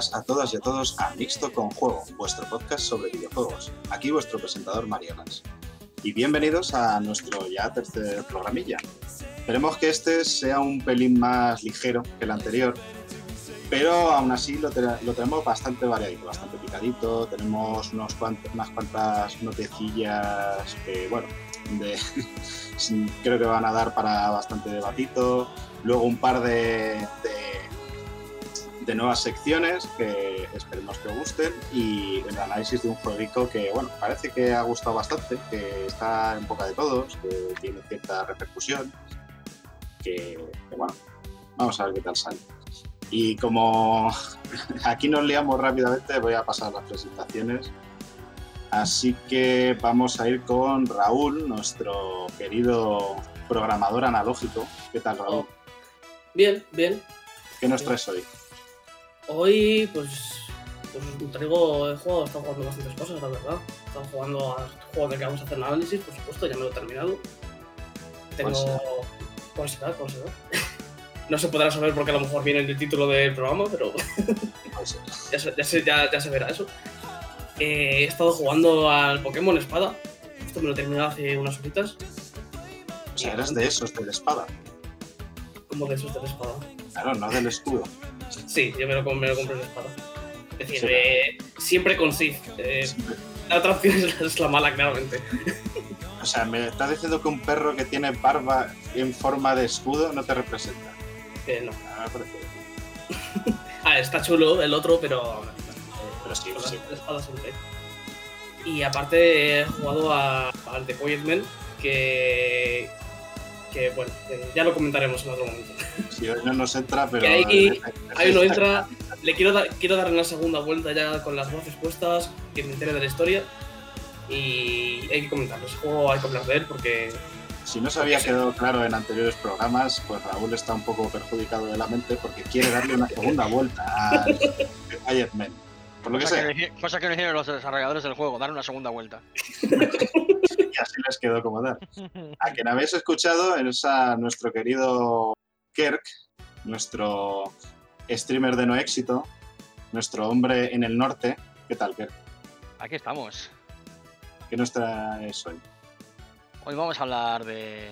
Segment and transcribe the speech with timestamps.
[0.00, 3.70] A todas y a todos a Mixto con Juego, vuestro podcast sobre videojuegos.
[3.90, 5.42] Aquí vuestro presentador Marionas.
[6.02, 8.78] Y bienvenidos a nuestro ya tercer programilla.
[9.36, 12.72] Esperemos que este sea un pelín más ligero que el anterior,
[13.68, 17.26] pero aún así lo, te- lo tenemos bastante variadito, bastante picadito.
[17.26, 21.26] Tenemos unos cuant- unas cuantas notecillas que, bueno,
[21.78, 21.98] de-
[23.22, 25.46] creo que van a dar para bastante debatito.
[25.84, 27.49] Luego un par de, de,
[28.90, 33.70] de nuevas secciones que esperemos que os gusten y el análisis de un jueguito que,
[33.72, 38.24] bueno, parece que ha gustado bastante, que está en boca de todos, que tiene cierta
[38.24, 38.92] repercusión,
[40.02, 40.92] que, que, bueno,
[41.56, 42.38] vamos a ver qué tal sale.
[43.12, 44.10] Y como
[44.84, 47.70] aquí nos liamos rápidamente, voy a pasar las presentaciones.
[48.72, 53.14] Así que vamos a ir con Raúl, nuestro querido
[53.48, 54.66] programador analógico.
[54.90, 55.46] ¿Qué tal, Raúl?
[56.34, 57.00] Bien, bien.
[57.60, 58.24] ¿Qué nos traes hoy?
[59.32, 60.08] Hoy, pues,
[60.92, 63.56] pues traigo, he jugado, he estado jugando bastantes cosas, la verdad.
[63.68, 66.54] He estado jugando a juegos de que vamos a hacer un análisis, por supuesto, ya
[66.54, 67.18] me lo he terminado.
[68.36, 68.80] Tengo.
[69.54, 69.92] ¿Cuál será?
[69.92, 70.24] ¿Cuál será?
[71.28, 73.92] No se podrá saber porque a lo mejor viene en el título del programa, pero
[75.30, 76.66] ya se, ya se- ya- ya se verá eso.
[77.60, 79.94] Eh, he estado jugando al Pokémon Espada.
[80.44, 81.96] Esto me lo he terminado hace unas horitas.
[83.14, 84.46] O sea, eres de esos, de la espada.
[85.68, 86.54] Como de esos de la espada.
[86.92, 87.84] Claro, no del escudo.
[88.46, 89.86] Sí, yo me lo, me lo compré en espada.
[90.58, 90.86] Es decir, Sí.
[90.90, 92.36] eh, siempre con Sith.
[92.58, 92.88] Eh,
[93.48, 95.20] la otra opción es, la mala, claramente.
[96.22, 100.12] O sea, me estás diciendo que un perro que tiene barba en forma de escudo
[100.12, 100.92] no te representa.
[101.46, 101.72] Eh, no.
[101.96, 103.60] Ah, me parece.
[103.82, 105.40] Ah, está chulo el otro, pero.
[106.22, 106.78] Pero sí, sí.
[106.90, 107.50] la espada siempre.
[108.66, 111.42] Y aparte he jugado a- al The Quiet Man,
[111.80, 112.90] que.
[113.72, 115.72] Que bueno, que ya lo comentaremos en otro momento.
[116.10, 117.22] Sí, hoy no nos entra, pero.
[117.22, 117.80] Que ahí-
[118.16, 118.86] Ahí entra,
[119.22, 122.72] le quiero, dar quiero dar una segunda vuelta ya con las voces puestas, que me
[122.72, 123.42] entere de la historia.
[124.28, 125.66] Y hay que comentarlo.
[125.66, 127.12] Ese juego hay que hablar de él porque
[127.64, 131.66] Si no se había quedado claro en anteriores programas, pues Raúl está un poco perjudicado
[131.66, 133.84] de la mente porque quiere darle una segunda vuelta
[134.24, 134.38] al
[135.08, 135.48] Quiet Man.
[136.02, 138.62] Por lo Cosa que, no cosa que no hicieron los desarrolladores del juego, dar una
[138.62, 139.20] segunda vuelta.
[139.62, 141.78] y así les quedó como dar.
[142.40, 145.34] A quien habéis escuchado es a nuestro querido
[145.74, 146.02] Kirk,
[146.64, 147.52] nuestro
[148.08, 149.24] streamer de no éxito,
[149.92, 151.36] nuestro hombre en el norte.
[151.68, 152.12] ¿Qué tal, Kirk?
[152.78, 153.50] Aquí estamos.
[154.48, 155.60] ¿Qué nos traes hoy?
[156.64, 157.88] Hoy vamos a hablar de,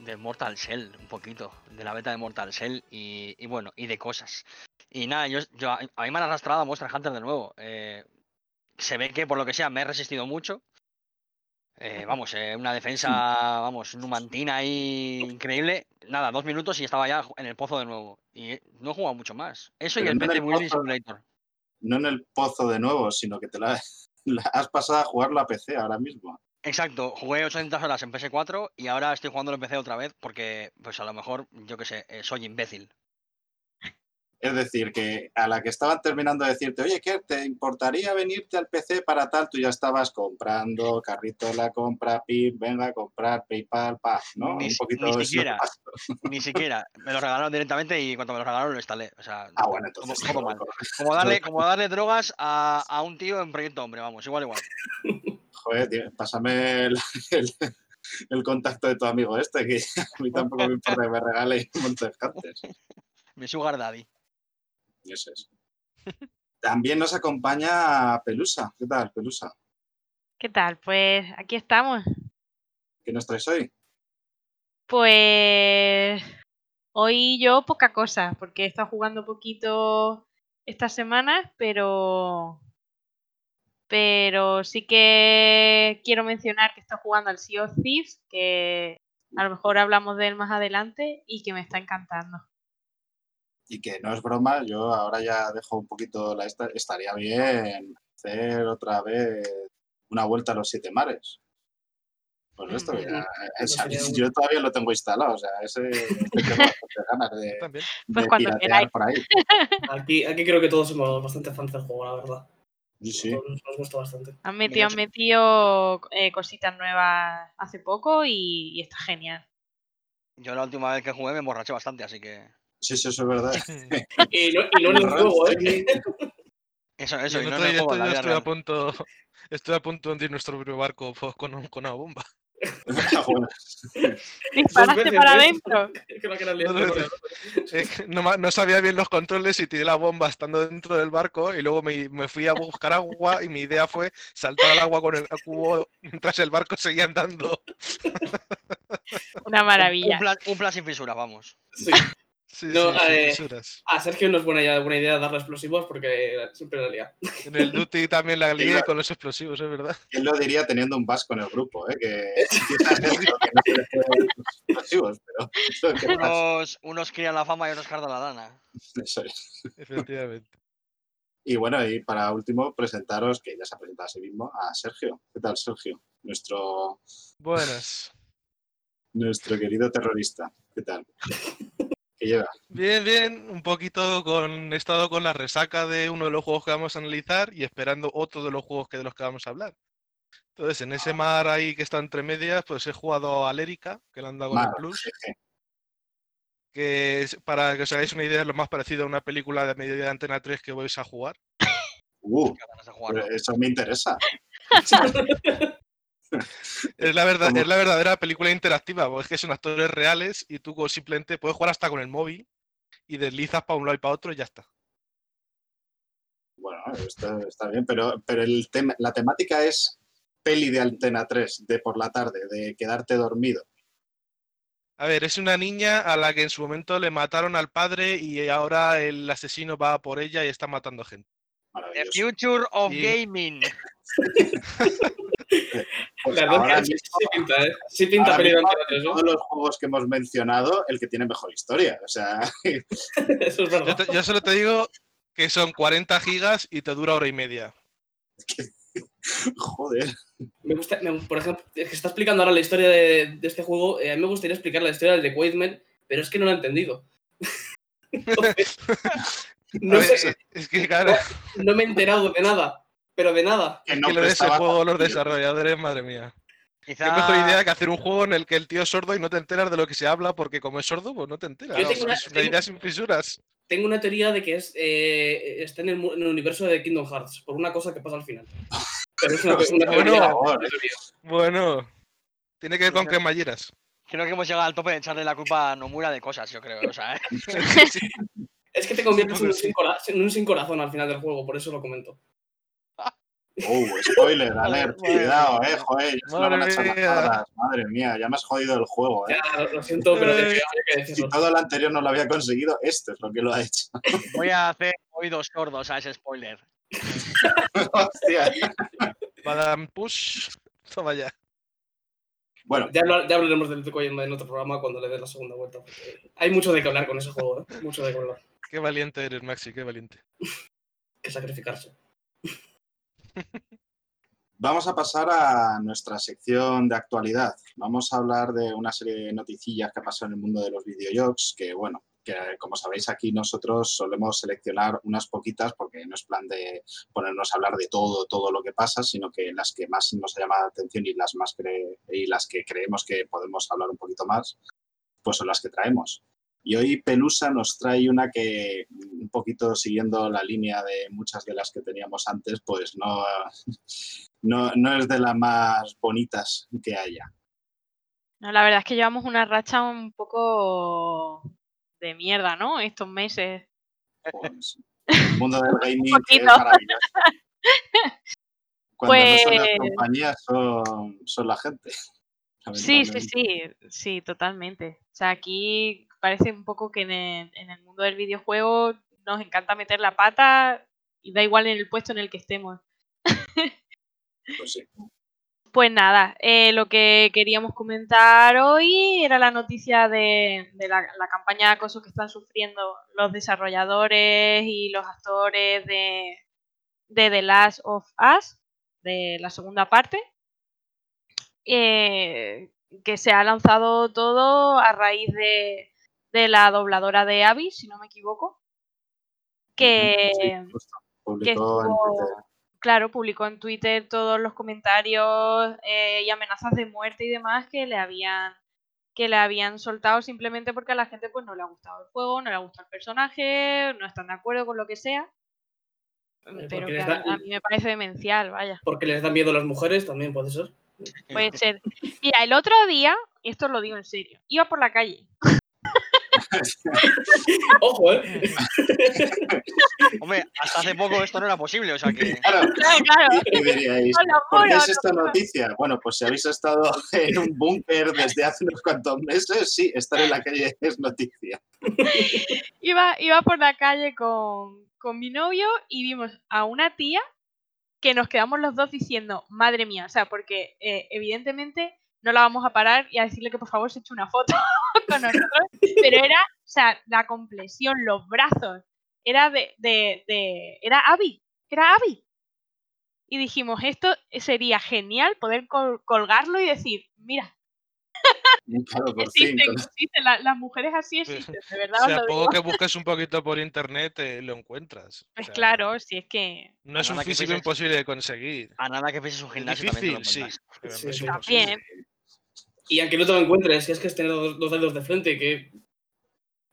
[0.00, 3.86] de Mortal Shell, un poquito, de la beta de Mortal Shell y, y bueno, y
[3.86, 4.44] de cosas.
[4.90, 7.54] Y nada, yo, yo- a mí me han arrastrado a Monster Hunter de nuevo.
[7.56, 8.04] Eh,
[8.76, 10.62] se ve que por lo que sea me he resistido mucho.
[11.76, 13.08] Eh, vamos, eh, una defensa,
[13.60, 15.86] vamos, numantina ahí increíble.
[16.08, 18.18] Nada, dos minutos y estaba ya en el pozo de nuevo.
[18.34, 19.72] Y no he jugado mucho más.
[19.78, 20.68] Eso y el no el Building.
[20.68, 21.22] Simulator.
[21.80, 23.80] No en el pozo de nuevo, sino que te la,
[24.24, 26.38] la has pasado a jugarlo a PC ahora mismo.
[26.62, 30.72] Exacto, jugué 800 horas en PS4 y ahora estoy jugando en PC otra vez porque,
[30.82, 32.92] pues a lo mejor, yo qué sé, soy imbécil.
[34.40, 38.56] Es decir, que a la que estaban terminando de decirte, oye, ¿qué te importaría venirte
[38.56, 39.48] al PC para tal?
[39.50, 44.56] Tú ya estabas comprando, carrito de la compra, PIP, venga a comprar, PayPal, pa, ¿no?
[44.56, 45.58] Ni Un poquito ni siquiera.
[46.30, 49.10] Ni siquiera, me lo regalaron directamente y cuando me lo regalaron lo instalé.
[49.18, 50.18] O sea, Ah, bueno, entonces.
[50.32, 50.56] todo mal.
[50.96, 54.60] Como darle, como darle drogas a, a un tío en Proyecto Hombre, vamos, igual, igual.
[55.52, 56.96] Joder, tío, pásame el,
[57.32, 57.54] el-
[58.30, 61.70] el contacto de tu amigo este, que a mí tampoco me importa que me regale
[61.74, 62.60] un montón de Hunters.
[63.36, 64.06] Mi sugar daddy.
[65.02, 65.50] Y eso es.
[66.60, 68.74] También nos acompaña Pelusa.
[68.78, 69.52] ¿Qué tal, Pelusa?
[70.38, 70.78] ¿Qué tal?
[70.78, 72.02] Pues aquí estamos.
[73.04, 73.72] ¿Qué nos traes hoy?
[74.86, 76.22] Pues
[76.92, 80.26] hoy yo poca cosa, porque he estado jugando poquito
[80.66, 82.60] estas semanas, pero
[83.90, 88.96] pero sí que quiero mencionar que estoy jugando al Sea of Thieves, que
[89.36, 92.38] a lo mejor hablamos de él más adelante y que me está encantando.
[93.72, 96.68] Y que no es broma, yo ahora ya dejo un poquito la esta.
[96.74, 99.48] Estaría bien hacer otra vez
[100.10, 101.38] una vuelta a los siete mares.
[102.56, 105.38] Pues esto, Mm, ya, no o sea, sería un- yo todavía lo tengo instalado, o
[105.38, 105.82] sea, ese
[107.12, 107.84] ganas de, También.
[108.12, 109.14] Pues de cuando piratear por ahí.
[109.90, 112.48] Aquí, aquí creo que todos somos bastante fans del juego, la verdad.
[113.00, 113.30] Sí, sí.
[113.30, 114.34] Nos, nos gusta bastante.
[114.42, 119.46] Han metido, han metido eh, cositas nuevas hace poco y, y está genial.
[120.36, 122.46] Yo la última vez que jugué me emborraché bastante, así que.
[122.80, 123.52] Sí, sí, eso es verdad.
[124.30, 125.86] Y no, y no en el juego, ¿eh?
[126.98, 128.94] Eso, eso, Yo y el no en el juego, estoy, la a punto,
[129.48, 132.22] estoy a punto de hundir nuestro propio barco po- con, un- con una bomba.
[134.54, 135.36] Disparaste para ¿eh?
[135.36, 135.90] adentro.
[138.38, 141.80] No, sabía bien los controles y tiré la bomba estando dentro del barco y luego
[141.82, 145.26] me, me fui a buscar agua y mi idea fue saltar al agua con el
[145.42, 147.62] cubo mientras el barco seguía andando.
[149.46, 150.16] Una maravilla.
[150.16, 151.56] Un plan, un plan sin fisuras, vamos.
[151.72, 151.92] Sí.
[152.52, 153.34] Sí, No, sí, eh.
[153.86, 157.16] A Sergio no es buena idea, buena idea darle explosivos porque siempre la lía.
[157.44, 159.96] En el Duty también la lié con los explosivos, es verdad.
[160.08, 161.88] ¿Quién lo diría teniendo un vasco en el grupo?
[161.88, 161.96] ¿eh?
[162.00, 162.34] Que,
[163.46, 164.24] no
[164.66, 165.50] explosivos, pero.
[166.16, 168.62] Unos, unos crían la fama y otros cardan la lana.
[169.02, 169.62] Eso es.
[169.76, 170.50] Efectivamente.
[171.44, 174.74] Y bueno, y para último, presentaros, que ya se ha presentado a sí mismo, a
[174.74, 175.22] Sergio.
[175.32, 176.02] ¿Qué tal, Sergio?
[176.22, 177.00] Nuestro,
[177.38, 178.12] Buenas.
[179.14, 180.52] nuestro querido terrorista.
[180.74, 181.06] ¿Qué tal?
[182.20, 182.48] ¿Qué lleva?
[182.68, 186.66] Bien, bien, un poquito con he estado con la resaca de uno de los juegos
[186.66, 189.46] que vamos a analizar y esperando otro de los juegos que de los que vamos
[189.46, 189.74] a hablar.
[190.50, 194.20] Entonces, en ese mar ahí que está entre medias, pues he jugado a Lérica, que
[194.20, 195.34] le han dado con el Plus, jeje.
[196.74, 199.64] que es- para que os hagáis una idea es lo más parecido a una película
[199.66, 201.36] de media de Antena 3 que vais a jugar.
[202.20, 202.54] Uh,
[203.34, 204.18] eso me interesa.
[206.96, 210.58] Es la, verdad, es la verdadera película interactiva, porque es que son actores reales y
[210.60, 212.46] tú simplemente puedes jugar hasta con el móvil
[213.06, 214.64] y deslizas para un lado y para otro y ya está.
[216.56, 219.98] Bueno, está, está bien, pero, pero el tema, la temática es
[220.42, 223.64] peli de Antena 3, de por la tarde, de quedarte dormido.
[224.98, 228.16] A ver, es una niña a la que en su momento le mataron al padre
[228.16, 231.28] y ahora el asesino va por ella y está matando gente.
[231.94, 233.62] The future of Y- gaming.
[236.24, 237.72] Pues La ahora sí, mismo- sí pinta, ¿eh?
[237.88, 240.84] Sí pinta ahora peli de mismo, Antena 3, de todos los juegos que hemos mencionado,
[240.88, 241.98] el que tiene mejor historia.
[242.04, 242.40] O sea.
[242.64, 243.96] Eso es Yo, verdad.
[243.96, 244.88] te- yo solo te digo
[245.34, 247.74] que son 40 gigas y te dura hora y media.
[249.56, 250.14] joder.
[250.62, 253.62] Me gusta, me- por ejemplo, es que está explicando ahora la historia de, de este
[253.62, 254.00] juego.
[254.00, 256.46] eh, a mí me gustaría explicar la historia del de Quaidman, pero es que no
[256.46, 257.04] la he entendido.
[258.12, 258.76] Entonces,
[259.80, 261.14] no, ver, sé, es que, claro,
[261.56, 262.79] no me he enterado de nada,
[263.20, 263.82] pero de nada.
[263.84, 266.34] Que es no que lo de ese prestaba juego, los desarrolladores, madre mía.
[266.82, 267.04] Quizá...
[267.04, 269.20] Qué mejor idea que hacer un juego en el que el tío es sordo y
[269.20, 271.44] no te enteras de lo que se habla, porque como es sordo, pues no te
[271.46, 271.76] enteras.
[271.76, 273.42] Yo tengo una- es una tengo- idea sin fisuras.
[273.68, 276.82] Tengo una teoría de que es, eh, está en el, mu- en el universo de
[276.82, 278.46] Kingdom Hearts, por una cosa que pasa al final.
[279.20, 279.60] Pero es una, una
[279.92, 280.12] Bueno.
[280.12, 280.34] teoría.
[281.22, 281.88] Bueno,
[282.58, 283.70] tiene que ver con que malleras.
[284.08, 286.60] Creo que hemos llegado al tope de echarle la culpa a Nomura de cosas, yo
[286.62, 286.80] creo.
[286.88, 287.20] O sea, ¿eh?
[288.72, 289.62] Es que te conviertes en un, Sí.
[289.62, 292.18] sin cora- en un sin corazón al final del juego, por eso lo comento.
[293.68, 294.96] Oh, spoiler, alert.
[294.98, 296.18] Cuidado, eh, joder.
[296.30, 297.14] Madre mía.
[297.14, 297.44] barras.
[297.54, 299.36] Madre mía, ya me has jodido el juego, eh.
[299.56, 303.20] Ya, lo siento, pero que Si todo el anterior no lo había conseguido, esto es
[303.20, 303.86] lo que lo ha hecho.
[304.36, 306.58] voy a hacer oídos sordos a ese spoiler.
[307.92, 308.52] Hostia.
[309.44, 310.48] Madame Push,
[310.94, 311.32] toma ya.
[312.64, 315.56] Bueno, Ya, hablar- ya hablaremos del Tsukuyomi en otro programa cuando le dé la segunda
[315.56, 315.78] vuelta.
[316.36, 317.74] hay mucho de qué hablar con ese juego, ¿eh?
[317.82, 318.42] Mucho de qué hablar.
[318.70, 320.18] Qué valiente eres, Maxi, qué valiente.
[321.20, 321.92] Que sacrificarse.
[324.58, 327.54] Vamos a pasar a nuestra sección de actualidad.
[327.76, 330.70] Vamos a hablar de una serie de noticillas que ha pasado en el mundo de
[330.70, 336.14] los videojuegos, que bueno, que como sabéis aquí nosotros solemos seleccionar unas poquitas porque no
[336.14, 339.72] es plan de ponernos a hablar de todo, todo lo que pasa, sino que las
[339.74, 343.06] que más nos ha llamado la atención y las, más cre- y las que creemos
[343.06, 344.58] que podemos hablar un poquito más,
[345.22, 346.22] pues son las que traemos.
[346.62, 351.54] Y hoy Pelusa nos trae una que, un poquito siguiendo la línea de muchas de
[351.54, 353.24] las que teníamos antes, pues no,
[354.42, 357.32] no, no es de las más bonitas que haya.
[358.40, 361.42] No, la verdad es que llevamos una racha un poco
[362.00, 362.78] de mierda, ¿no?
[362.80, 363.62] Estos meses.
[364.30, 366.98] Pues, el mundo del gaming es maravilloso.
[368.96, 371.90] Cuando no son las Pues- compañías, son, son la gente.
[372.74, 374.98] Sí, sí, sí, sí, totalmente.
[375.00, 378.94] O sea, aquí parece un poco que en el, en el mundo del videojuego
[379.26, 380.86] nos encanta meter la pata
[381.22, 382.80] y da igual en el puesto en el que estemos.
[384.58, 384.88] Pues sí.
[385.72, 391.28] Pues nada, eh, lo que queríamos comentar hoy era la noticia de, de la, la
[391.28, 392.82] campaña de acoso que están sufriendo
[393.14, 396.38] los desarrolladores y los actores de,
[397.08, 398.58] de The Last of Us,
[399.02, 400.18] de la segunda parte,
[401.64, 402.72] eh,
[403.04, 405.89] que se ha lanzado todo a raíz de,
[406.32, 408.60] de la dobladora de Abby, si no me equivoco,
[409.76, 410.96] que, Sí, justo.
[411.42, 412.44] Estuvo-
[412.80, 417.86] claro, publicó en Twitter todos los comentarios eh, y amenazas de muerte y demás que
[417.86, 418.54] le habían
[419.14, 422.10] que le habían soltado simplemente porque a la gente pues no le ha gustado el
[422.12, 425.28] juego, no le ha gustado el personaje, no están de acuerdo con lo que sea.
[426.46, 428.80] Eh, Pero que a, da- a mí me parece demencial, vaya.
[428.84, 430.72] Porque les da miedo a las mujeres, también puede ser.
[431.30, 431.82] Puede ser.
[432.22, 435.26] Mira, el otro día, y esto lo digo en serio, iba por la calle.
[437.80, 438.42] Ojo, ¿eh?
[440.20, 442.36] Hombre, hasta hace poco esto no era posible, o sea que.
[442.40, 445.74] Claro, Claro, diríais, No, lo ¿por qué juro, es esta noticia?
[445.78, 450.20] Bueno, pues si habéis estado en un búnker desde hace unos cuantos meses, sí, estar
[450.20, 451.60] en la calle es noticia.
[452.80, 457.20] Iba, iba por la calle con, con mi novio y vimos a una tía
[458.00, 462.40] que nos quedamos los dos diciendo, madre mía, o sea, porque eh, evidentemente no la
[462.42, 464.54] vamos a parar y a decirle que por favor se eche una foto
[465.08, 465.68] con nosotros,
[466.00, 468.82] pero era, o sea, la complexión, los brazos,
[469.24, 472.24] era de, de, de era Abby, era Abby.
[473.32, 477.56] Y dijimos, esto sería genial poder col- colgarlo y decir, mira,
[478.86, 479.46] Claro, por fin.
[479.58, 482.40] existen, con- existen, la- las mujeres así existen, de verdad O os sea, lo poco
[482.40, 482.50] digo.
[482.50, 485.22] que busques un poquito por internet eh, lo encuentras.
[485.22, 488.74] O Pues sea, claro, si es que No es un físico imposible de conseguir.
[488.78, 490.46] A nada que pienses un gimnasio también lo difícil,
[490.82, 491.24] pero Sí, sí.
[491.26, 491.80] también.
[492.90, 495.00] Y aunque no te lo encuentres, que es que es tener dos, dos dedos de
[495.00, 495.70] frente, que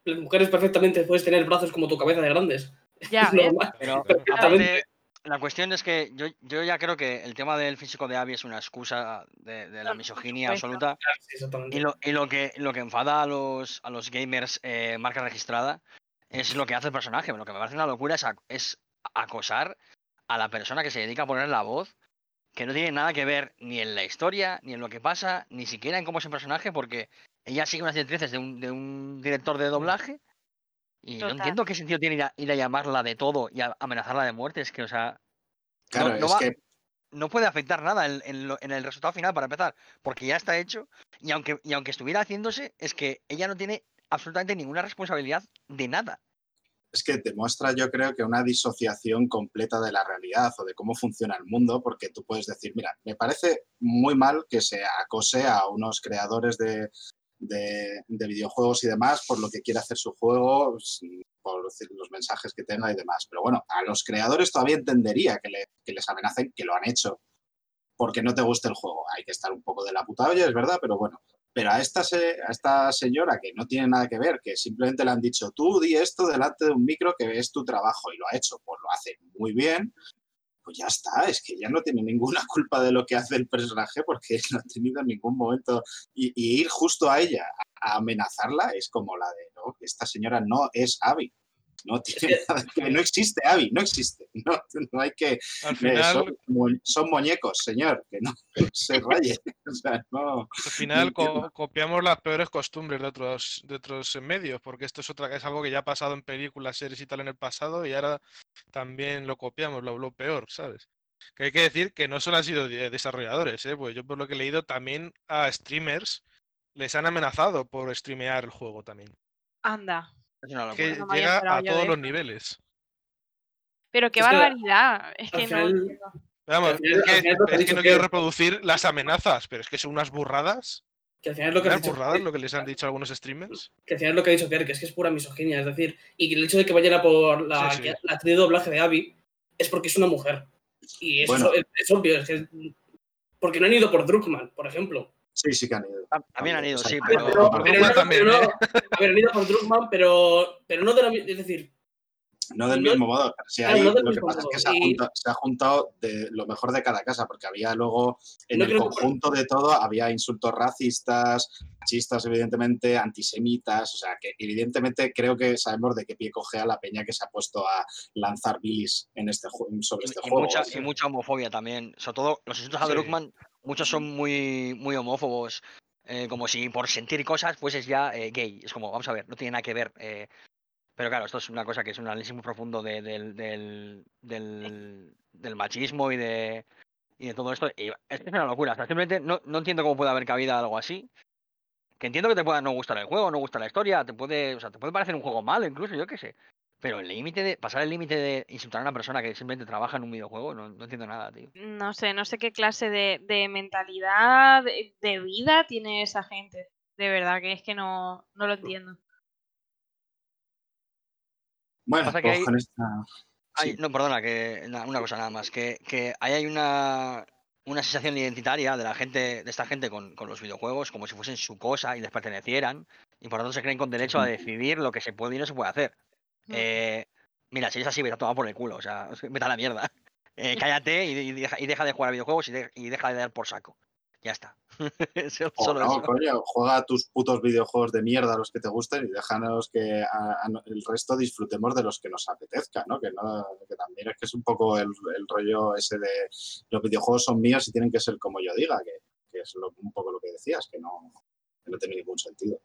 [0.04, 2.74] las mujeres perfectamente puedes tener brazos como tu cabeza de grandes.
[3.12, 3.76] Ya, normal.
[3.78, 4.84] Pero Perfectamente.
[5.26, 8.34] la cuestión es que yo, yo ya creo que el tema del físico de Abby
[8.34, 10.98] es una excusa de, de la misoginia absoluta.
[11.20, 11.78] Sí, exactamente.
[11.78, 15.22] Y lo, y lo que lo que enfada a los, a los gamers eh, marca
[15.22, 15.84] registrada
[16.30, 17.32] es lo que hace el personaje.
[17.32, 18.16] Lo que me parece una locura
[18.50, 18.80] es
[19.14, 19.78] acosar
[20.28, 21.96] a la persona que se dedica a poner la voz,
[22.58, 25.46] que no tiene nada que ver ni en la historia, ni en lo que pasa,
[25.52, 27.08] ni siquiera en cómo es el personaje, porque
[27.46, 30.20] ella sigue unas directrices de un, de un director de doblaje.
[31.04, 33.78] Y no entiendo qué sentido tiene ir a, ir a llamarla de todo y a
[33.80, 34.62] amenazarla de muerte.
[34.62, 35.22] Es que, o sea,
[35.92, 36.58] Claro, no es va- que
[37.12, 40.36] no puede afectar nada en, en lo- en el resultado final para empezar, porque ya
[40.36, 40.90] está hecho
[41.22, 45.88] y aunque, y aunque estuviera haciéndose, es que ella no tiene absolutamente ninguna responsabilidad de
[45.88, 46.20] nada.
[46.98, 50.94] Es que demuestra, yo creo, que una disociación completa de la realidad o de cómo
[50.96, 55.46] funciona el mundo, porque tú puedes decir, mira, me parece muy mal que se acose
[55.48, 56.90] a unos creadores de,
[57.40, 61.06] de- de videojuegos y demás por lo que quiere hacer su juego, s-
[61.42, 63.28] por los mensajes que tenga y demás.
[63.30, 66.90] Pero bueno, a los creadores todavía entendería que, le- que les amenacen, que lo han
[66.90, 67.22] hecho,
[67.96, 69.06] porque no te guste el juego.
[69.16, 71.20] Hay que estar un poco de la puta olla, es verdad, pero bueno.
[71.58, 75.04] Pero a esta, se- a esta señora que no tiene nada que ver, que simplemente
[75.04, 78.18] le han dicho, tú di esto delante de un micro que es tu trabajo y
[78.18, 79.92] lo ha hecho, pues lo hace muy bien,
[80.64, 83.48] pues ya está, es que ya no tiene ninguna culpa de lo que hace el
[83.48, 85.82] personaje porque no ha tenido en ningún momento.
[86.14, 87.44] Y, y ir justo a ella
[87.82, 91.34] a amenazarla es como la de, no, esta señora no es Abby.
[91.86, 94.28] No tiene nada que no existe Abby, no existe.
[94.46, 95.40] No, no hay que.
[95.64, 98.34] Al eh, final, son, mu- son muñecos, señor, que no
[98.74, 99.38] se raye.
[99.66, 100.42] O sea, no.
[100.42, 105.02] al final co- copiamos las peores costumbres de otros, de otros eh, medios, porque esto
[105.02, 107.36] es otra es algo que ya ha pasado en películas, series y tal en el
[107.36, 108.20] pasado, y ahora
[108.72, 110.90] también lo copiamos, lo, lo peor, ¿sabes?
[111.36, 113.76] Que hay que decir que no solo han sido de- desarrolladores, ¿eh?
[113.76, 116.24] pues yo por lo que he leído también a streamers
[116.76, 119.10] les han amenazado por streamear el juego también.
[119.64, 120.14] Anda.
[120.48, 122.60] Que no llega a todos los niveles.
[123.92, 125.14] Pero qué Es que la- barbaridad.
[125.18, 125.68] Es que no.
[126.46, 127.36] Vamos, es que, es
[127.74, 130.86] no que- quiero reproducir las amenazas, pero es que son unas burradas,
[131.22, 131.90] Que al final es lo que dicho.
[131.92, 133.72] burradas lo que les han dicho algunos streamers.
[133.86, 135.60] Que al final es lo que ha dicho Kerr, que es que es pura misoginia.
[135.60, 137.84] Es decir, y que el hecho de que vayan a por la, Sí, sí.
[137.84, 139.16] que- la actriz de doblaje de Abby
[139.58, 140.46] es porque es una mujer.
[141.02, 141.52] Y eso Bueno.
[141.54, 142.18] es, es obvio.
[142.20, 142.48] Es que,
[143.40, 145.14] porque no han ido por Druckmann, por ejemplo.
[145.38, 146.02] Sí, sí que han ido.
[146.10, 148.50] Tam- También han ido, sí, Pero, por Druckmann también, ¿eh?
[149.00, 151.72] han ido por Druckmann, pero, pero no de la Es decir,
[152.56, 153.36] No del mismo modo.
[153.46, 155.34] Si claro, ahí no del lo que pasa es que se ha, juntado, se ha
[155.36, 158.18] juntado de lo mejor de cada casa, porque había luego,
[158.48, 164.18] en No el que conjunto de todo, había insultos racistas, machistas, evidentemente, antisemitas, o sea,
[164.20, 167.28] que evidentemente creo que sabemos de qué pie coge a la peña que se ha
[167.30, 169.50] puesto a lanzar bilis en este
[169.82, 170.46] sobre este y juego.
[170.46, 170.80] mucha, sea.
[170.82, 171.94] y mucha homofobia también.
[171.98, 172.92] Sobre todo los insultos a Sí.
[173.68, 175.62] Muchos son muy, muy homófobos.
[176.06, 178.62] eh, como si por sentir cosas fueses ya eh, gay.
[178.64, 179.92] Es como, vamos a ver, no tiene nada que ver.
[180.00, 180.28] eh,
[180.96, 184.06] pero claro, esto es una cosa que es un análisis muy profundo de- del, del,
[184.22, 186.66] del, del machismo y de,
[187.20, 187.70] y de todo esto.
[187.76, 188.72] Y es una locura.
[188.72, 191.10] O sea, simplemente no, no entiendo cómo puede haber cabida algo así.
[192.00, 194.56] Que entiendo que te pueda no gustar el juego, no gustar la historia, te puede,
[194.56, 196.36] o sea, te puede parecer un juego malo, incluso, yo qué sé.
[196.80, 199.98] Pero el límite de pasar el límite de insultar a una persona que simplemente trabaja
[199.98, 201.50] en un videojuego, no, no entiendo nada, tío.
[201.56, 206.68] No sé, no sé qué clase de, de mentalidad, de, de vida tiene esa gente.
[206.98, 208.98] De verdad que es que no, no lo entiendo.
[211.86, 212.84] Bueno, Pasa que pues hay- esta...
[213.60, 213.76] Sí.
[213.80, 217.26] no, perdona, que na- una cosa nada más, que, que ahí hay una,
[217.66, 221.16] una sensación identitaria de la gente, de esta gente con, con los videojuegos, como si
[221.16, 222.86] fuesen su cosa y les pertenecieran,
[223.20, 225.40] y por lo tanto se creen con derecho a decidir lo que se puede y
[225.40, 225.94] no se puede hacer.
[226.48, 226.54] Mm.
[226.56, 227.08] Eh,
[227.52, 229.58] mira, si es así, vete a tomar por el culo, o sea, vete a la
[229.58, 229.92] mierda.
[230.36, 233.10] Eh, cállate y, y deja, y deja de jugar a videojuegos y, de- y deja
[233.10, 233.78] de dar por saco.
[234.24, 234.58] Ya está.
[235.56, 236.02] Solo O no, eso.
[236.02, 240.32] coño, juega tus putos videojuegos de mierda los que te gusten y déjanos que a-
[240.44, 243.00] a- el resto disfrutemos de los que nos apetezca, ¿no?
[243.00, 246.30] Que, no, que también es que es un poco el, el rollo ese de
[246.72, 248.92] los videojuegos son míos y tienen que ser como yo diga, que,
[249.32, 251.14] que es lo- un poco lo que decías, que no,
[251.64, 252.60] que no tiene ningún sentido,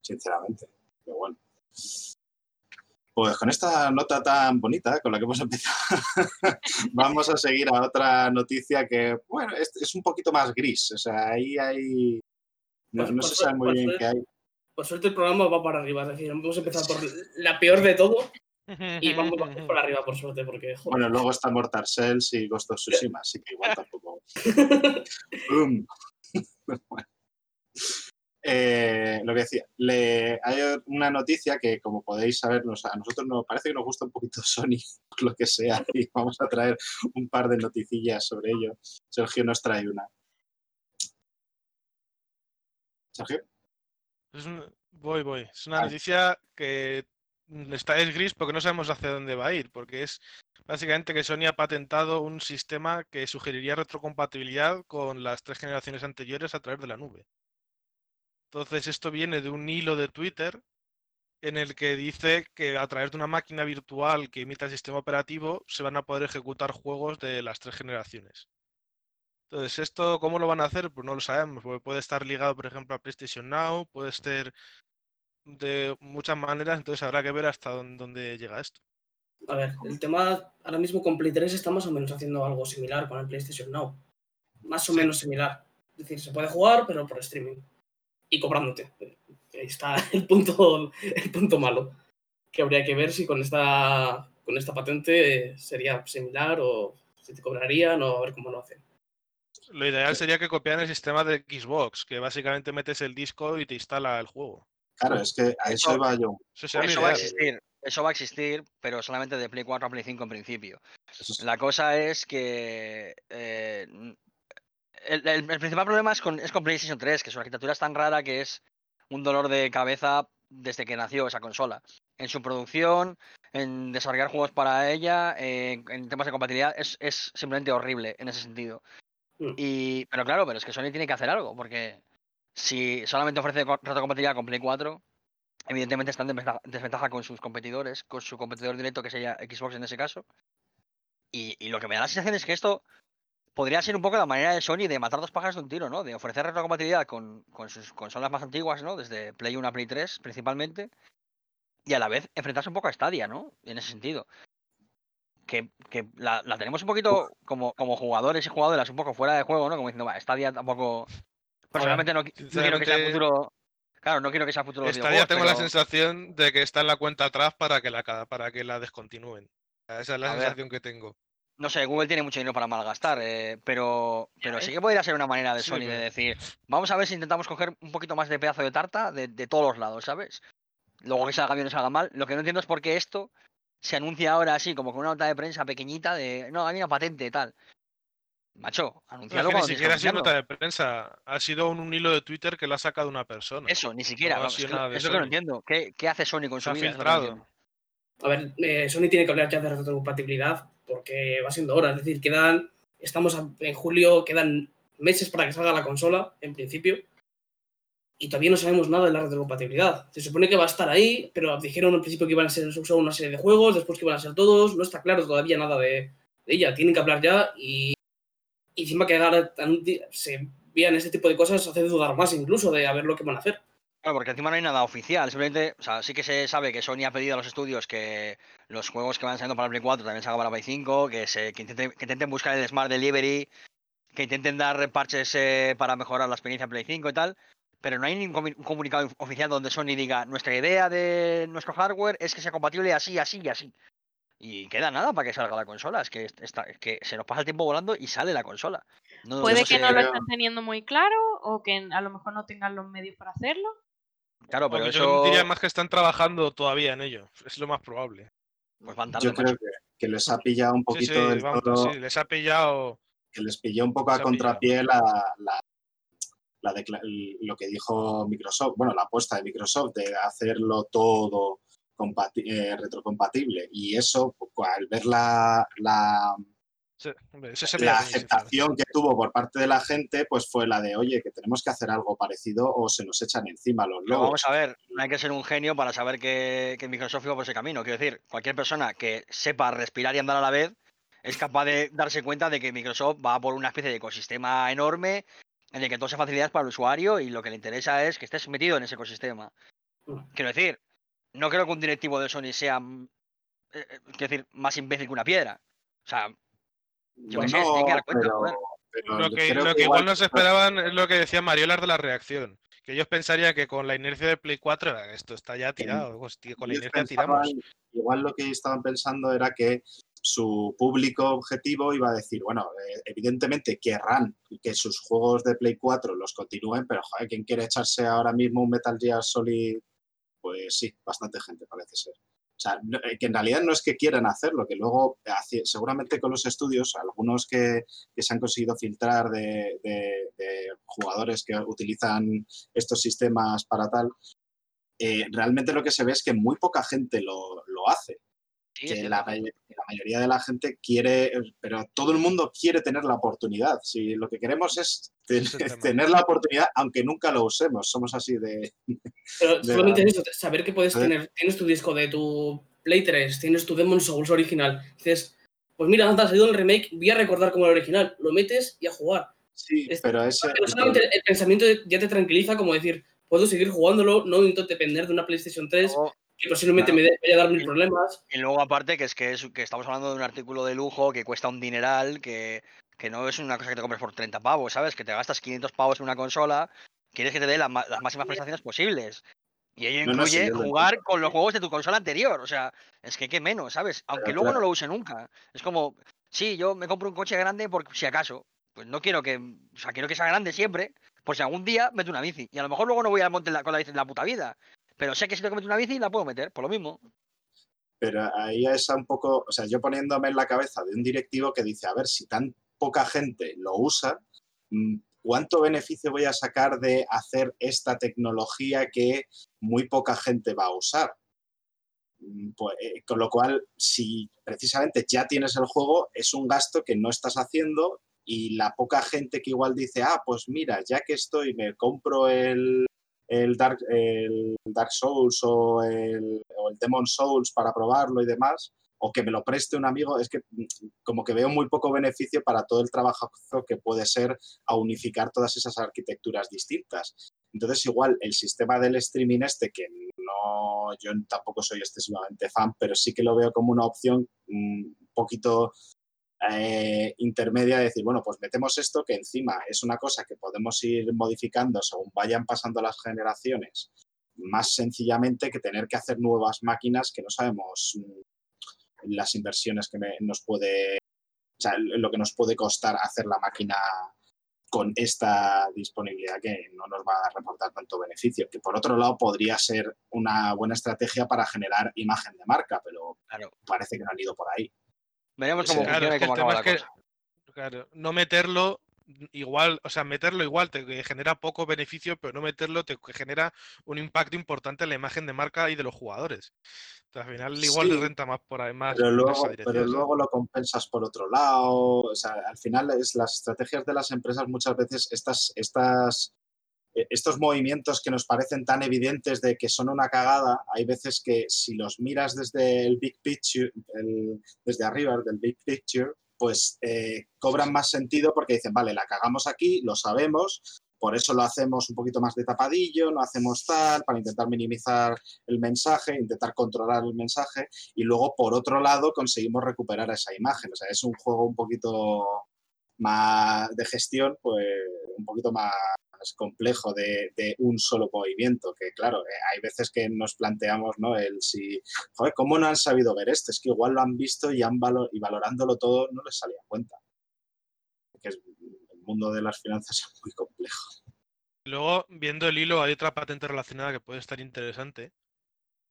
[0.00, 0.66] sinceramente.
[1.04, 1.36] Pero bueno.
[3.14, 6.02] Pues con esta nota tan bonita con la que hemos empezado,
[6.92, 10.90] vamos a seguir a otra noticia que, bueno, es, es un poquito más gris.
[10.92, 12.20] O sea, ahí hay.
[12.92, 14.24] No, por se sabe muy bien qué hay.
[14.74, 16.96] Por suerte el programa va para arriba, es decir, hemos empezado por
[17.36, 18.32] la peor de todo
[19.00, 19.34] y vamos
[19.66, 23.20] por arriba, por suerte, porque joder, Bueno, luego está Mortal Cells y Ghost of Tsushima,
[23.20, 24.22] así que igual tampoco.
[28.46, 33.26] Eh, lo que decía, le, hay una noticia que, como podéis saber, nos- a nosotros
[33.26, 34.76] nos parece que nos gusta un poquito Sony,
[35.08, 36.76] por lo que sea, y vamos a traer
[37.14, 38.76] un par de noticillas sobre ello.
[39.08, 40.06] Sergio nos trae una.
[43.12, 43.44] Sergio.
[44.90, 45.42] Voy, voy.
[45.52, 47.06] Es una noticia que
[47.72, 50.20] está es gris porque no sabemos hacia dónde va a ir, porque es
[50.66, 56.54] básicamente que Sony ha patentado un sistema que sugeriría retrocompatibilidad con las tres generaciones anteriores
[56.54, 57.26] a través de la nube.
[58.54, 60.62] Entonces, esto viene de un hilo de Twitter
[61.42, 64.98] en el que dice que a través de una máquina virtual que imita el sistema
[64.98, 68.48] operativo se van a poder ejecutar juegos de las tres generaciones.
[69.50, 70.92] Entonces, ¿esto cómo lo van a hacer?
[70.92, 74.52] Pues no lo sabemos, porque puede estar ligado, por ejemplo, a PlayStation Now, puede ser
[75.44, 78.80] de muchas maneras, entonces habrá que ver hasta dónde, llega esto.
[79.48, 82.64] a ver, el tema ahora mismo con Play 3 está más o menos haciendo algo
[82.64, 83.96] similar con el PlayStation Now.
[84.62, 84.98] Más o Sí.
[85.00, 85.66] menos similar.
[85.96, 87.60] Es decir, se puede jugar, pero por streaming.
[88.34, 88.92] Y cobrándote.
[89.54, 91.92] Ahí está el punto, el punto malo.
[92.50, 97.42] Que habría que ver si con esta, con esta patente sería similar o si te
[97.42, 98.82] cobrarían o a ver cómo lo hacen.
[99.70, 103.66] Lo ideal sería que copiaran el sistema de Xbox, que básicamente metes el disco y
[103.66, 104.66] te instala el juego.
[104.96, 106.36] Claro, es que a eso Eso- iba yo.
[106.54, 107.60] Eso Eso va a existir.
[107.82, 110.80] Eso va a existir, pero solamente de Play 4 a Play 5 en principio.
[111.42, 113.86] La cosa es que eh,
[115.06, 117.78] el, el- el principal problema es con, es con PlayStation 3, que su arquitectura es
[117.78, 118.62] tan rara que es
[119.10, 121.82] un dolor de cabeza desde que nació esa consola.
[122.18, 123.18] En su producción,
[123.52, 128.28] en desarrollar juegos para ella, eh, en temas de compatibilidad, es, es simplemente horrible en
[128.28, 128.82] ese sentido.
[129.38, 129.54] Mm.
[129.56, 132.00] Y, pero claro, pero es que Sony tiene que hacer algo, porque
[132.54, 135.02] si solamente ofrece co- retrocompatibilidad con Play 4,
[135.66, 139.74] evidentemente está en desventaja, desventaja con sus competidores, con su competidor directo que sería Xbox
[139.74, 140.24] en ese caso.
[141.32, 142.84] Y, y lo que me da la sensación es que esto
[143.54, 145.88] podría ser un poco la manera de Sony de matar dos pájaros de un tiro,
[145.88, 146.02] ¿no?
[146.04, 148.96] De ofrecer retrocompatibilidad con, con sus consolas más antiguas, ¿no?
[148.96, 150.90] Desde Play 1 a Play 3 principalmente.
[151.86, 153.52] Y a la vez enfrentarse un poco a Stadia, ¿no?
[153.62, 154.26] En ese sentido.
[155.46, 159.34] Que, que la, la tenemos un poquito como, como jugadores y jugadoras un poco fuera
[159.34, 159.76] de juego, ¿no?
[159.76, 161.06] Como diciendo, va, Stadia tampoco.
[161.70, 163.52] Personalmente no, qui- no quiero que sea el futuro.
[164.00, 166.96] Claro, no quiero que sea futuro videojuegos, tengo la sensación de que está en la
[166.96, 169.48] cuenta atrás para que la, para que la descontinúen.
[169.88, 170.42] Esa es la A ver.
[170.42, 171.16] sensación que tengo.
[171.56, 175.14] No sé, Google tiene mucho dinero para malgastar, eh, pero, pero sí que podría ser
[175.14, 176.36] una manera de Sí, Sony de decir,
[176.66, 179.46] vamos a ver si intentamos coger un poquito más de pedazo de tarta de, de
[179.46, 180.42] todos los lados, ¿sabes?
[181.02, 182.10] Luego que salga bien o salga mal.
[182.12, 183.30] Lo que no entiendo es por qué esto
[183.80, 186.88] se anuncia ahora así, como con una nota de prensa pequeñita de, no, hay una
[186.88, 187.54] patente tal.
[188.56, 191.80] Macho, No, es anunciarlo que ni siquiera ha sido nota de prensa, ha sido un,
[191.80, 193.68] un hilo de Twitter que lo ha sacado una persona.
[193.68, 194.36] Eso, ni siquiera.
[194.36, 195.62] ha vamos, sido es que- no entiendo.
[195.66, 197.46] ¿Qué, qué hace Sony con Se su ha vida?
[198.22, 201.90] A ver, eh, Sony tiene que hablar ya de retrocompatibilidad porque va siendo hora.
[201.90, 202.70] Es decir, quedan.
[202.98, 206.96] Estamos en julio, quedan meses para que salga la consola, en principio.
[208.18, 210.10] Y todavía no sabemos nada de la retrocompatibilidad.
[210.12, 212.72] Se supone que va a estar ahí, pero dijeron al principio que iban a ser
[212.72, 214.76] solo una serie de juegos, después que iban a ser todos.
[214.76, 216.12] No está claro todavía nada de,
[216.46, 216.74] ella.
[216.74, 217.94] Tienen que hablar ya y.
[218.76, 219.20] Encima que
[220.10, 223.22] se vean este tipo de cosas hace dudar más incluso de a ver lo que
[223.22, 223.60] van a hacer.
[224.04, 225.30] Claro, porque encima no hay nada oficial.
[225.30, 228.36] Simplemente, o sea, sí que se sabe que Sony ha pedido a los estudios que
[228.68, 231.26] los juegos que van saliendo para el Play 4 también salgan para Play 5, que,
[231.26, 233.48] se, que, intenten, que intenten buscar el Smart Delivery,
[234.14, 237.34] que intenten dar parches eh, para mejorar la experiencia en Play 5 y tal.
[237.80, 241.72] Pero no hay ningún comu- un comunicado oficial donde Sony diga nuestra idea de nuestro
[241.72, 243.72] hardware es que sea compatible así, así y así.
[244.38, 246.02] Y queda nada para que salga la consola.
[246.02, 248.84] Es que, está, es que se nos pasa el tiempo volando y sale la consola.
[249.24, 252.10] No- Puede no que sé, no lo estén teniendo muy claro o que a lo
[252.10, 253.68] mejor no tengan los medios para hacerlo.
[254.48, 255.24] Claro, pero yo eso.
[255.24, 257.28] diría más que están trabajando todavía en ello.
[257.44, 258.30] Es lo más probable.
[258.78, 259.66] Pues van tarde, Yo creo que,
[259.98, 263.00] que les ha pillado un poquito sí, del vamos, todo, sí, les ha pillado.
[263.32, 265.00] que les pilló un poco a contrapié la,
[265.38, 265.60] la-
[267.40, 271.60] lo que dijo Microsoft, bueno, la apuesta de Microsoft de hacerlo todo
[271.96, 273.68] compati- eh, retrocompatible.
[273.70, 276.34] Y eso, pues, al ver la, la,
[277.04, 280.66] Sí, hombre, eso sería la aceptación que tuvo por parte de la gente pues fue
[280.66, 284.02] la de, oye, que tenemos que hacer algo parecido o se nos echan encima los
[284.06, 284.26] logos.
[284.28, 287.34] vamos a ver, no hay que ser un genio para saber que, que Microsoft iba
[287.34, 287.82] por ese camino.
[287.82, 290.72] Quiero decir, cualquier persona que sepa respirar y andar a la vez
[291.22, 295.26] es capaz de darse cuenta de que Microsoft va por una especie de ecosistema enorme
[295.72, 298.18] en el que todo sea facilidades para el usuario y lo que le interesa es
[298.18, 299.52] que estés metido en ese ecosistema.
[300.34, 300.80] Quiero decir,
[301.34, 303.08] no creo que un directivo de Sony sea mm,
[303.74, 305.60] eh, eh, quiero decir, más imbécil que una piedra.
[306.04, 306.28] O sea,
[307.16, 308.54] yo qué sé, se tiene que dar cuenta, pero, joder.
[308.90, 311.80] pero Lo que, lo que igual no se pues, esperaban es lo que decía Mariolas
[311.80, 312.58] de la reacción.
[312.84, 316.20] Que ellos pensarían que con la inercia de Play 4 era, esto está ya tirado.
[316.20, 317.64] hostia, con la ellos inercia pensaban- tiramos.
[317.92, 319.82] Igual lo que estaban pensando era que
[320.20, 325.76] su público objetivo iba a decir, bueno, eh, evidentemente querrán que sus juegos de Play
[325.76, 329.78] 4 los continúen, pero joder, ¿quién quiere echarse ahora mismo un Metal Gear Solid?
[330.40, 332.14] Pues sí, bastante gente parece ser.
[332.56, 335.18] O sea, eh, que en realidad no es que quieran hacerlo, que luego
[335.64, 337.82] seguramente con los estudios, algunos que,
[338.16, 339.80] se han conseguido filtrar de
[340.86, 344.08] jugadores que utilizan estos sistemas para tal,
[344.98, 348.18] eh, realmente lo que se ve es que muy poca gente lo, lo hace.
[348.74, 352.50] Sí, que la, may- que la mayoría de la gente quiere, pero todo el mundo
[352.58, 353.78] quiere tener la oportunidad.
[353.82, 355.12] Si lo que queremos es
[355.80, 357.88] tener la oportunidad, aunque nunca lo usemos.
[357.88, 358.72] Somos así de.
[359.38, 361.00] Pero De solamente eso, saber que puedes ¿Eh?
[361.00, 365.36] tener, tienes tu disco de tu Play 3, tienes tu Demon Souls original, dices,
[365.76, 368.76] pues mira, anda, ha salido el remake, voy a recordar como el original, lo metes
[368.80, 369.28] y a jugar.
[369.54, 370.48] Sí, Es- pero ese.
[370.52, 375.06] Pero solamente el pensamiento ya te tranquiliza como decir, puedo seguir jugándolo, no necesito depender
[375.06, 376.12] de una PlayStation 3, Luego-
[376.44, 377.08] que posiblemente Claro.
[377.10, 378.24] me vaya a dar mil Y- problemas.
[378.30, 381.12] Y luego aparte que es que, es que estamos hablando de un artículo de lujo
[381.12, 382.62] que cuesta un dineral, que,
[382.98, 384.94] que no es una cosa que te compres por 30 pavos, ¿sabes?
[384.94, 386.70] Que te gastas 500 pavos en una consola,
[387.12, 389.24] quieres que te dé la las máximas prestaciones posibles.
[389.76, 392.40] Y ello No, no, sí, incluye jugar con los juegos de tu consola anterior.
[392.40, 394.04] O sea, es que qué menos, ¿sabes?
[394.06, 394.60] Aunque luego claro.
[394.60, 395.28] no lo use nunca.
[395.52, 395.96] Es como,
[396.30, 398.46] sí, yo me compro un coche grande por si acaso.
[398.72, 400.92] Pues no quiero que, o sea, quiero que sea grande siempre,
[401.24, 402.48] por si algún día meto una bici.
[402.52, 404.22] Y a lo mejor luego no voy al monte con la bici en la puta
[404.24, 404.56] vida.
[404.96, 407.00] Pero sé que si tengo que meter una bici, la puedo meter, por lo mismo.
[407.98, 409.44] Pero ahí es un poco.
[409.48, 412.26] O sea, yo poniéndome en la cabeza de un directivo que dice, a ver, si
[412.26, 414.18] tan poca gente lo usa,
[414.70, 419.24] mm, ¿cuánto beneficio voy a sacar de hacer esta tecnología que
[419.60, 421.12] muy poca gente va a usar?
[422.20, 426.82] Mm, Pues, eh, con lo cual, si precisamente ya tienes el juego, es un gasto
[426.84, 431.00] que no estás haciendo y la poca gente que igual dice, ah, pues mira, ya
[431.06, 432.86] que estoy, me compro el,
[433.28, 438.72] el, Dark, el Dark Souls o el, o el Demon Souls para probarlo y demás,
[438.98, 440.64] o que me lo preste un amigo, es que mm,
[441.02, 443.30] como que veo muy poco beneficio para todo el trabajo
[443.66, 447.14] que puede ser a unificar todas esas arquitecturas distintas.
[447.52, 452.94] Entonces, igual el sistema del streaming este, que no, yo tampoco soy excesivamente fan, pero
[452.94, 455.72] sí que lo veo como una opción mm, un poquito
[456.50, 460.82] eh, intermedia de decir, bueno, pues metemos esto que encima es una cosa que podemos
[460.84, 463.90] ir modificando según vayan pasando las generaciones,
[464.36, 469.98] más sencillamente que tener que hacer nuevas máquinas que no sabemos mm, las inversiones que
[469.98, 473.76] me- nos puede, o sea, lo que nos puede costar hacer la máquina
[474.70, 479.16] con esta disponibilidad que no nos va a reportar tanto beneficio, que por otro lado
[479.16, 483.52] podría ser una buena estrategia para generar imagen de marca, pero Claro.
[483.64, 484.68] parece que no han ido por ahí.
[485.36, 486.86] Veremos Sí, cómo Claro, funciona es y que cómo el tema acaba la es que
[486.86, 487.04] cosa.
[487.52, 488.80] Claro, no meterlo
[489.32, 493.52] igual, o sea, meterlo igual te genera poco beneficio, pero no meterlo te genera
[493.84, 496.52] un impacto importante en la imagen de marca y de los jugadores.
[497.06, 500.16] Entonces, al final igual Sí, le renta más por ahí más pero luego, pero luego
[500.16, 501.70] lo compensas por otro lado.
[501.70, 506.34] O sea, al final es las estrategias de las empresas muchas veces estas, estas,
[506.94, 511.46] estos movimientos que nos parecen tan evidentes de que son una cagada, hay veces que
[511.48, 513.70] si los miras desde el big picture,
[514.64, 519.46] desde arriba del big picture, pues eh, cobran más sentido porque dicen, vale, la cagamos
[519.46, 520.62] aquí, lo sabemos,
[520.98, 525.16] por eso lo hacemos un poquito más de tapadillo, no hacemos tal, para intentar minimizar
[525.46, 530.72] el mensaje, intentar controlar el mensaje y luego por otro lado conseguimos recuperar esa imagen.
[530.72, 532.24] O sea, es un juego un poquito
[532.98, 534.64] más de gestión, pues
[535.18, 535.72] un poquito más
[536.32, 541.16] complejo de, un solo movimiento, que claro, eh, hay veces que nos planteamos, ¿no?
[541.16, 541.82] El si,
[542.14, 543.50] joder, ¿cómo no han sabido ver esto?
[543.50, 546.56] Es que igual lo han visto y, han valo- y valorándolo todo no les salía
[546.66, 546.96] cuenta.
[548.22, 548.42] Que el
[549.02, 551.04] mundo de las finanzas es muy complejo.
[551.66, 555.12] Luego, viendo el hilo, hay otra patente relacionada que puede estar interesante,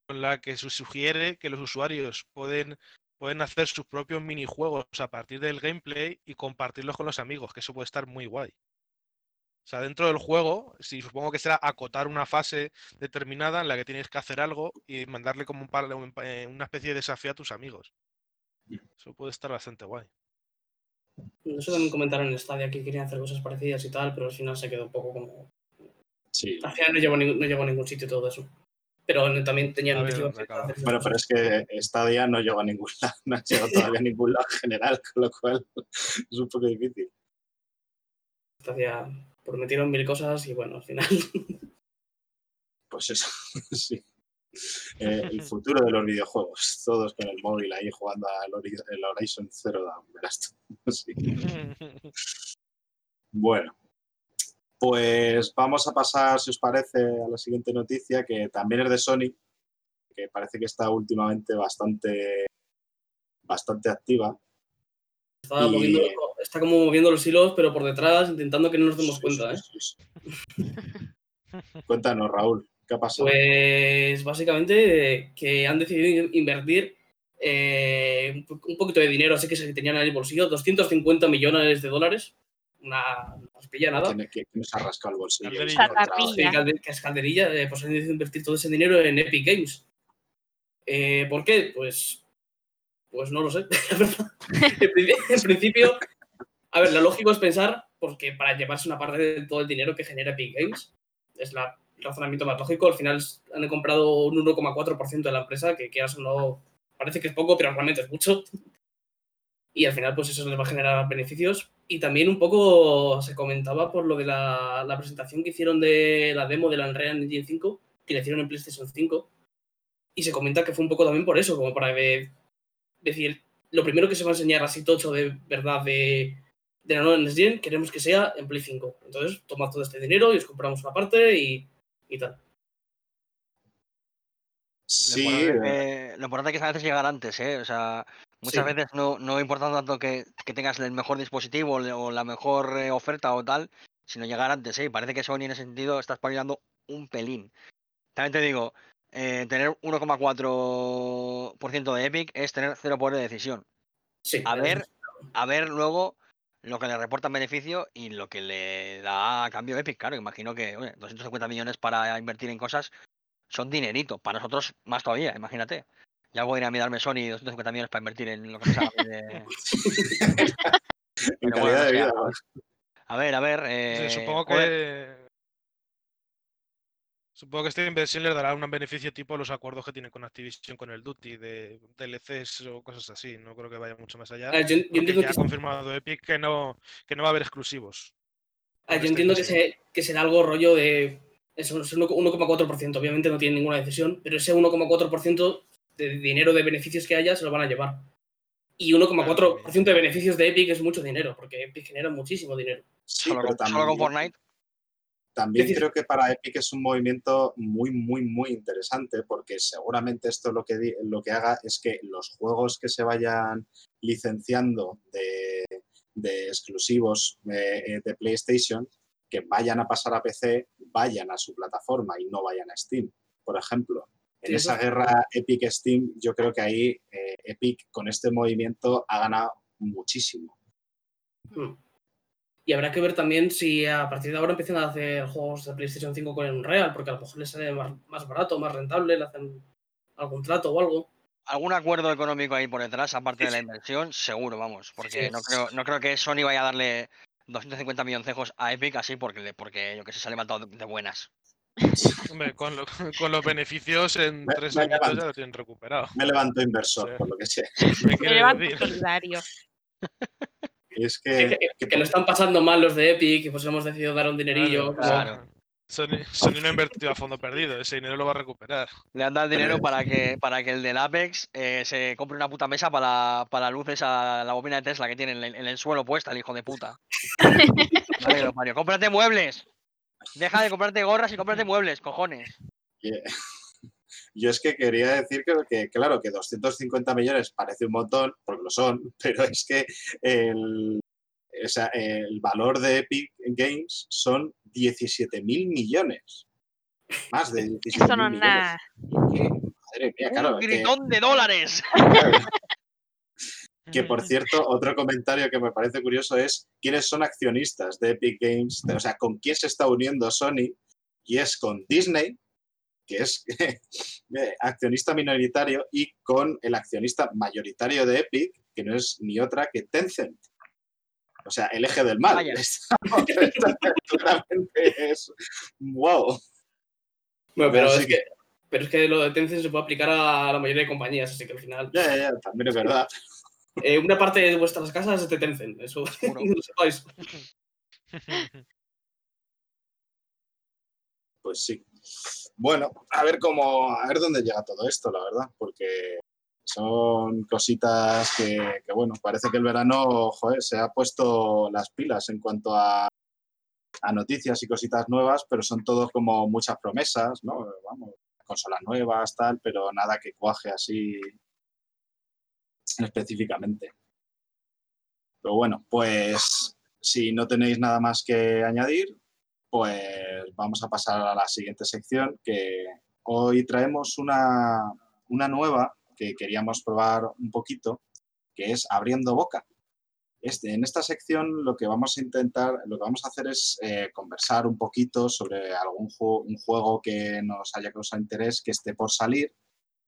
[0.08, 2.78] con la que se sugiere que los usuarios pueden,
[3.18, 7.62] pueden hacer sus propios minijuegos a partir del gameplay y compartirlos con los amigos, que
[7.62, 8.54] eso puede estar muy guay.
[9.64, 13.78] O sea, dentro del juego, si supongo que será acotar una fase determinada en la
[13.78, 15.86] que tienes que hacer algo y mandarle como un par,
[16.24, 17.94] eh, una especie de desafío a tus amigos.
[18.70, 20.06] Eso puede estar bastante guay.
[21.46, 24.58] Eso también comentaron en Stadia que querían hacer cosas parecidas y tal, pero al final
[24.58, 25.52] se quedó un poco como.
[26.32, 26.60] Sí.
[26.64, 28.50] Al final no llegó, a ningún- no llegó a ningún sitio todo eso.
[29.06, 32.90] Pero no- también tenían ver, esas Bueno, pero es que Stadia no llegó a ningún
[33.02, 35.66] lado, no ha llegado todavía a ningún lado en general, con lo cual
[36.32, 37.10] es un poco difícil.
[38.62, 39.08] Stadia
[39.44, 41.08] prometieron mil cosas y bueno, al final.
[42.90, 43.28] Pues eso,
[43.72, 44.06] sí.
[45.00, 49.84] Eh, el futuro de los videojuegos, todos con el móvil ahí jugando al Horizon Zero
[49.84, 50.56] Dawn, verás.
[50.92, 51.12] Sí.
[53.32, 53.76] Bueno,
[54.78, 58.98] pues vamos a pasar, si os parece, a la siguiente noticia, que también es de
[59.00, 59.34] Sony,
[60.16, 62.46] que parece que está últimamente bastante,
[63.42, 64.38] bastante activa.
[65.44, 66.02] Está, Y- moviendo,
[66.42, 69.52] está como moviendo los hilos, pero por detrás, intentando que no nos demos Sí, cuenta.
[69.54, 69.58] ¿eh?
[69.58, 69.96] sí, sí,
[70.58, 70.72] sí.
[71.86, 73.30] Cuéntanos, Raúl, ¿qué ha pasado?
[73.30, 76.96] Pues básicamente que han decidido invertir
[77.40, 81.28] eh, un po- un poquito de dinero, así que se tenían en el bolsillo, 250
[81.28, 82.36] millones de dólares.
[82.82, 84.14] Una no os pilla nada.
[84.16, 85.50] ¿Quién, quién nos ha rascado el bolsillo?
[85.52, 86.66] Calderilla.
[86.82, 89.86] Que es calderilla, eh, pues han decidido invertir todo ese dinero en Epic Games.
[90.86, 91.72] Eh, ¿Por qué?
[91.76, 92.23] Pues,
[93.14, 93.60] pues no lo sé.
[95.30, 95.98] en, principio,
[96.72, 99.96] a ver, lo lógico es pensar, porque para llevarse una parte de todo el dinero
[99.96, 100.92] que genera Epic Games,
[101.38, 102.88] es la- el razonamiento más lógico.
[102.88, 103.22] Al final
[103.54, 106.64] han comprado un 1,4% de la empresa, que quieras o no,
[106.98, 108.44] parece que es poco, pero realmente es mucho.
[109.76, 111.72] Y al final, pues eso les va a generar beneficios.
[111.88, 116.48] Y también un poco se comentaba por lo de la, presentación que hicieron de la
[116.48, 119.30] demo de la Unreal Engine 5, que le hicieron en PlayStation 5.
[120.16, 122.32] Y se comenta que fue un poco también por eso, como para de-
[123.04, 126.38] decir, lo primero que se va a enseñar así tocho de verdad de,
[126.84, 128.98] de la nueva Next Gen, queremos que sea en Play 5.
[129.06, 131.68] Entonces, tomad todo este dinero y os compramos una parte y,
[132.10, 132.38] y tal.
[134.86, 137.58] Sí, Lo importante, eh, que, lo importante que es a veces llegar antes, ¿eh?
[137.58, 138.06] O sea,
[138.42, 138.74] muchas Sí.
[138.74, 142.92] veces no, no importa tanto que, que tengas el mejor dispositivo o la mejor eh,
[142.92, 143.70] oferta o tal,
[144.06, 144.86] sino llegar antes, ¿eh?
[144.86, 147.52] Y parece que Sony en ese sentido está espabilando un pelín.
[148.14, 148.74] También te digo,
[149.14, 153.64] eh, tener 1,4% de Epic es tener cero poder de decisión.
[154.24, 154.88] Sí, A ver,
[155.34, 156.18] a ver luego
[156.64, 159.98] lo que le reporta en beneficio y lo que le da a cambio Epic.
[159.98, 162.92] Claro, imagino que oye, 250 millones para invertir en cosas
[163.50, 164.18] son dinerito.
[164.18, 165.86] Para nosotros más todavía, imagínate.
[166.32, 168.74] Ya voy a ir a mirarme Sony 250 millones para invertir en lo que me
[168.74, 169.22] salga a mí de-
[171.42, 172.12] en calidad bueno, de sea, vida.
[173.08, 173.60] A ver, a ver.
[173.60, 175.23] Sí, eh, supongo joder, que.
[177.36, 180.78] Supongo que esta inversión les dará un beneficio tipo los acuerdos que tienen con Activision
[180.78, 183.38] con el Duty de DLCs o cosas así.
[183.40, 184.50] No creo que vaya mucho más allá.
[184.50, 187.30] a ver, yo, yo entiendo ya que ha confirmado Epic que no, que no va
[187.30, 188.14] a haber exclusivos.
[188.86, 191.20] Ah, yo esta entiendo que, se- que será algo rollo de.
[191.56, 192.98] Eso es 1,4%.
[192.98, 195.64] Obviamente no tiene ninguna decisión, pero ese 1,4%
[195.98, 198.00] de dinero de beneficios que haya se lo van a llevar.
[198.78, 202.84] Y 1,4% de beneficios de Epic es mucho dinero, porque Epic genera muchísimo dinero.
[203.06, 204.40] Sí, solo, pero con, solo con también- Fortnite.
[205.34, 210.52] También creo que para Epic es un movimiento muy, muy, muy interesante porque seguramente esto
[210.52, 213.66] lo que, di- lo que haga es que los juegos que se vayan
[214.02, 215.66] licenciando de,
[216.14, 218.88] de exclusivos eh, de PlayStation,
[219.30, 223.12] que vayan a pasar a PC, vayan a su plataforma y no vayan a Steam,
[223.44, 224.08] por ejemplo.
[224.42, 229.20] En esa es- guerra Epic-Steam, yo creo que ahí eh, Epic con este movimiento ha
[229.22, 230.58] ganado muchísimo.
[231.50, 231.74] Hmm.
[232.66, 235.74] Y habrá que ver también si a partir de ahora empiezan a hacer juegos de
[235.74, 238.74] PlayStation 5 con el Unreal, porque a lo mejor les sale más, más barato, más
[238.74, 239.62] rentable, le hacen
[240.16, 241.10] algún trato o algo.
[241.46, 244.94] Algún acuerdo económico ahí por detrás, aparte Sí, de la inversión, seguro, vamos.
[244.96, 245.30] Porque sí.
[245.32, 247.10] no creo, no creo que Sony vaya a darle
[247.48, 251.32] 250 milloncejos a Epic así porque, porque yo que sé, se ha levantado de, buenas.
[252.32, 252.86] Hombre, con, lo-
[253.20, 256.08] con los beneficios en Me- tres me añitos ya lo tienen recuperado.
[256.16, 257.16] Me levanto inversor, Sí.
[257.18, 257.68] por lo que sé.
[258.06, 258.78] Me Me levanto decir.
[258.78, 259.40] solidario.
[260.96, 263.84] Es Que, que, que- que lo están pasando mal los de Epic y pues hemos
[263.84, 264.96] decidido dar un dinerillo.
[264.96, 265.54] Claro, como- Claro.
[265.86, 268.88] Sony, Sony no ha invertido a fondo perdido, ese dinero lo va a recuperar.
[269.14, 272.36] Le han dado el dinero para que, para que el del Apex eh, se compre
[272.36, 275.56] una puta mesa para, para luces a la bobina de Tesla que tiene en el,
[275.56, 276.96] en el suelo puesta, el hijo de puta.
[278.44, 278.74] Lo parió.
[278.74, 279.66] ¡Cómprate muebles!
[280.36, 282.58] Deja de comprarte gorras y cómprate muebles, cojones.
[283.00, 283.22] que-
[284.34, 288.64] yo es que quería decir que, que, claro, que 250 millones parece un montón, porque
[288.64, 289.86] lo son, pero es que
[290.22, 291.00] el,
[291.64, 296.46] o sea, el valor de Epic Games son 17 mil millones.
[297.32, 298.40] Más de 17 Eso no millones.
[298.40, 298.80] nada.
[299.34, 300.56] Que, Madre mía, claro.
[300.56, 301.84] ¡Un que- gritón de dólares!
[303.92, 308.38] Que por cierto, otro comentario que me parece curioso es quiénes son accionistas de Epic
[308.40, 310.72] Games, o sea, con quién se está uniendo Sony,
[311.26, 312.38] y es con Disney,
[313.06, 319.18] que es eh, accionista minoritario, y con el accionista mayoritario de Epic, que no es
[319.22, 320.38] ni otra que Tencent.
[321.46, 322.46] O sea, el eje del mal.
[324.76, 325.32] Es.
[325.80, 326.40] ¡Wow!
[327.56, 328.24] Bueno, pero Así es que,
[328.70, 331.46] pero es que lo de Tencent se puede aplicar a la mayoría de compañías, así
[331.46, 331.92] que al final.
[331.94, 333.08] Ya, ya, ya, también es verdad.
[333.84, 336.42] eh, una parte de vuestras casas es de Tencent, eso Seguro.
[336.46, 337.04] lo sepáis.
[341.42, 341.86] Pues sí.
[342.56, 346.20] Bueno, a ver cómo, a ver dónde llega todo esto, la verdad, porque
[346.64, 352.40] son cositas que, bueno, parece que el verano, joder, se ha puesto las pilas en
[352.40, 353.08] cuanto a,
[354.02, 357.66] a noticias y cositas nuevas, pero son todo como muchas promesas, ¿no?
[357.90, 358.12] Vamos,
[358.46, 361.20] consolas nuevas, tal, pero nada que cuaje así
[362.98, 363.92] específicamente.
[365.42, 369.18] Pero bueno, pues si no tenéis nada más que añadir,
[369.74, 372.86] pues vamos a pasar a la siguiente sección, que
[373.24, 374.84] hoy traemos una,
[375.30, 378.04] una nueva que queríamos probar un poquito,
[378.54, 379.66] que es abriendo boca.
[380.40, 383.80] Este, en esta sección lo que vamos a intentar, lo que vamos a hacer es
[383.82, 388.94] eh, conversar un poquito sobre algún un juego que nos haya causado interés, que esté
[388.94, 389.56] por salir,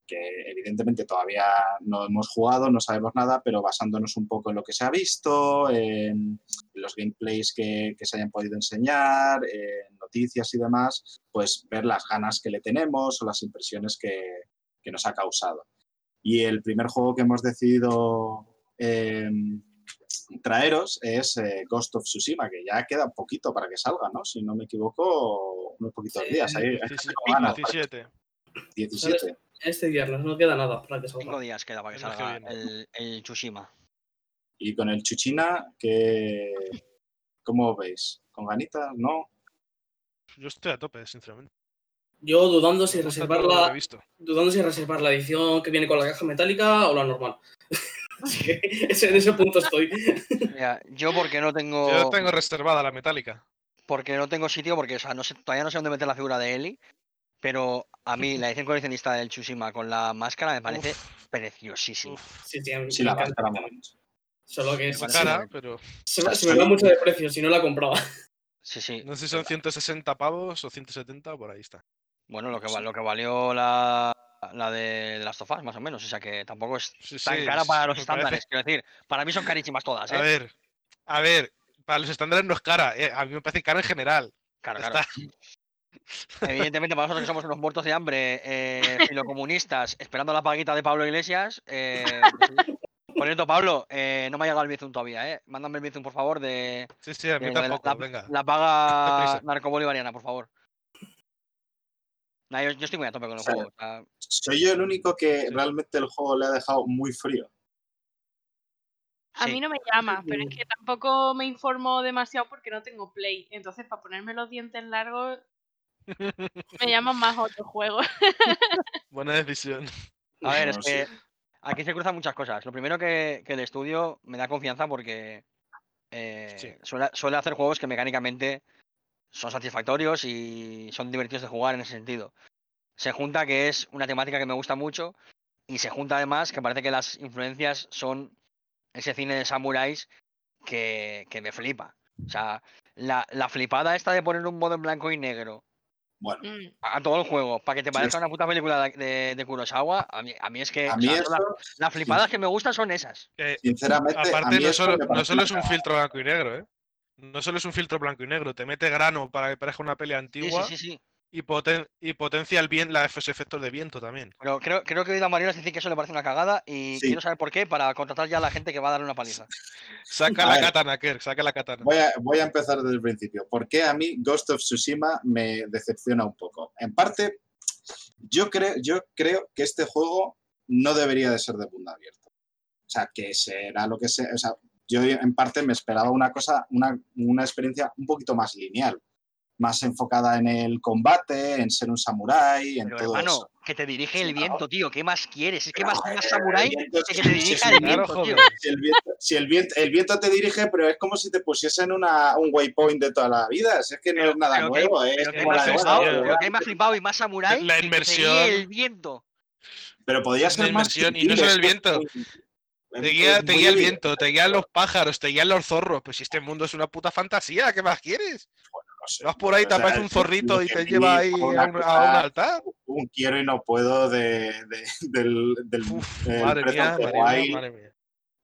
[0.07, 1.45] que evidentemente todavía
[1.81, 4.89] no hemos jugado, no sabemos nada, pero basándonos un poco en lo que se ha
[4.89, 6.39] visto, en
[6.73, 12.05] los gameplays que, que se hayan podido enseñar, en noticias y demás, pues ver las
[12.09, 14.15] ganas que le tenemos o las impresiones que,
[14.81, 15.65] que nos ha causado.
[16.21, 19.29] Y el primer juego que hemos decidido eh,
[20.41, 24.23] traeros es eh, Ghost of Tsushima, que ya queda poquito para que salga, ¿no?
[24.25, 26.55] Si no me equivoco, unos poquitos días.
[26.55, 27.13] Ahí, 17.
[27.27, 27.55] ganas,
[28.75, 29.37] 17.
[29.61, 29.69] 17.
[29.69, 31.39] Este viernes no queda nada para que Cinco salga.
[31.39, 33.69] días queda para que salga el, el Tsushima.
[34.57, 36.53] Y con el Chuchina, que
[37.43, 38.21] ¿cómo veis?
[38.31, 38.89] ¿Con ganitas?
[38.95, 39.29] ¿No?
[40.37, 41.51] Yo estoy a tope, sinceramente.
[42.21, 44.01] Yo dudando si reservarla, visto.
[44.17, 47.37] dudando si reservar la edición que viene con la caja metálica o la normal.
[48.23, 49.89] Así que ese- en ese punto estoy.
[50.53, 53.45] Mira, yo porque no tengo, Yo tengo reservada la metálica.
[53.85, 56.15] porque no tengo sitio, porque o sea, no sé, todavía no sé dónde meter la
[56.15, 56.79] figura de Eli,
[57.45, 62.15] pero a mí la edición coleccionista del Tsushima con la máscara me parece Uf, preciosísima.
[62.15, 62.43] uf.
[62.43, 63.91] Sí, sí, Sí, me la máscara mucho.
[64.43, 64.99] Solo que Es
[65.51, 68.01] pero se, me- se me va mucho de precio si no la compraba.
[68.63, 69.03] Sí, sí.
[69.05, 71.85] no sé si son 160 pavos o 170, por ahí está.
[72.27, 74.11] Bueno, lo que, lo que valió la,
[74.53, 76.03] la de Last of Us, más o menos.
[76.03, 78.39] O sea que tampoco es Sí, tan sí, cara para los me estándares.
[78.39, 80.21] parece- Quiero decir, para mí son carísimas todas, A ¿eh?
[80.23, 80.51] ver,
[81.05, 81.53] a ver,
[81.85, 84.33] para los estándares no es cara, eh, a mí me parece cara en general.
[84.61, 85.05] Claro, claro.
[86.41, 90.83] Evidentemente, para nosotros que somos unos muertos de hambre, eh, filocomunistas, esperando la paguita de
[90.83, 91.61] Pablo Iglesias.
[91.65, 92.21] Eh,
[93.15, 95.41] por cierto, Pablo, eh, no me ha llegado el Bizum todavía, ¿eh?
[95.45, 97.95] Mándame el Bizum, por favor, de, Sí, sí, a mí de de la- tampoco, la,
[97.95, 98.25] venga.
[98.29, 100.49] la paga narcobolivariana, por favor.
[102.49, 103.69] Nah, yo, yo estoy muy a tope con el O sea, juego.
[103.69, 105.49] o sea, Soy yo el único que Sí.
[105.49, 107.49] realmente el juego le ha dejado muy frío.
[109.37, 109.51] A Sí.
[109.51, 113.47] mí no me llama, pero es que tampoco me informo demasiado porque no tengo Play.
[113.51, 115.39] Entonces, para ponerme los dientes largos,
[116.17, 118.05] me llaman más otros juegos.
[119.09, 119.85] Buena decisión.
[120.43, 121.07] A ver, es que
[121.61, 122.65] aquí se cruzan muchas cosas.
[122.65, 125.43] Lo primero que, que el estudio me da confianza porque
[126.11, 126.73] eh, Sí.
[126.83, 128.61] suele, suele hacer juegos que mecánicamente
[129.31, 132.33] son satisfactorios y son divertidos de jugar en ese sentido.
[132.95, 135.13] Se junta que es una temática que me gusta mucho
[135.67, 138.31] y se junta además que parece que las influencias son
[138.93, 140.07] ese cine de samuráis
[140.63, 141.95] que, que me flipa.
[142.25, 142.63] O sea,
[142.95, 145.64] la, la flipada esta de poner un modo en blanco y negro
[146.25, 146.73] Bueno, Mm.
[146.81, 150.23] a todo el juego para que te parezca una puta película de, de- Kurosawa, a
[150.23, 151.43] mí, a mí es que a o mí sea, son
[151.77, 153.31] las- flipadas que me gustan son esas.
[153.37, 156.57] Eh, sinceramente, a aparte, mí no solo, no solo es un filtro blanco y negro,
[156.57, 156.65] ¿eh?
[157.17, 159.95] No solo es un filtro blanco y negro, te mete grano para que parezca una
[159.95, 160.99] peli Sí, antigua sí, sí, sí.
[161.37, 164.33] Y, poten- y potencia el bien, la- los efectos de viento también.
[164.39, 166.63] Pero creo, creo que he oído a Mariolas decir que eso le parece una cagada
[166.65, 167.07] y Sí.
[167.07, 169.15] quiero saber por qué para contratar ya a la gente que va a darle una
[169.15, 169.45] paliza.
[170.05, 170.63] Saca A la ver.
[170.63, 171.83] katana, Kerr, saca la katana.
[171.83, 173.45] Voy a, voy a empezar desde el principio.
[173.49, 176.73] ¿Por qué a mí Ghost of Tsushima me decepciona un poco?
[176.79, 177.39] En parte,
[178.17, 182.29] yo creo, yo creo que este juego no debería de ser de mundo abierto.
[182.29, 184.27] O sea, que será lo que sea.
[184.33, 184.51] O sea,
[184.87, 188.97] yo en parte me esperaba una cosa, una, una experiencia un poquito más lineal,
[189.57, 193.49] más enfocada en el combate, en ser un samurái, en Pero todo hermano, eso.
[193.65, 194.91] que te dirige el viento, tío.
[194.91, 195.65] ¿Qué más quieres?
[195.67, 195.99] Es que más,
[196.29, 198.35] samurái el viento- que que te sí, dirija sí, el claro, viento, tío.
[198.35, 198.49] joder.
[198.59, 201.39] Si el, viento, si el viento- el viento te dirige, pero es como si te
[201.39, 203.81] pusiesen una, un waypoint de toda la vida.
[203.81, 205.65] Si es que no Pero- es nada pero nuevo, es que hay como más la
[205.65, 208.37] de flipado, pero que hay más flipado y más samurái La que te inmersión.
[208.37, 209.25] el viento.
[210.03, 211.99] Pero podría Es ser más y no solo es el viento.
[212.01, 212.11] es
[213.01, 215.47] Te es- guía, es te muy guía el viento, te guían los pájaros, te guían
[215.49, 216.01] los zorros.
[216.03, 218.47] Pues si este mundo es una puta fantasía, ¿qué más quieres?
[219.05, 221.31] No sé, Vas por ahí, o te sea, aparece un zorrito y te lleva ahí
[221.31, 222.63] a un, a cosa- un altar.
[222.87, 227.03] un quiero y no puedo de, de- del, del Uf, del madre mía, of the
[227.03, 227.53] madre mía, Wild.
[227.53, 227.91] madre mía.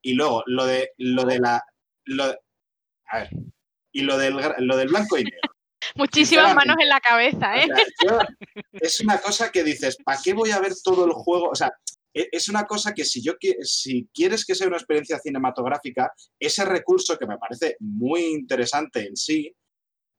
[0.03, 1.63] Y luego, lo de, lo de la.
[2.05, 2.25] Lo,
[3.07, 3.29] a ver.
[3.91, 5.39] Y lo del, lo del blanco y negro.
[5.95, 7.65] Muchísimas manos en la cabeza, O ¿eh?
[7.67, 8.19] sea, yo-
[8.73, 11.49] es una cosa que dices, ¿para qué voy a ver todo el juego?
[11.49, 11.71] O sea,
[12.13, 13.33] e- es una cosa que si yo
[13.63, 19.15] si quieres que sea una experiencia cinematográfica, ese recurso que me parece muy interesante en
[19.17, 19.51] sí,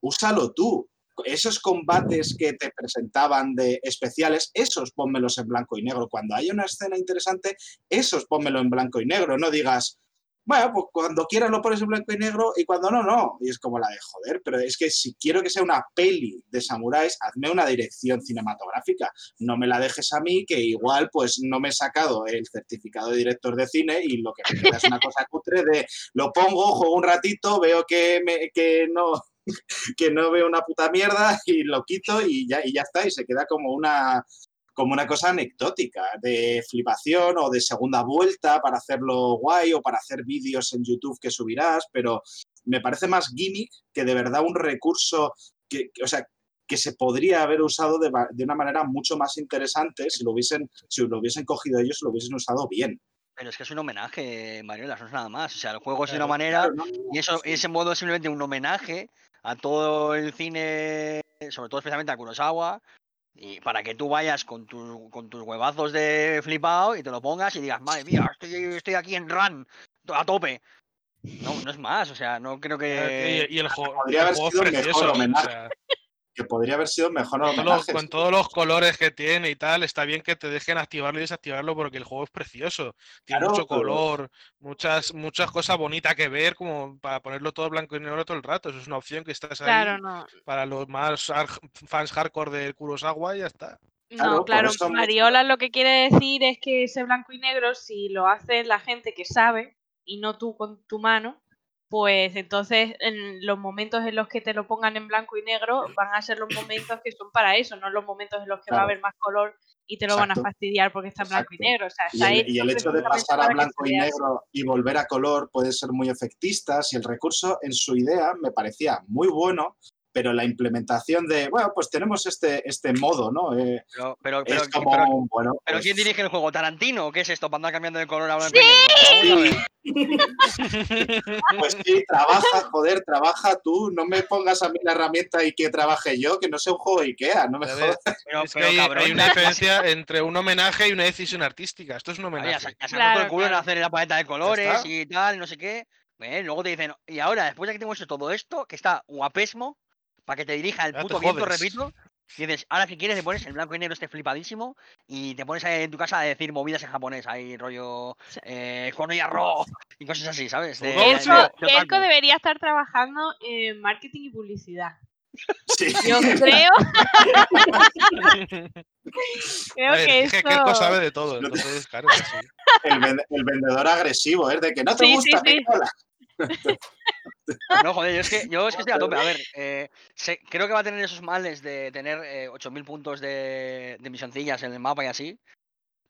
[0.03, 0.89] úsalo tú.
[1.25, 6.09] Esos combates que te presentaban de especiales, esos pónmelos en blanco y negro.
[6.11, 7.57] Cuando haya una escena interesante,
[7.89, 9.37] esos pónmelo en blanco y negro.
[9.37, 9.99] No digas,
[10.45, 13.37] bueno, pues cuando quieras lo pones en blanco y negro y cuando no, no.
[13.41, 16.43] Y es como la de joder, pero es que si quiero que sea una peli
[16.49, 19.11] de samuráis, hazme una dirección cinematográfica.
[19.39, 23.11] No me la dejes a mí, que igual pues no me he sacado el certificado
[23.11, 26.33] de director de cine y lo que me queda es una cosa cutre de lo
[26.33, 29.13] pongo, juego un ratito, veo que, me, que no
[29.97, 33.11] que no veo una puta mierda y lo quito y ya, y ya está, y
[33.11, 34.25] se queda como una,
[34.75, 39.99] como una cosa anecdótica de flipación o de segunda vuelta para hacerlo guay o para
[39.99, 42.23] hacer vídeos en YouTube que subirás, pero
[42.65, 45.35] me parece más gimmick que de verdad un recurso
[45.69, 46.27] que, que- o sea,
[46.67, 50.71] que se podría haber usado de, de una manera mucho más interesante si lo hubiesen,
[50.89, 52.99] si lo hubiesen cogido ellos, lo hubiesen usado bien.
[53.35, 54.65] Pero es que es un homenaje, eso
[55.01, 55.55] no es nada más.
[55.55, 56.69] O sea, el juego es de una manera
[57.13, 59.11] y eso, ese modo es simplemente un homenaje
[59.43, 61.21] a todo el cine,
[61.51, 62.81] sobre todo especialmente a Kurosawa,
[63.35, 67.21] y para que tú vayas con, tus con tus huevazos de flipado y te lo
[67.23, 69.67] pongas y digas, madre mía, estoy, estoy aquí en run,
[70.09, 70.61] a tope.
[71.41, 73.47] No, no es más, o sea, no creo que...
[73.49, 75.07] Y, y el, jo- Podría el haber juego sido mejor precioso.
[75.09, 75.47] o homenaje.
[75.47, 75.71] sea,
[76.35, 77.93] Que podría haber sido mejor todos los- homenaje.
[77.93, 81.23] con todos los colores que tiene y tal, está bien que te dejen activarlo y
[81.23, 82.95] desactivarlo porque el juego es precioso.
[83.25, 87.69] Tiene Claro, mucho pero- color, muchas, muchas cosas bonitas que ver, como para ponerlo todo
[87.69, 88.71] blanco y negro todo el rato.
[88.71, 90.27] Eso es una opción que estás ahí Claro, no.
[90.45, 91.49] para los más ar-
[91.87, 93.79] fans hardcore de Kurosawa y ya está.
[94.09, 97.75] Claro, No, claro, me- Mariola lo que quiere decir es que ese blanco y negro,
[97.75, 101.42] si lo hace la gente que sabe y no tú con tu mano,
[101.93, 105.85] pues entonces en los momentos en los que te lo pongan en blanco y negro
[105.95, 108.75] van a ser los momentos que son para eso, no los momentos en los que
[108.75, 109.55] va a haber más color
[109.87, 111.89] y te lo van a fastidiar porque está en blanco y negro.
[111.89, 114.65] O sea, Y el, y hecho el hecho de pasar a blanco y negro y
[114.65, 116.83] volver a color puede ser muy efectista.
[116.83, 119.77] Si el recurso en su idea me parecía muy bueno,
[120.13, 123.59] pero la implementación de, bueno, pues tenemos este, este modo, ¿no?
[123.59, 126.53] Eh, Pero, pero, pero, es como, pero- bueno, pero pues, ¿quién dirige el juego?
[126.53, 127.11] ¿Tarantino?
[127.11, 127.49] ¿Qué es esto?
[127.51, 128.83] ¿Para andar cambiando de color a blanco y negro?
[129.13, 129.67] Vamos a ver.
[131.59, 133.91] pues sí, trabaja, joder, trabaja tú.
[133.93, 136.79] No me pongas a mí la herramienta y que trabaje yo, que no sea un
[136.79, 137.99] juego Ikea, no me A jodas.
[138.25, 141.43] Pero, es que pero, hay, cabrón, hay una diferencia entre un homenaje y una decisión
[141.43, 141.97] artística.
[141.97, 142.61] Esto es un Oye, homenaje.
[142.61, 143.61] se han Claro, el culo en claro.
[143.63, 145.87] hacer la paleta de colores y tal, no sé qué.
[146.19, 149.77] Luego te dicen, y ahora, después de que tenemos hecho todo esto, que está guapesmo,
[150.25, 151.93] para que te dirija el puto viento, repito,
[152.37, 155.65] dices, ahora si quieres te pones el blanco y negro este flipadísimo y te pones
[155.65, 159.67] ahí en tu casa a decir movidas en japonés, ahí rollo eh, y arroz
[159.99, 160.81] y cosas así, ¿sabes?
[160.81, 161.13] De- de-.
[161.13, 164.93] Elko debería estar trabajando en marketing y publicidad.
[165.79, 165.93] Sí.
[166.07, 166.71] Yo creo,
[169.75, 170.49] creo ver, que dije eso...
[170.49, 172.23] que Elko sabe de todo, entonces, claro, sí.
[172.85, 175.65] El, ven- el vendedor agresivo, es de que no te Sí, sí, gusta, sí.
[177.83, 179.17] No, joder, yo es que, yo es que estoy a tope.
[179.17, 182.85] A ver, eh, sé- creo que va a tener esos males de tener eh, 8.000
[182.85, 185.39] puntos de, de misioncillas en el mapa y así.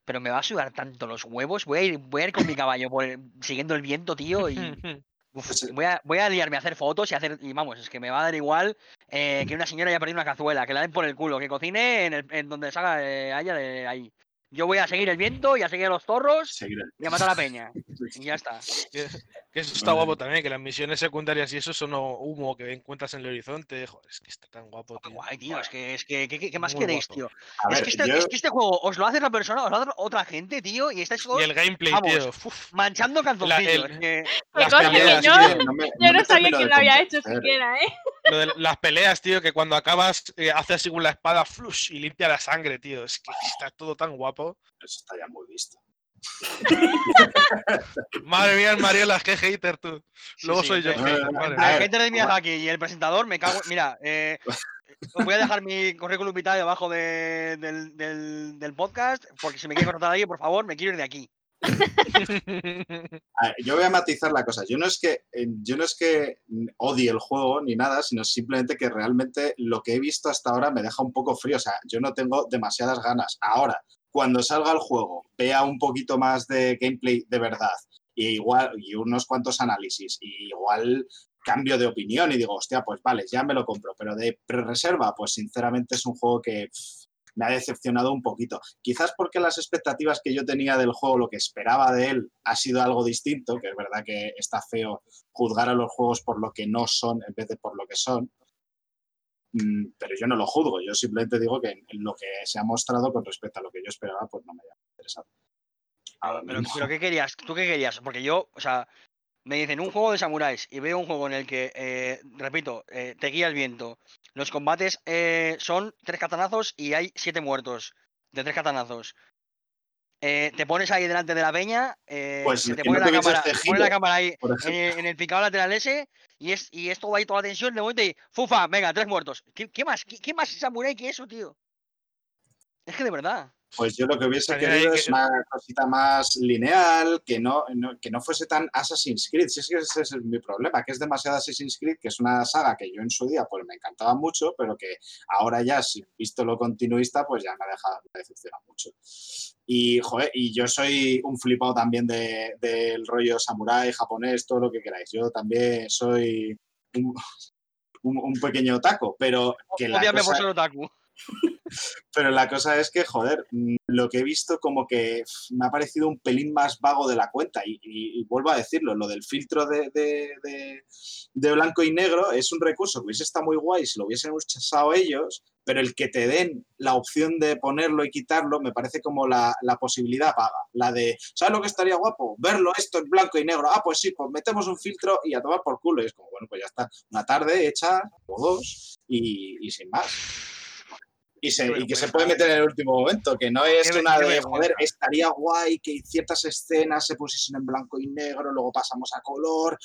[0.05, 1.65] Pero me va a sudar tanto los huevos.
[1.65, 4.49] Voy a ir, voy a ir con mi caballo por el- siguiendo el viento, tío.
[4.49, 4.55] Y
[5.33, 7.37] uf, Pues, voy, a, voy a liarme a hacer fotos y hacer.
[7.41, 8.77] Y vamos, es que me va a dar igual
[9.09, 11.47] eh, que una señora haya perdido una cazuela, que la den por el culo, que
[11.47, 14.11] cocine en, el, en donde salga eh, haya de ahí.
[14.53, 17.29] Yo voy a seguir el viento y a seguir a los zorros y a matar
[17.29, 17.71] a la peña.
[18.15, 18.59] Y ya está.
[18.91, 19.07] Que,
[19.51, 23.13] que eso está guapo también, que las misiones secundarias y eso son humo que encuentras
[23.15, 23.85] en el horizonte.
[23.87, 25.11] Joder, es que está tan guapo, tío.
[25.11, 25.59] guay, tío.
[25.59, 27.15] Es que, es que, ¿qué, más Muy queréis, guapo.
[27.15, 27.37] tío?
[27.63, 29.63] A Es ver, que, este, yo- es que este juego os lo hace otra persona,
[29.63, 32.29] os lo hace otra gente, tío, y estáis todos Y el gameplay, vamos, tío.
[32.29, 34.23] uf, manchando el- que-
[34.53, 35.65] las peleas, yo, tío.
[35.65, 37.93] no me- yo no sabía quién lo había hecho siquiera, ¿eh?
[38.29, 41.91] Lo de las peleas, tío, que cuando acabas eh, haces así con la espada flush
[41.91, 43.03] y limpia la sangre, tío.
[43.03, 44.42] Es que está todo tan guapo.
[44.51, 45.77] Eso está ya muy visto.
[48.23, 50.01] Madre mía, el Mariola, qué hater tú.
[50.43, 53.59] Luego sí, soy yo el hater de como- Miyazaki y el presentador, me cago.
[53.67, 54.37] Mira, eh,
[55.15, 59.67] os voy a dejar mi currículum vitae debajo de- del, del- del podcast, porque si
[59.67, 61.29] me quiere contratar ahí, por favor, me quiero ir de aquí.
[61.63, 64.63] A ver, yo voy a matizar la cosa.
[64.67, 66.39] Yo no es que eh, yo no es que
[66.77, 70.71] odie el juego ni nada, sino simplemente que realmente lo que he visto hasta ahora
[70.71, 71.55] me deja un poco frío.
[71.55, 73.37] O sea, yo no tengo demasiadas ganas.
[73.39, 73.81] Ahora,
[74.13, 77.73] cuando salga el juego, vea un poquito más de gameplay de verdad
[78.13, 81.07] y igual y unos cuantos análisis y igual
[81.43, 83.93] cambio de opinión y digo, hostia, pues vale, ya me lo compro.
[83.97, 86.69] Pero de pre-reserva, pues sinceramente es un juego que
[87.35, 88.61] me ha decepcionado un poquito.
[88.83, 92.55] Quizás porque las expectativas que yo tenía del juego, lo que esperaba de él, ha
[92.55, 95.01] sido algo distinto, que es verdad que está feo
[95.31, 97.95] juzgar a los juegos por lo que no son en vez de por lo que
[97.95, 98.31] son.
[99.53, 103.13] Mm, pero yo no lo juzgo, yo simplemente digo que lo que se ha mostrado
[103.13, 105.27] con respecto a lo que yo esperaba, pues no me ha interesado.
[106.45, 107.35] Pero, pero, ¿qué querías?
[107.35, 107.99] ¿Tú qué querías?
[107.99, 108.87] Porque yo, o sea,
[109.43, 112.85] me dicen un juego de samuráis y veo un juego en el que, eh, repito,
[112.87, 113.99] eh, te guía el viento.
[114.33, 117.93] Los combates eh, son tres catanazos y hay siete muertos
[118.31, 119.15] de tres catanazos.
[120.23, 121.97] Te pones ahí delante de la peña,
[122.43, 124.33] pues te pone, la cámara, pone, la cámara, ahí
[124.65, 126.07] en, el picado lateral ese
[126.39, 128.67] y, es, y esto va ahí toda la tensión de momento y ¡fufa!
[128.67, 129.43] Venga, tres muertos.
[129.53, 130.05] ¿Qué, más?
[130.05, 131.57] ¿Qué, ¿Qué, más samurai que eso, tío?
[132.85, 133.51] Es que de verdad.
[133.75, 137.65] Pues yo lo que hubiese querido es una cosita más lineal, que no,
[137.99, 139.47] que no fuese tan Assassin's Creed.
[139.47, 142.45] Si es que ese es mi problema, que es demasiado Assassin's Creed, que es una
[142.45, 144.97] saga que yo en su día pues me encantaba mucho, pero que
[145.27, 148.91] ahora ya, si visto lo continuista, pues ya me ha dejado, me decepciona mucho.
[149.65, 154.81] Y, joder, y yo soy un flipado también del rollo samurai, japonés, todo lo que
[154.81, 155.09] queráis.
[155.11, 156.57] Yo también soy
[156.95, 157.13] un,
[158.03, 160.47] un, pequeño otaku, pero que la cosa...
[160.47, 160.87] otaku.
[162.15, 165.71] Pero la cosa es que, joder, mm, lo que he visto como que me ha
[165.71, 167.61] parecido un pelín más vago de la cuenta.
[167.65, 169.91] Y, vuelvo a decirlo, lo del filtro de,
[171.33, 174.93] blanco y negro es un recurso que hubiese estado muy guay si lo hubiesen usado
[174.93, 179.27] ellos, pero el que te den la opción de ponerlo y quitarlo me parece como
[179.27, 180.51] la, posibilidad vaga.
[180.73, 182.35] La de, ¿sabes lo que estaría guapo?
[182.37, 183.69] Verlo esto en blanco y negro.
[183.71, 186.01] Ah, pues sí, pues metemos un filtro y a tomar por culo.
[186.01, 186.89] Y es como, bueno, pues ya está.
[187.11, 190.53] Una tarde hecha o dos y sin más
[191.43, 194.73] y, que se puede meter en el último momento, que no es una de, joder,
[194.79, 199.77] estaría guay que ciertas escenas se pusiesen en blanco y negro, luego pasamos a color,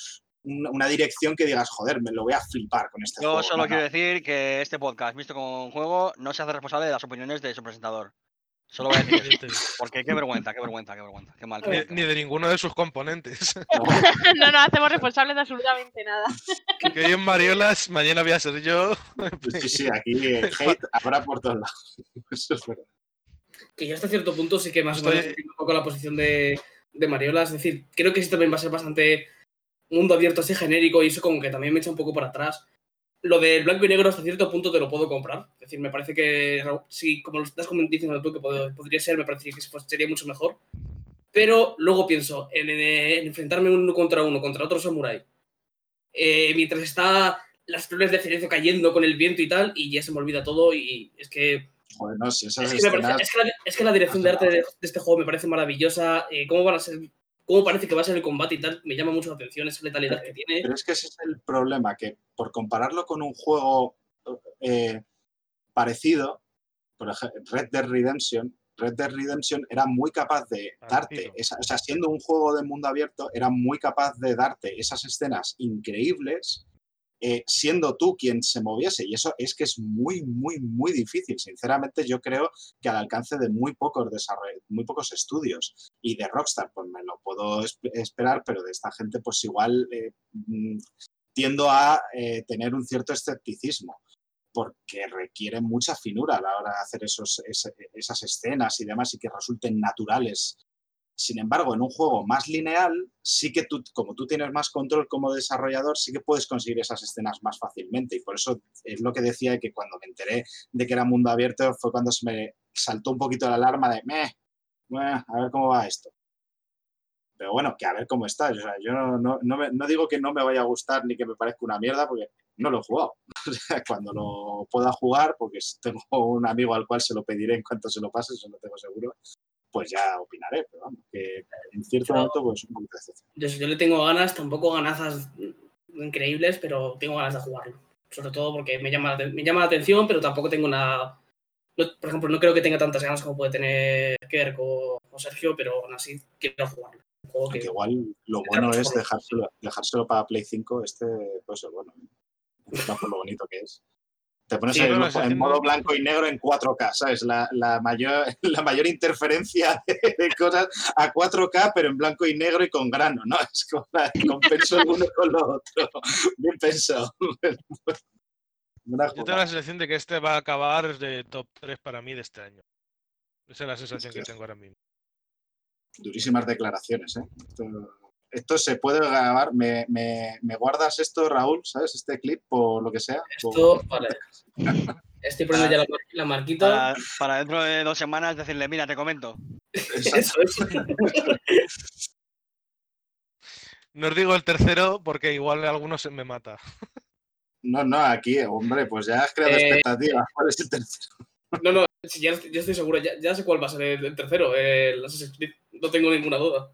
[0.43, 3.41] una dirección que digas, joder, me lo voy a flipar con este Yo juego.
[3.41, 6.85] Yo solo quiero decir que este podcast, visto como un juego, no se hace responsable
[6.85, 8.13] de las opiniones de su presentador.
[8.71, 9.39] Solo voy a decir
[9.79, 11.35] Porque qué vergüenza, qué vergüenza, qué vergüenza.
[11.39, 11.63] Qué mal.
[11.89, 13.53] Ni, de ninguno de sus componentes.
[14.37, 16.27] No, no, hacemos responsables de absolutamente nada.
[16.93, 18.93] Que hoy en Mariolas, mañana voy a ser yo.
[19.59, 21.97] Sí, sí, aquí hate habrá por todos lados.
[22.29, 22.83] Eso es verdad.
[23.75, 26.59] Que yo hasta cierto punto sí que más o menos un poco la posición de,
[26.93, 27.43] de Mariola.
[27.43, 29.27] Es decir, creo que sí también va a ser bastante
[29.89, 32.63] mundo abierto así genérico y eso como que también me echa un poco para atrás
[33.21, 35.47] lo del blanco y negro hasta cierto punto te lo puedo comprar.
[35.55, 39.25] Es decir, me parece que, sí, como lo estás diciendo tú, que podría ser, me
[39.25, 40.57] parece que sería mucho mejor.
[41.31, 42.69] Pero luego pienso en,
[43.27, 45.21] enfrentarme uno contra uno, contra otro samurái,
[46.13, 50.01] eh, mientras está las flores de cerezo cayendo con el viento y tal, y ya
[50.01, 51.69] se me olvida todo, y es que...
[53.65, 56.25] es, que la, dirección de arte de, este juego me parece maravillosa.
[56.31, 56.99] Eh, ¿Cómo van a ser
[57.49, 59.67] cómo parece que va a ser el combate y tal, me llama mucho la atención
[59.67, 60.61] esa letalidad que tiene.
[60.61, 63.97] Pero es que ese es el problema, que por compararlo con un juego
[64.59, 65.01] eh,
[65.73, 66.43] parecido,
[66.95, 71.79] por ejemplo, Red Dead Redemption, Red Dead Redemption era muy capaz de darte, o sea,
[71.79, 76.67] siendo un juego de mundo abierto, era muy capaz de darte esas escenas increíbles
[77.21, 79.05] eh, siendo tú quien se moviese.
[79.05, 81.37] Y eso es que es muy, muy, muy difícil.
[81.37, 82.49] Sinceramente, yo creo
[82.81, 84.07] que al alcance de muy pocos
[84.69, 85.93] muy pocos estudios.
[86.01, 87.63] Y de Rockstar, pues me lo puedo
[87.93, 90.77] esperar, pero de esta gente, pues igual eh, mm,
[91.33, 94.01] tiendo a eh, tener un cierto escepticismo
[94.51, 97.41] porque requiere mucha finura a la hora de hacer esos,
[97.93, 100.57] esas escenas y demás y que resulten naturales
[101.19, 105.05] sin embargo, en un juego más lineal, sí que tú, como tú tienes más control
[105.09, 108.15] como desarrollador, sí que puedes conseguir esas escenas más fácilmente.
[108.15, 111.29] Y por eso es lo que decía que cuando me enteré de que era mundo
[111.29, 114.31] abierto fue cuando se me saltó un poquito la alarma de, meh,
[114.87, 116.09] bueno, a ver cómo va esto.
[117.37, 118.51] Pero bueno, que a ver cómo está.
[118.51, 121.35] O sea, yo no, no, digo que no me vaya a gustar ni que me
[121.35, 123.15] parezca una mierda, porque no lo he jugado.
[123.89, 127.89] Cuando lo pueda jugar, porque tengo un amigo al cual se lo pediré en cuanto
[127.89, 129.17] se lo pase, eso lo tengo seguro,
[129.71, 132.97] pues ya opinaré, pero vamos, que en cierto momento pues un poquito
[133.35, 135.29] Yo, yo le tengo ganas, tampoco ganazas
[135.93, 137.79] increíbles, pero tengo ganas de jugarlo.
[138.09, 141.21] Sobre todo porque me llama, me llama la atención, pero tampoco tengo nada...
[141.75, 145.83] por ejemplo, no creo que tenga tantas ganas como puede tener Kerk o, Sergio, pero
[145.83, 147.03] aún así quiero jugarlo.
[147.51, 151.05] que, igual lo bueno es dejárselo, dejárselo para Play 5, este
[151.45, 151.93] pues bueno,
[152.65, 153.83] por lo bonito que es.
[154.49, 157.21] Te pones en, modo blanco y negro en 4K, ¿sabes?
[157.21, 162.63] La, la mayor, la mayor interferencia de, cosas a 4K, pero en blanco y negro
[162.63, 163.37] y con grano, ¿no?
[163.53, 163.87] Es como
[164.27, 165.89] compenso el uno con lo otro.
[166.37, 167.13] Bien pensado.
[168.85, 172.15] Yo tengo la sensación de que este va a acabar de top 3 para mí
[172.15, 172.63] de este año.
[173.47, 174.77] Esa es la sensación que tengo ahora mismo.
[175.99, 177.21] Durísimas declaraciones, ¿eh?
[177.47, 177.65] esto
[178.57, 179.53] se puede grabar.
[179.53, 181.61] Me, me, guardas esto, Raúl?
[181.63, 181.95] ¿Sabes?
[181.95, 183.21] Este clip o lo que sea.
[183.35, 184.09] Esto, vale.
[185.21, 186.67] Estoy poniendo ya la, mar- la marquita.
[186.69, 189.35] Para, para dentro de dos semanas decirle, mira, te comento.
[189.73, 190.67] Eso, eso.
[193.93, 196.57] No os digo el tercero porque igual alguno se me mata.
[197.61, 200.25] No, no, aquí, hombre, pues ya has creado Eh, expectativas.
[200.33, 201.15] ¿Cuál es el tercero?
[201.63, 202.99] No, no, ya, ya estoy seguro.
[202.99, 205.51] Ya, ya sé cuál va a ser el, el tercero, el Assassin's Creed.
[205.81, 206.71] No tengo ninguna duda.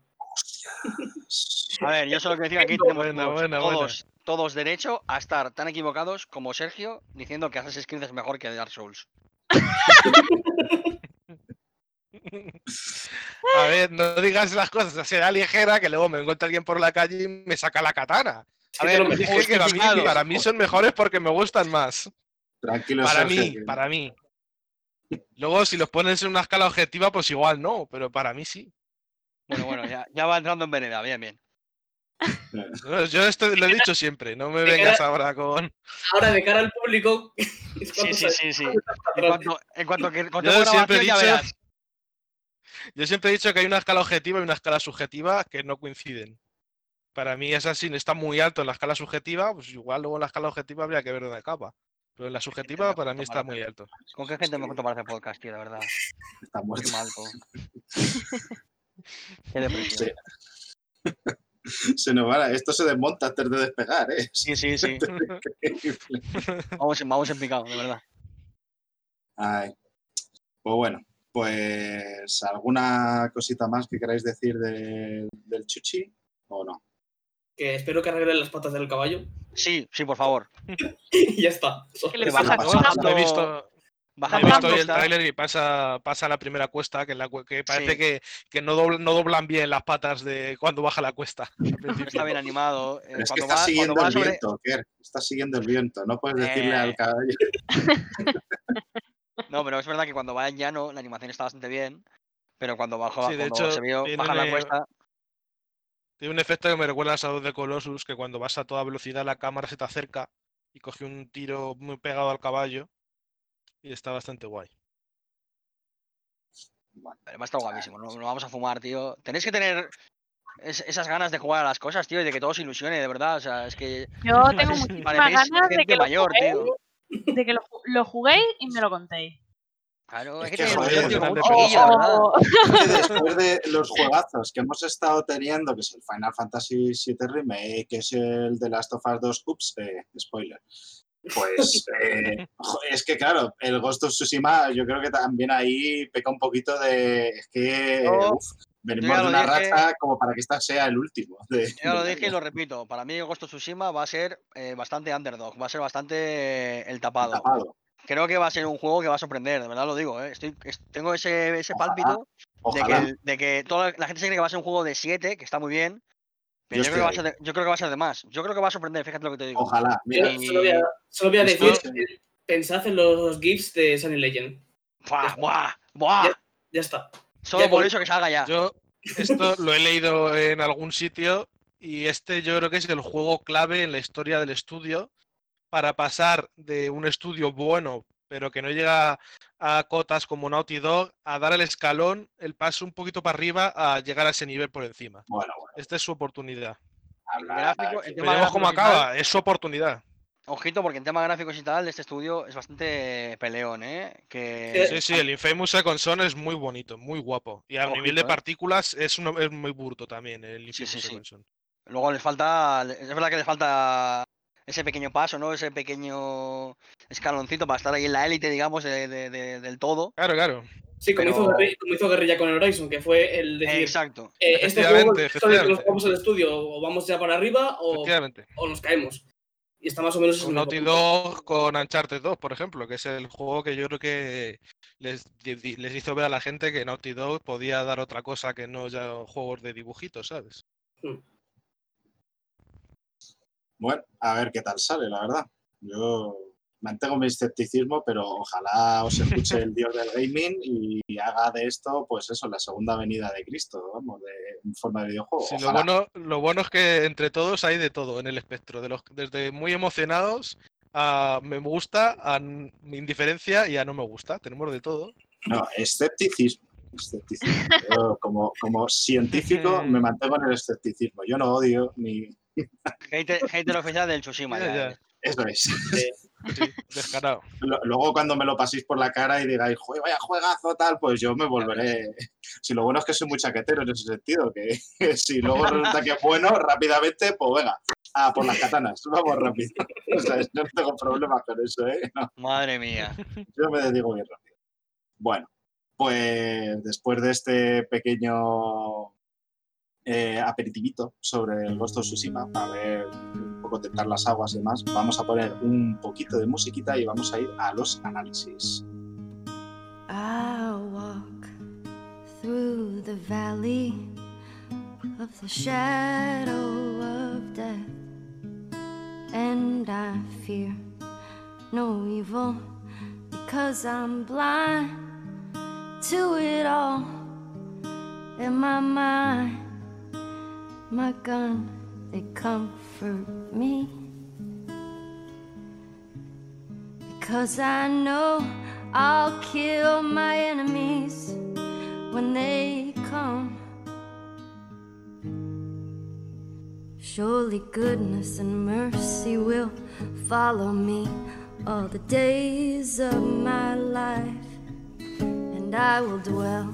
[1.81, 5.51] A ver, yo solo que decir aquí Buena, todos, buena, todos, todos derecho a estar
[5.51, 9.07] tan equivocados como Sergio diciendo que Assassin's Creed es mejor que Dark Souls.
[13.57, 16.79] A ver, no digas las cosas así de ligera que luego me encuentra alguien por
[16.79, 18.45] la calle y me saca la katana.
[18.79, 19.15] A ver, lo.
[19.15, 20.03] Dije que para mí, justificados.
[20.03, 22.09] para mí son mejores porque me gustan más.
[22.59, 24.13] Tranquilo, Para Sergio, mí, que- para mí.
[25.38, 28.73] Luego, si los pones en una escala objetiva, pues igual no, pero para mí sí.
[29.48, 31.39] Bueno, bueno, ya, ya va entrando en vereda, bien, bien.
[33.12, 35.72] Yo esto lo he dicho siempre, no me De vengas cara- ahora con.
[36.14, 37.34] Ahora, de cara al público.
[37.38, 38.66] es Sí, sí, sí, sí.
[39.16, 41.54] En cuanto, en cuanto que Yo siempre he dicho- verás.
[42.93, 45.78] Yo siempre he dicho que hay una escala objetiva y una escala subjetiva que no
[45.78, 46.39] coinciden.
[47.14, 50.28] Para mí Assassin está muy alto en la escala subjetiva, pues igual luego en la
[50.28, 51.74] escala objetiva habría que ver dónde acaba.
[52.16, 53.88] Pero en la subjetiva para mí está muy alto.
[54.14, 55.52] ¿Con qué gente me junto para hacer podcast, tío?
[55.52, 55.80] De verdad.
[56.41, 56.89] Está muerto.
[56.91, 57.08] mal,
[59.54, 60.14] Qué.
[61.98, 64.30] Se nos va, esto se desmonta antes de despegar, ¿eh?
[64.32, 65.00] Sí, sí, sí.
[66.78, 68.00] Vamos, en- vamos en picado, de verdad.
[69.36, 69.74] Ay.
[70.62, 71.00] Pues bueno,
[71.32, 76.14] pues ¿alguna cosita más que queráis decir de- del chuchi
[76.50, 76.84] o no?
[77.58, 79.26] Que espero que arreglen las patas del caballo.
[79.56, 80.50] Sí, sí, por favor.
[81.12, 81.88] y ya está.
[81.96, 82.34] Solo Que le eso.
[82.38, 82.78] baja- pasa?
[82.78, 83.70] baja- No he visto,
[84.18, 87.28] he Baja- visto hoy el tráiler y pasa, pasa la primera cuesta, que, en la
[87.28, 87.97] cu- que parece Sí.
[87.97, 91.49] que, que no, doblan, no doblan bien las patas de cuando baja la cuesta.
[92.20, 93.01] Está bien animado.
[93.01, 94.30] eh, Es que cuando está va, siguiendo el sobre...
[94.30, 94.88] viento, Kerr.
[94.99, 96.05] Está siguiendo el viento.
[96.05, 96.76] No puedes decirle Eh.
[96.76, 97.36] al caballo.
[99.49, 102.03] No, pero es verdad que cuando va en llano la animación está bastante bien.
[102.57, 104.86] Pero cuando baja, Sí, de cuando hecho, se vio tiene bajar la un- cuesta,
[106.18, 108.84] Tiene un efecto que me recuerda a Shadow de Colossus, que cuando vas a toda
[108.86, 110.30] velocidad la cámara se te acerca
[110.74, 112.88] y coge un tiro muy pegado al caballo
[113.86, 114.67] y está bastante guay.
[116.93, 117.97] Bueno, va a estar guapísimo.
[117.99, 119.15] No, no vamos a fumar, tío.
[119.23, 119.89] Tenéis que tener
[120.59, 122.99] es- esas ganas de jugar a las cosas, tío, y de que todo se ilusione,
[122.99, 123.38] de verdad.
[123.38, 127.33] O sea, es que Yo tengo muchísimas ganas de que, lo mayor, juguéis, tío.
[127.36, 129.39] de que lo, lo juguéis y me lo contéis.
[130.07, 132.17] Claro, Es es que que, joder, tío, de chiquillo, de verdad.
[132.19, 132.49] O- Es
[132.81, 137.17] que después de los juegazos que hemos estado teniendo, que es el Final Fantasy VII
[137.27, 140.61] Remake, que es el de Last of Us 2, ups, eh, spoiler.
[141.34, 142.45] Pues eh,
[142.91, 146.78] es que claro, el Ghost of Tsushima yo creo que también ahí peca un poquito
[146.80, 147.30] de...
[147.30, 148.43] Es que uf,
[148.84, 149.71] venimos de una dije.
[149.71, 151.38] racha como para que esta sea el último.
[151.49, 152.86] de- Yo ya lo dije y lo repito.
[152.86, 156.89] Para mí, Ghost of Tsushima va a ser eh, bastante underdog, va a ser bastante
[156.89, 157.32] el tapado.
[157.34, 157.76] Tapado.
[158.07, 160.21] Creo que va a ser un juego que va a sorprender, de verdad lo digo.
[160.21, 160.32] ¿eh?
[160.32, 162.28] Estoy, es- tengo ese, ese Ojalá, pálpito
[162.76, 164.57] de que, el- de que toda la, la gente se cree que va a ser
[164.59, 166.03] un juego de 7, que está muy bien.
[166.68, 167.89] Pero Yo yo, creo que va a ser de, yo creo que va a ser
[167.89, 168.26] de más.
[168.30, 169.61] Yo creo que va a sorprender, fíjate lo que te digo.
[169.61, 170.01] Ojalá.
[170.05, 174.18] Mira, Y- solo voy a, solo voy a decir, pensad en los GIFs de Sunny
[174.18, 174.59] Legend.
[175.07, 175.36] ¡Buah!
[175.38, 175.72] ¡Buah!
[175.93, 176.24] ¡Buah!
[176.26, 176.41] Ya-
[176.72, 177.09] Ya está.
[177.43, 178.45] Solo ya por eso que salga ya.
[178.47, 178.74] Yo
[179.18, 181.47] esto lo he leído en algún sitio
[181.80, 185.11] y este yo creo que es el juego clave en la historia del estudio
[185.70, 188.05] para pasar de un estudio bueno
[188.36, 189.17] pero que no llega
[189.59, 193.71] a cotas como Naughty Dog a dar el escalón, el paso un poquito para arriba
[193.73, 195.23] a llegar a ese nivel por encima.
[195.29, 195.71] Bueno, bueno.
[195.77, 196.75] Esta es su oportunidad.
[197.25, 200.03] Habla- gráfico- el tema Veremos cómo tal, acaba, es su oportunidad.
[200.47, 204.13] Ojito, porque en tema gráficos y tal, este estudio es bastante peleón, ¿eh?
[204.27, 207.63] Que Sí, sí, el Infamous Second Son es muy bonito, muy guapo.
[207.69, 208.25] Y a Ojito, nivel de ¿eh?
[208.25, 211.07] partículas es, uno- es muy burdo también el Infamous sí, sí.
[211.07, 211.45] Second Son.
[211.86, 212.86] luego les falta.
[212.99, 214.25] Es verdad que les falta
[214.66, 215.53] ese pequeño paso, ¿no?
[215.53, 216.78] Ese pequeño
[217.09, 220.11] escaloncito para estar ahí en la élite, digamos, de- de- de- del todo.
[220.16, 220.63] Claro, claro.
[220.97, 224.32] Sí, como, hizo Guerrilla, como hizo Guerrilla con el Horizon, que fue el decir, Exacto.
[224.39, 228.05] eh, este juego, nos jugamos al estudio, o vamos ya para arriba o,
[228.55, 229.24] o nos caemos.
[229.80, 230.41] Y está más o menos...
[230.43, 230.80] Con Naughty.
[230.80, 234.59] Dog, con Uncharted 2, por ejemplo, que es el juego que yo creo que
[234.97, 238.68] les, les hizo ver a la gente que Naughty Dog podía dar otra cosa que
[238.68, 240.66] no ya juegos de dibujitos, ¿sabes?
[243.78, 245.45] Bueno, a ver qué tal sale, la verdad.
[245.82, 246.38] Yo
[246.82, 252.05] mantengo mi escepticismo, pero ojalá os escuche el dios del gaming y haga de esto,
[252.07, 255.45] pues eso, la segunda venida de Cristo, vamos, de, forma de videojuego.
[255.45, 258.82] Sí, lo, bueno, lo bueno es que entre todos hay de todo en el espectro,
[258.82, 260.57] de los, desde muy emocionados
[260.93, 264.39] a me gusta, a n- indiferencia y a no me gusta.
[264.39, 265.11] Tenemos de todo.
[265.47, 266.67] No, escepticismo.
[266.93, 267.76] escepticismo.
[267.89, 271.23] Yo, como, como científico me mantengo en el escepticismo.
[271.28, 272.30] Yo no odio ni...
[273.12, 274.60] Hater, hater oficial del Tsushima.
[274.60, 274.97] Ya.
[275.22, 275.60] Eso es.
[275.64, 277.41] Sí, descarado.
[277.84, 281.20] Luego cuando me lo paséis por la cara y digáis, "Jue- vaya juegazo tal, pues
[281.20, 282.12] yo me volveré.
[282.62, 284.80] Si lo bueno es que soy muy chaquetero en ese sentido, que
[285.18, 287.80] si luego resulta que es bueno, rápidamente, pues venga,
[288.14, 289.70] a por las katanas, vamos rápido.
[290.16, 292.12] O sea, no tengo problemas con eso, ¿eh?
[292.14, 293.16] No, Madre mía.
[293.36, 294.56] yo me dedico bien rápido.
[295.18, 295.49] Bueno,
[295.97, 299.14] pues después de este pequeño
[300.06, 304.60] eh, aperitivito sobre el Ghost of Tsushima, para ver un poco tentar las aguas y
[304.60, 308.86] demás, vamos a poner un poquito de musiquita y vamos a ir a los análisis.
[310.08, 311.47] I'll walk
[312.41, 313.93] through the valley
[315.20, 317.89] of the shadow of death,
[319.34, 320.76] and I fear
[321.72, 322.56] no evil
[323.32, 324.91] because I'm blind
[326.10, 327.03] to it all.
[328.38, 329.64] In my mind,
[330.91, 331.69] my gun,
[332.11, 333.89] they comfort me
[337.19, 338.45] because I know.
[338.97, 341.31] I'll kill my enemies
[342.13, 343.57] when they come.
[346.97, 349.69] Surely goodness and mercy will
[350.29, 351.09] follow me
[351.67, 354.47] all the days of my life,
[355.09, 356.73] and I will dwell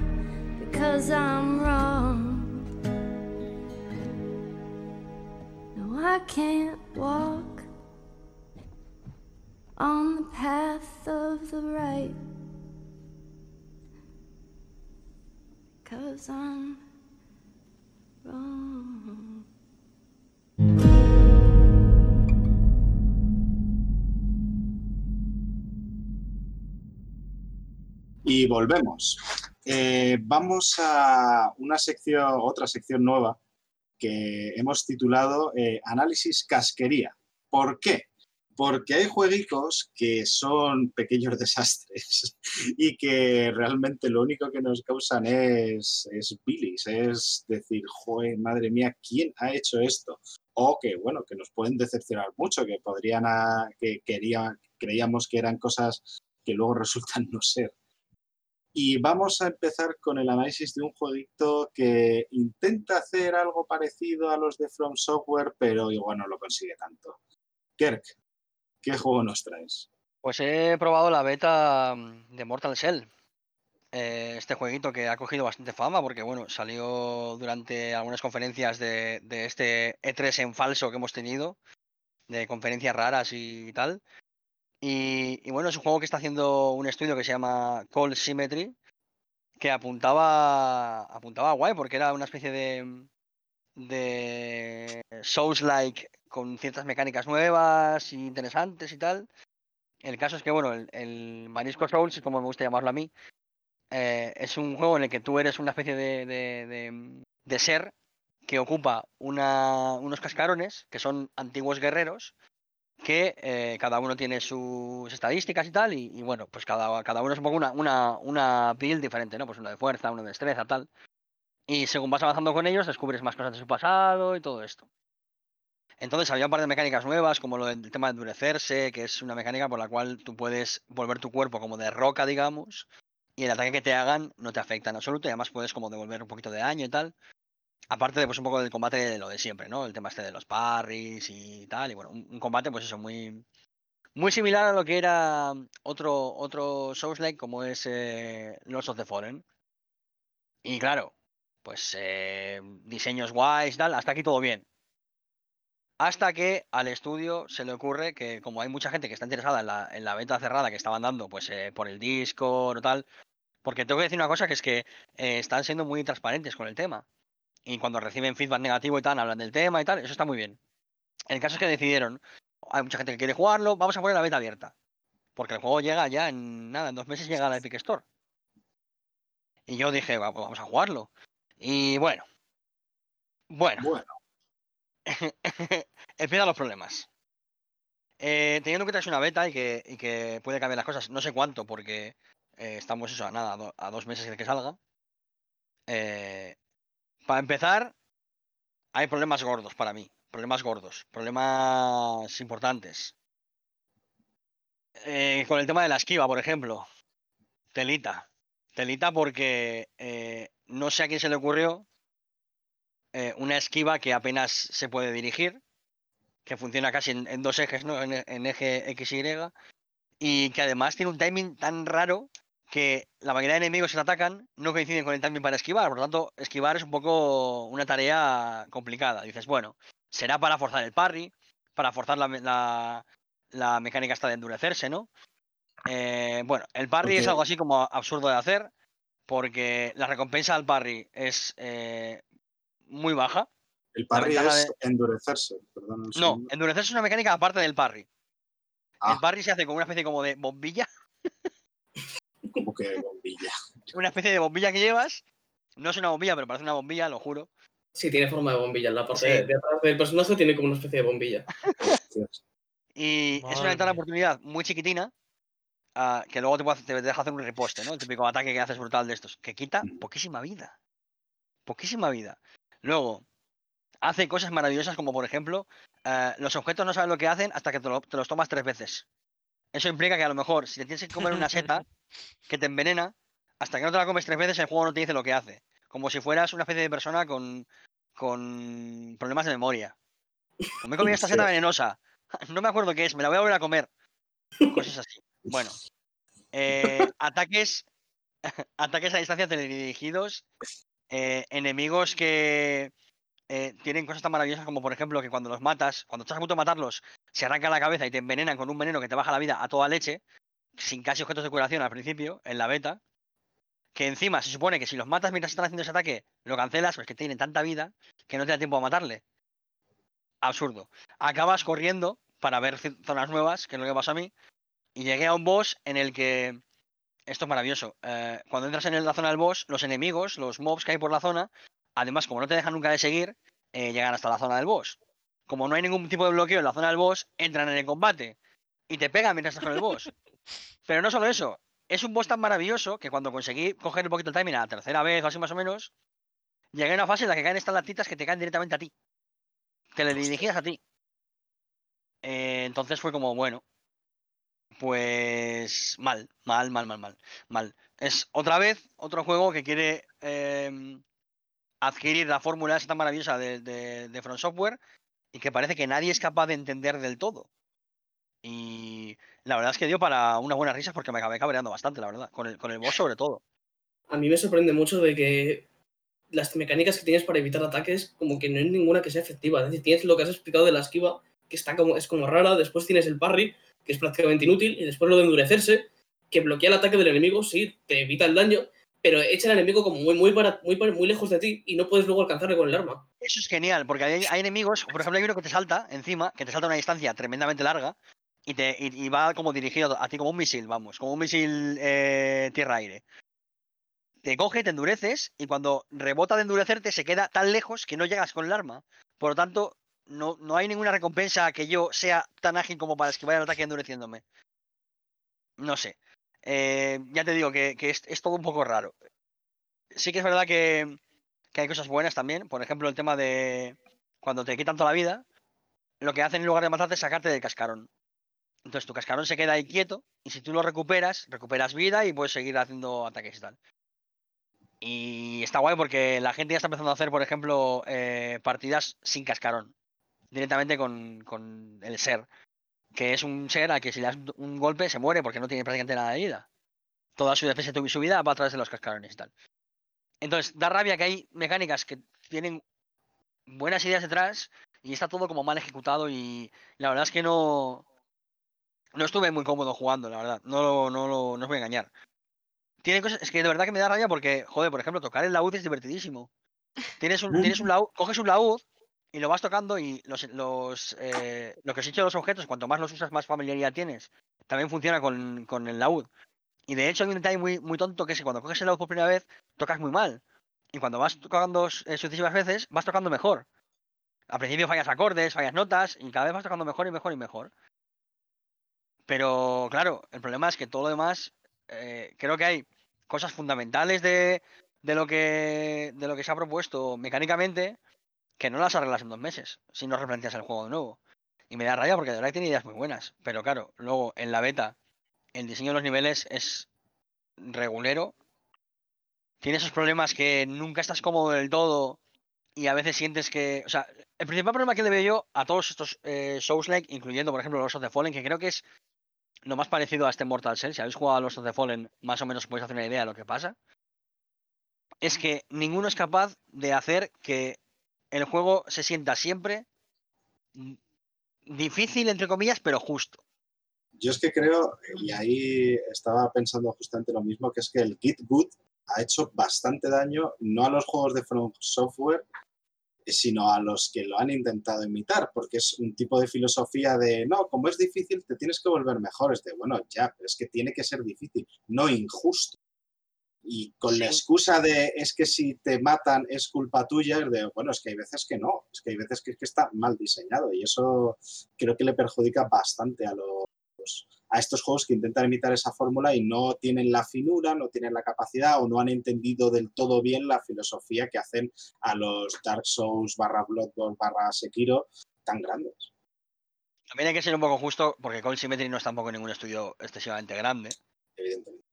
[0.71, 2.43] because I'm wrong.
[5.75, 7.63] No, I can't walk
[9.77, 12.15] on the path of the right
[15.83, 16.77] because I'm
[18.23, 19.43] wrong.
[28.23, 29.50] Y volvemos.
[29.65, 33.39] Eh, vamos a una sección, otra sección nueva
[33.99, 37.15] que hemos titulado eh, Análisis Casquería.
[37.49, 38.05] ¿Por qué?
[38.55, 42.35] Porque hay jueguicos que son pequeños desastres
[42.77, 46.09] y que realmente lo único que nos causan es,
[46.45, 47.83] bilis, es decir,
[48.39, 50.19] madre mía, ¿quién ha hecho esto?
[50.53, 53.23] O que, bueno, que nos pueden decepcionar mucho, que podrían,
[53.79, 56.01] que quería, creíamos que eran cosas
[56.43, 57.71] que luego resultan no ser.
[58.73, 64.29] Y vamos a empezar con el análisis de un jueguito que intenta hacer algo parecido
[64.29, 67.19] a los de From Software, pero igual no lo consigue tanto.
[67.75, 68.03] Kirk,
[68.81, 69.89] ¿qué juego nos traes?
[70.21, 73.09] Pues he probado la beta mm, de Mortal Shell.
[73.91, 79.19] Eh, este jueguito que ha cogido bastante fama porque, bueno, salió durante algunas conferencias de,
[79.23, 81.57] de este E3 en falso que hemos tenido,
[82.29, 84.01] de conferencias raras y tal.
[84.83, 88.75] Y, bueno, es un juego que está haciendo un estudio que se llama Cold Symmetry,
[89.59, 93.05] que apuntaba, apuntaba guay porque era una especie de,
[93.75, 99.27] de Souls-like con ciertas mecánicas nuevas interesantes y tal.
[100.01, 103.11] El caso es que, bueno, el, el Marisco Souls, como me gusta llamarlo a mí,
[103.91, 107.59] eh, es un juego en el que tú eres una especie de, de- de- de
[107.59, 107.93] ser
[108.47, 112.33] que ocupa una- unos cascarones, que son antiguos guerreros,
[113.03, 117.33] que eh, cada uno tiene sus estadísticas y tal, y, bueno, pues cada, cada uno
[117.33, 119.45] es un poco una, una, una build diferente, ¿no?
[119.45, 120.87] Pues uno de fuerza, uno de destreza, tal.
[121.67, 124.87] Y según vas avanzando con ellos, descubres más cosas de su pasado y todo esto.
[125.99, 129.21] Entonces había un par de mecánicas nuevas, como lo del tema de endurecerse, que es
[129.21, 132.87] una mecánica por la cual tú puedes volver tu cuerpo como de roca, digamos,
[133.35, 135.89] y el ataque que te hagan no te afecta en absoluto, y además puedes como
[135.89, 137.13] devolver un poquito de daño y tal.
[137.89, 139.85] Aparte de pues un poco del combate de lo de siempre, ¿no?
[139.85, 143.45] El tema este de los parries y tal, y bueno, un, combate pues eso, muy,
[144.15, 145.53] muy similar a lo que era
[145.83, 149.43] otro, otro Souls-like como es eh, Lords of the Fallen.
[150.63, 151.13] Y claro,
[151.63, 154.65] pues eh, diseños guays, tal, hasta aquí todo bien.
[155.97, 159.59] Hasta que al estudio se le ocurre que, como hay mucha gente que está interesada
[159.59, 162.81] en la, en la beta cerrada que estaban dando, pues eh, por el Discord o
[162.81, 163.05] tal,
[163.61, 164.79] porque tengo que decir una cosa que es que
[165.17, 167.05] eh, están siendo muy transparentes con el tema.
[167.63, 170.37] Y cuando reciben feedback negativo y tal, hablan del tema y tal, eso está muy
[170.37, 170.59] bien.
[171.27, 172.21] El caso es que decidieron,
[172.71, 174.75] hay mucha gente que quiere jugarlo, vamos a poner la beta abierta.
[175.33, 178.03] Porque el juego llega ya en nada, en dos meses llega a la Epic Store.
[179.65, 181.11] Y yo dije, "Va, pues vamos a jugarlo.
[181.57, 182.23] Y bueno.
[183.49, 184.05] Bueno, Bueno,
[186.17, 187.07] empiezan los problemas.
[188.19, 190.85] Eh, teniendo en cuenta que es una beta y que, y que puede cambiar las
[190.85, 192.15] cosas, no sé cuánto, porque
[192.57, 194.77] eh, estamos eso, a nada, a, do- a dos meses de que salga.
[195.87, 196.55] Eh,
[197.25, 197.93] para empezar,
[198.93, 200.09] hay problemas gordos para mí.
[200.31, 203.15] Problemas gordos, problemas importantes.
[205.05, 206.87] Eh, con el tema de la esquiva, por ejemplo.
[207.73, 208.29] Telita.
[208.73, 211.85] Telita porque eh, no sé a quién se le ocurrió
[213.13, 215.61] eh, una esquiva que apenas se puede dirigir,
[216.45, 218.01] que funciona casi en, dos ejes, ¿no?
[218.01, 219.23] En, en eje X y
[220.19, 222.29] y que además tiene un timing tan raro
[222.71, 225.89] que la mayoría de enemigos que te atacan no coinciden con el timing para esquivar,
[225.89, 229.23] por lo tanto, esquivar es un poco una tarea complicada.
[229.23, 229.75] Dices, bueno,
[230.09, 231.31] será para forzar el parry,
[231.75, 233.05] para forzar la, la,
[233.49, 235.09] la mecánica esta de endurecerse, ¿no?
[235.89, 238.71] Eh, bueno, el parry es algo así como absurdo de hacer,
[239.25, 242.21] porque la recompensa al parry es eh,
[242.85, 243.49] muy baja.
[243.95, 245.57] el parry es endurecerse.
[245.73, 246.47] Perdón, No, segundo.
[246.53, 248.07] endurecerse es una mecánica aparte del parry.
[249.01, 250.87] Ah, El parry se hace con una especie como de bombilla,
[252.51, 253.51] como que bombilla.
[253.95, 255.23] una especie de bombilla que llevas.
[255.75, 257.49] No es una bombilla, pero parece una bombilla, lo juro.
[257.93, 258.89] Sí, tiene forma de bombilla.
[258.89, 259.31] En la parte Sí.
[259.31, 261.45] de, de atrás del personaje tiene como una especie de bombilla.
[262.93, 265.11] Y es una ventana de oportunidad muy chiquitina
[265.95, 267.93] ah, que luego te, puede te deja hacer un riposte, ¿no?
[267.93, 269.99] El típico ataque que haces brutal de estos, que quita Ujú.
[269.99, 270.77] poquísima vida.
[271.65, 272.37] Poquísima vida.
[272.81, 273.23] Luego,
[274.01, 275.67] hace cosas maravillosas como, por ejemplo,
[276.03, 278.49] eh, los objetos no saben lo que hacen hasta que te, lo- te los tomas
[278.49, 279.07] tres veces.
[279.73, 281.83] Eso implica que a lo mejor, si te tienes que comer una seta
[282.49, 283.13] que te envenena,
[283.59, 285.33] hasta que no te la comes tres veces, el juego no te dice lo que
[285.33, 285.63] hace.
[285.87, 287.65] Como si fueras una especie de persona con,
[288.13, 289.95] con problemas de memoria.
[290.83, 291.99] O me he comido esta seta venenosa.
[292.47, 293.89] No me acuerdo qué es, me la voy a volver a comer.
[294.73, 295.19] Cosas así.
[295.43, 295.69] Bueno.
[296.53, 297.83] eh, ataques.
[298.77, 300.45] ataques a distancia teledirigidos.
[301.09, 302.93] eh, enemigos que
[303.53, 306.39] eh, tienen cosas tan maravillosas como, por ejemplo, que cuando los matas, cuando estás a
[306.39, 309.15] punto de matarlos, se arranca la cabeza y te envenenan con un veneno que te
[309.15, 310.21] baja la vida a toda leche,
[310.77, 313.01] sin casi objetos de curación al principio, en la beta.
[313.93, 316.95] Que encima se supone que si los matas mientras están haciendo ese ataque, lo cancelas,
[316.95, 317.91] pues que tienen tanta vida
[318.25, 319.21] que no te da tiempo a matarle.
[320.39, 320.89] Absurdo.
[321.19, 324.31] Acabas corriendo para ver zonas nuevas, que es lo que pasa a mí,
[324.93, 326.57] y llegué a un boss en el que.
[327.25, 327.97] Esto es maravilloso.
[328.01, 331.11] eh, cuando entras en la zona del boss, los enemigos, los mobs que hay por
[331.11, 331.51] la zona,
[331.95, 333.35] además, como no te dejan nunca de seguir,
[333.73, 334.99] eh, llegan hasta la zona del boss.
[335.45, 337.85] Como no hay ningún tipo de bloqueo en la zona del boss, entran en el
[337.85, 338.37] combate
[338.87, 340.11] y te pegan mientras estás con el boss.
[340.87, 344.29] Pero no solo eso, es un boss tan maravilloso que cuando conseguí coger un poquito
[344.29, 345.93] el timing a la tercera vez o así más o menos,
[346.71, 348.79] llegué a una fase en la que caen estas latitas que te caen directamente a
[348.79, 348.91] ti.
[349.95, 350.79] Te le dirigías a ti.
[352.21, 353.63] Eh, entonces fue como, bueno,
[354.79, 357.17] pues mal, mal, mal, mal, mal,
[357.49, 357.75] mal.
[357.97, 361.03] Es otra vez otro juego que quiere em,
[361.81, 364.79] adquirir la fórmula esa tan maravillosa de, de, de From Software
[365.33, 367.49] y que parece que nadie es capaz de entender del todo.
[368.43, 372.01] Y la verdad es que dio para unas buenas risas porque me acabé cabreando bastante,
[372.01, 373.41] la verdad, con el, con el boss sobre todo.
[374.09, 375.67] A mí me sorprende mucho de que
[376.29, 379.59] las mecánicas que tienes para evitar ataques, como que no hay ninguna que sea efectiva.
[379.59, 382.27] Es decir, tienes lo que has explicado de la esquiva, que está como, es como
[382.27, 385.85] rara, después tienes el parry, que es prácticamente inútil, y después lo de endurecerse,
[386.29, 388.61] que bloquea el ataque del enemigo, sí, te evita el daño,
[389.01, 392.05] pero echa al enemigo como muy, muy, muy, muy lejos de ti y no puedes
[392.05, 393.07] luego alcanzarle con el arma.
[393.19, 396.31] Eso es genial, porque hay, hay enemigos, por ejemplo, hay uno que te salta encima,
[396.37, 397.97] que te salta a una distancia tremendamente larga
[398.45, 401.77] y, te, y, va como dirigido a ti como un misil, vamos, como un misil
[401.79, 403.03] eh, tierra-aire.
[404.21, 408.05] Te coge, te endureces y cuando rebota de endurecerte se queda tan lejos que no
[408.05, 408.83] llegas con el arma.
[409.17, 413.09] Por lo tanto, no, no hay ninguna recompensa que yo sea tan ágil como para
[413.09, 414.23] esquivar el ataque endureciéndome.
[415.57, 415.97] No sé.
[416.43, 418.93] Eh, ya te digo que, es, todo un poco raro.
[419.89, 420.97] Sí que es verdad que
[421.55, 422.47] hay cosas buenas también.
[422.47, 423.75] Por ejemplo, el tema de
[424.19, 425.25] cuando te quitan toda la vida,
[425.99, 427.89] lo que hacen en lugar de matarte es sacarte del cascarón.
[428.63, 432.13] Entonces tu cascarón se queda ahí quieto y si tú lo recuperas, recuperas vida y
[432.13, 433.57] puedes seguir haciendo ataques y tal.
[434.79, 438.97] Y está guay porque la gente ya está empezando a hacer, por ejemplo, eh, partidas
[439.01, 439.75] sin cascarón.
[440.29, 442.25] Directamente con el ser.
[442.93, 445.47] Que es un ser al que si le das un golpe se muere porque no
[445.47, 446.49] tiene prácticamente nada de vida.
[447.15, 449.31] Toda su defensa y su vida va a través de los cascarones y tal.
[450.19, 452.63] Entonces, da rabia que hay mecánicas que tienen
[453.45, 454.49] buenas ideas detrás
[454.83, 457.85] y está todo como mal ejecutado y la verdad es que no
[458.93, 460.41] no estuve muy cómodo jugando, la verdad.
[460.43, 461.91] No lo, no lo, no os voy a engañar.
[462.81, 465.23] Tiene cosas, es que de verdad que me da rabia porque, joder, por ejemplo, tocar
[465.23, 466.31] el laúd es divertidísimo.
[466.99, 468.61] Tienes un, tienes un laúd, coges un laúd
[469.11, 472.67] y lo vas tocando y los, los eh, que os he dicho los objetos, cuanto
[472.67, 474.11] más los usas, más familiaridad tienes.
[474.47, 476.05] También funciona con, con el laúd.
[476.65, 478.67] Y de hecho hay un detalle muy, muy tonto que es que cuando coges el
[478.67, 480.21] laúd por primera vez, tocas muy mal.
[480.71, 483.45] Y cuando vas tocando eh, sucesivas veces, vas tocando mejor.
[484.29, 487.17] Al principio fallas acordes, fallas notas, y cada vez vas tocando mejor y mejor y
[487.17, 487.51] mejor.
[489.05, 491.33] Pero claro, el problema es que todo lo demás,
[491.67, 492.65] eh, creo que hay
[493.07, 494.41] cosas fundamentales de,
[494.81, 497.77] de, lo que, de lo que se ha propuesto mecánicamente
[498.41, 500.99] que no las arreglas en dos meses si no replanteas el juego de nuevo.
[501.47, 503.13] Y me da raya porque de verdad tiene ideas muy buenas.
[503.21, 504.77] Pero claro, luego en la beta,
[505.33, 506.67] el diseño de los niveles es
[507.37, 508.15] regulero.
[509.41, 511.99] Tiene esos problemas que nunca estás cómodo del todo
[512.55, 513.61] y a veces sientes que.
[513.67, 513.85] O sea,
[514.17, 517.59] el principal problema que le veo yo a todos estos eh, Souls-like, incluyendo por ejemplo
[517.59, 518.63] los of the Fallen, que creo que es
[519.43, 521.91] lo más parecido a este Mortal Shell, si habéis jugado a los of the Fallen,
[522.01, 523.55] más o menos podéis hacer una idea de lo que pasa,
[524.99, 527.60] es que ninguno es capaz de hacer que
[528.11, 529.65] el juego se sienta siempre
[531.45, 533.23] difícil, entre comillas, pero justo.
[533.93, 537.97] Yo es que creo, y ahí estaba pensando justamente lo mismo, que es que el
[537.99, 538.47] Git Good
[538.87, 542.25] ha hecho bastante daño, no a los juegos de From Software,
[543.05, 547.25] sino a los que lo han intentado imitar, porque es un tipo de filosofía de,
[547.27, 549.33] no, como es difícil, te tienes que volver mejor.
[549.33, 552.59] Es de, bueno, ya, pero es que tiene que ser difícil, no injusto.
[553.43, 557.49] Y con la excusa de, es que si te matan es culpa tuya, es de,
[557.55, 559.69] bueno, es que hay veces que no, es que hay veces que, es que está
[559.73, 561.17] mal diseñado y eso
[561.57, 563.45] creo que le perjudica bastante a los
[564.29, 567.93] a estos juegos que intentan imitar esa fórmula y no tienen la finura, no tienen
[567.93, 572.39] la capacidad o no han entendido del todo bien la filosofía que hacen a los
[572.43, 574.87] Dark Souls barra Bloodborne barra Sekiro
[575.23, 575.93] tan grandes.
[576.87, 579.75] También hay que ser un poco justo porque Cold Symmetry no es tampoco ningún estudio
[579.79, 580.69] excesivamente grande.
[581.17, 581.65] Evidentemente.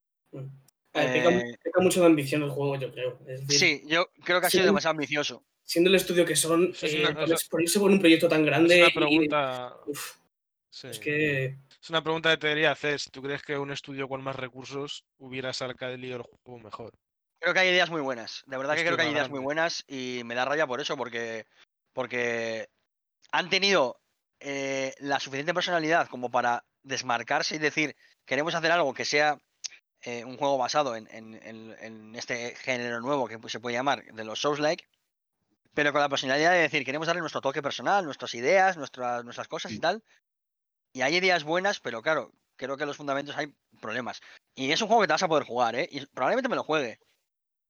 [1.00, 3.18] Eh, peca, mucho de ambición el juego, yo creo.
[3.48, 5.44] sí, yo creo que ha sido demasiado ambicioso.
[5.62, 7.06] Siendo el estudio que son, eh,
[7.50, 8.80] ponerse por un proyecto tan grande.
[8.80, 9.74] Es una pregunta.
[10.84, 13.00] Es que es una pregunta que te debería hacer.
[13.10, 16.92] ¿Tú crees que un estudio con más recursos hubiera sacado el juego mejor?
[17.40, 18.42] Creo que hay ideas muy buenas.
[18.46, 20.96] De verdad que creo que hay ideas muy buenas y me da raya por eso,
[20.96, 21.46] porque,
[21.92, 22.68] porque
[23.30, 24.00] han tenido
[24.40, 27.94] eh, la suficiente personalidad como para desmarcarse y decir,
[28.24, 29.38] queremos hacer algo que sea
[30.02, 34.40] eh, un juego basado en, en, este género nuevo que se puede llamar de los
[34.40, 34.84] Souls-like,
[35.74, 39.48] pero con la personalidad de decir, queremos darle nuestro toque personal, nuestras ideas, nuestras, nuestras
[39.48, 40.02] cosas y tal,
[40.92, 44.20] y hay ideas buenas, pero claro, creo que en los fundamentos hay problemas.
[44.54, 45.88] Y es un juego que te vas a poder jugar, ¿eh?
[45.90, 46.98] Y probablemente me lo juegue.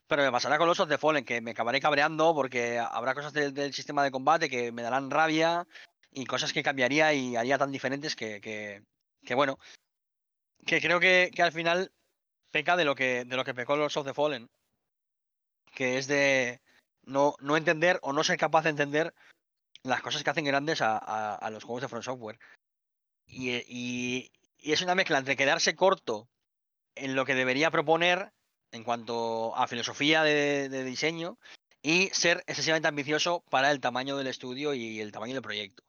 [0.07, 3.33] Pero me pasará con los of the Fallen, que me acabaré cabreando porque habrá cosas
[3.35, 5.67] del, sistema de combate que me darán rabia
[6.11, 9.59] y cosas que cambiaría y haría tan diferentes que, que, bueno,
[10.67, 11.93] que creo que, que, al final
[12.51, 14.49] peca de lo que, de lo que pecó los of the Fallen,
[15.75, 16.61] que es de
[17.05, 19.15] no, no entender o no ser capaz de entender
[19.83, 20.99] las cosas que hacen grandes a,
[21.35, 22.39] a los juegos de Front Software.
[23.29, 24.31] Y,
[24.63, 26.29] es una mezcla entre quedarse corto
[26.95, 28.33] en lo que debería proponer
[28.73, 31.39] en cuanto a filosofía de, diseño
[31.83, 35.85] y ser excesivamente ambicioso para el tamaño del estudio y el tamaño del proyecto.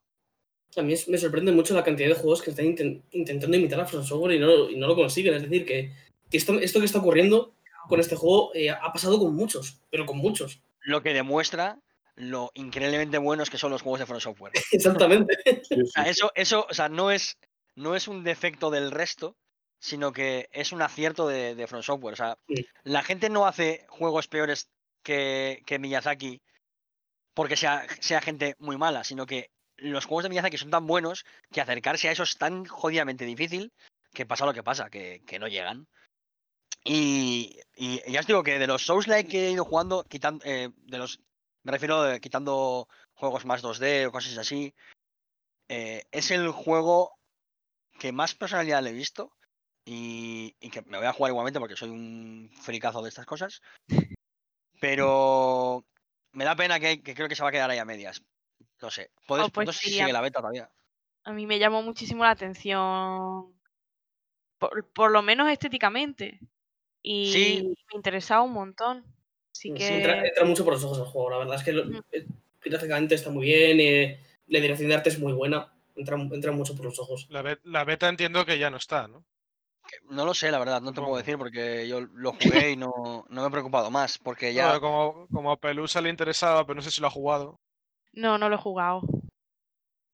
[0.76, 2.66] A mí me sorprende mucho la cantidad de juegos que están
[3.10, 5.34] intentando imitar a From Software y no, y no, lo consiguen.
[5.34, 5.92] Es decir, que,
[6.30, 7.54] esto, esto, que está ocurriendo
[7.88, 10.60] con este juego eh, ha pasado con muchos, pero con muchos.
[10.80, 11.78] Lo que demuestra
[12.16, 14.52] lo increíblemente buenos que son los juegos de From Software.
[14.72, 15.38] Exactamente.
[16.04, 17.38] eso, eso, o sea, no es,
[17.74, 19.36] no es un defecto del resto,
[19.78, 22.14] sino que es un acierto de, de From Software.
[22.14, 22.38] O sea,
[22.84, 24.68] la gente no hace juegos peores
[25.02, 26.42] que, que Miyazaki
[27.34, 31.24] porque sea, sea gente muy mala, sino que los juegos de Miyazaki son tan buenos
[31.50, 33.72] que acercarse a eso es tan jodidamente difícil
[34.12, 35.86] que pasa lo que pasa, que, que no llegan.
[36.84, 40.70] Y, y, ya os digo que de los Souls-like que he ido jugando, quitando, eh,
[40.76, 41.20] de los
[41.62, 44.74] me refiero de, quitando juegos más 2D o cosas así.
[45.68, 47.12] Eh, es el juego
[47.98, 49.32] que más personalidad le he visto.
[49.84, 53.60] Y, que me voy a jugar igualmente porque soy un fricazo de estas cosas.
[54.80, 55.84] Pero
[56.32, 58.22] me da pena que, que creo que se va a quedar ahí a medias.
[58.80, 59.10] No sé.
[59.26, 60.70] Puedes, Oh, pues no sé si a- sigue la beta todavía.
[61.24, 63.52] A mí me llamó muchísimo la atención,
[64.58, 66.40] por, por lo menos estéticamente.
[67.02, 67.62] Y Sí.
[67.92, 68.98] me interesaba un montón.
[69.52, 71.72] Así Sí, que entra, entra mucho por los ojos el juego, la verdad es que
[71.72, 72.02] lo- Mm.
[72.12, 72.26] eh,
[72.64, 76.74] gráficamente está muy bien, eh, la dirección de arte es muy buena, entra, entra mucho
[76.76, 77.26] por los ojos.
[77.30, 79.24] La, be- la beta entiendo que ya no está, ¿no?
[80.08, 83.24] No lo sé, la verdad, no te puedo decir porque yo lo jugué y no,
[83.28, 84.18] no me he preocupado más.
[84.18, 84.74] Porque ya.
[84.74, 87.58] No, como, como a Pelusa le interesaba, pero no sé si lo ha jugado.
[88.12, 89.00] no, no lo he jugado.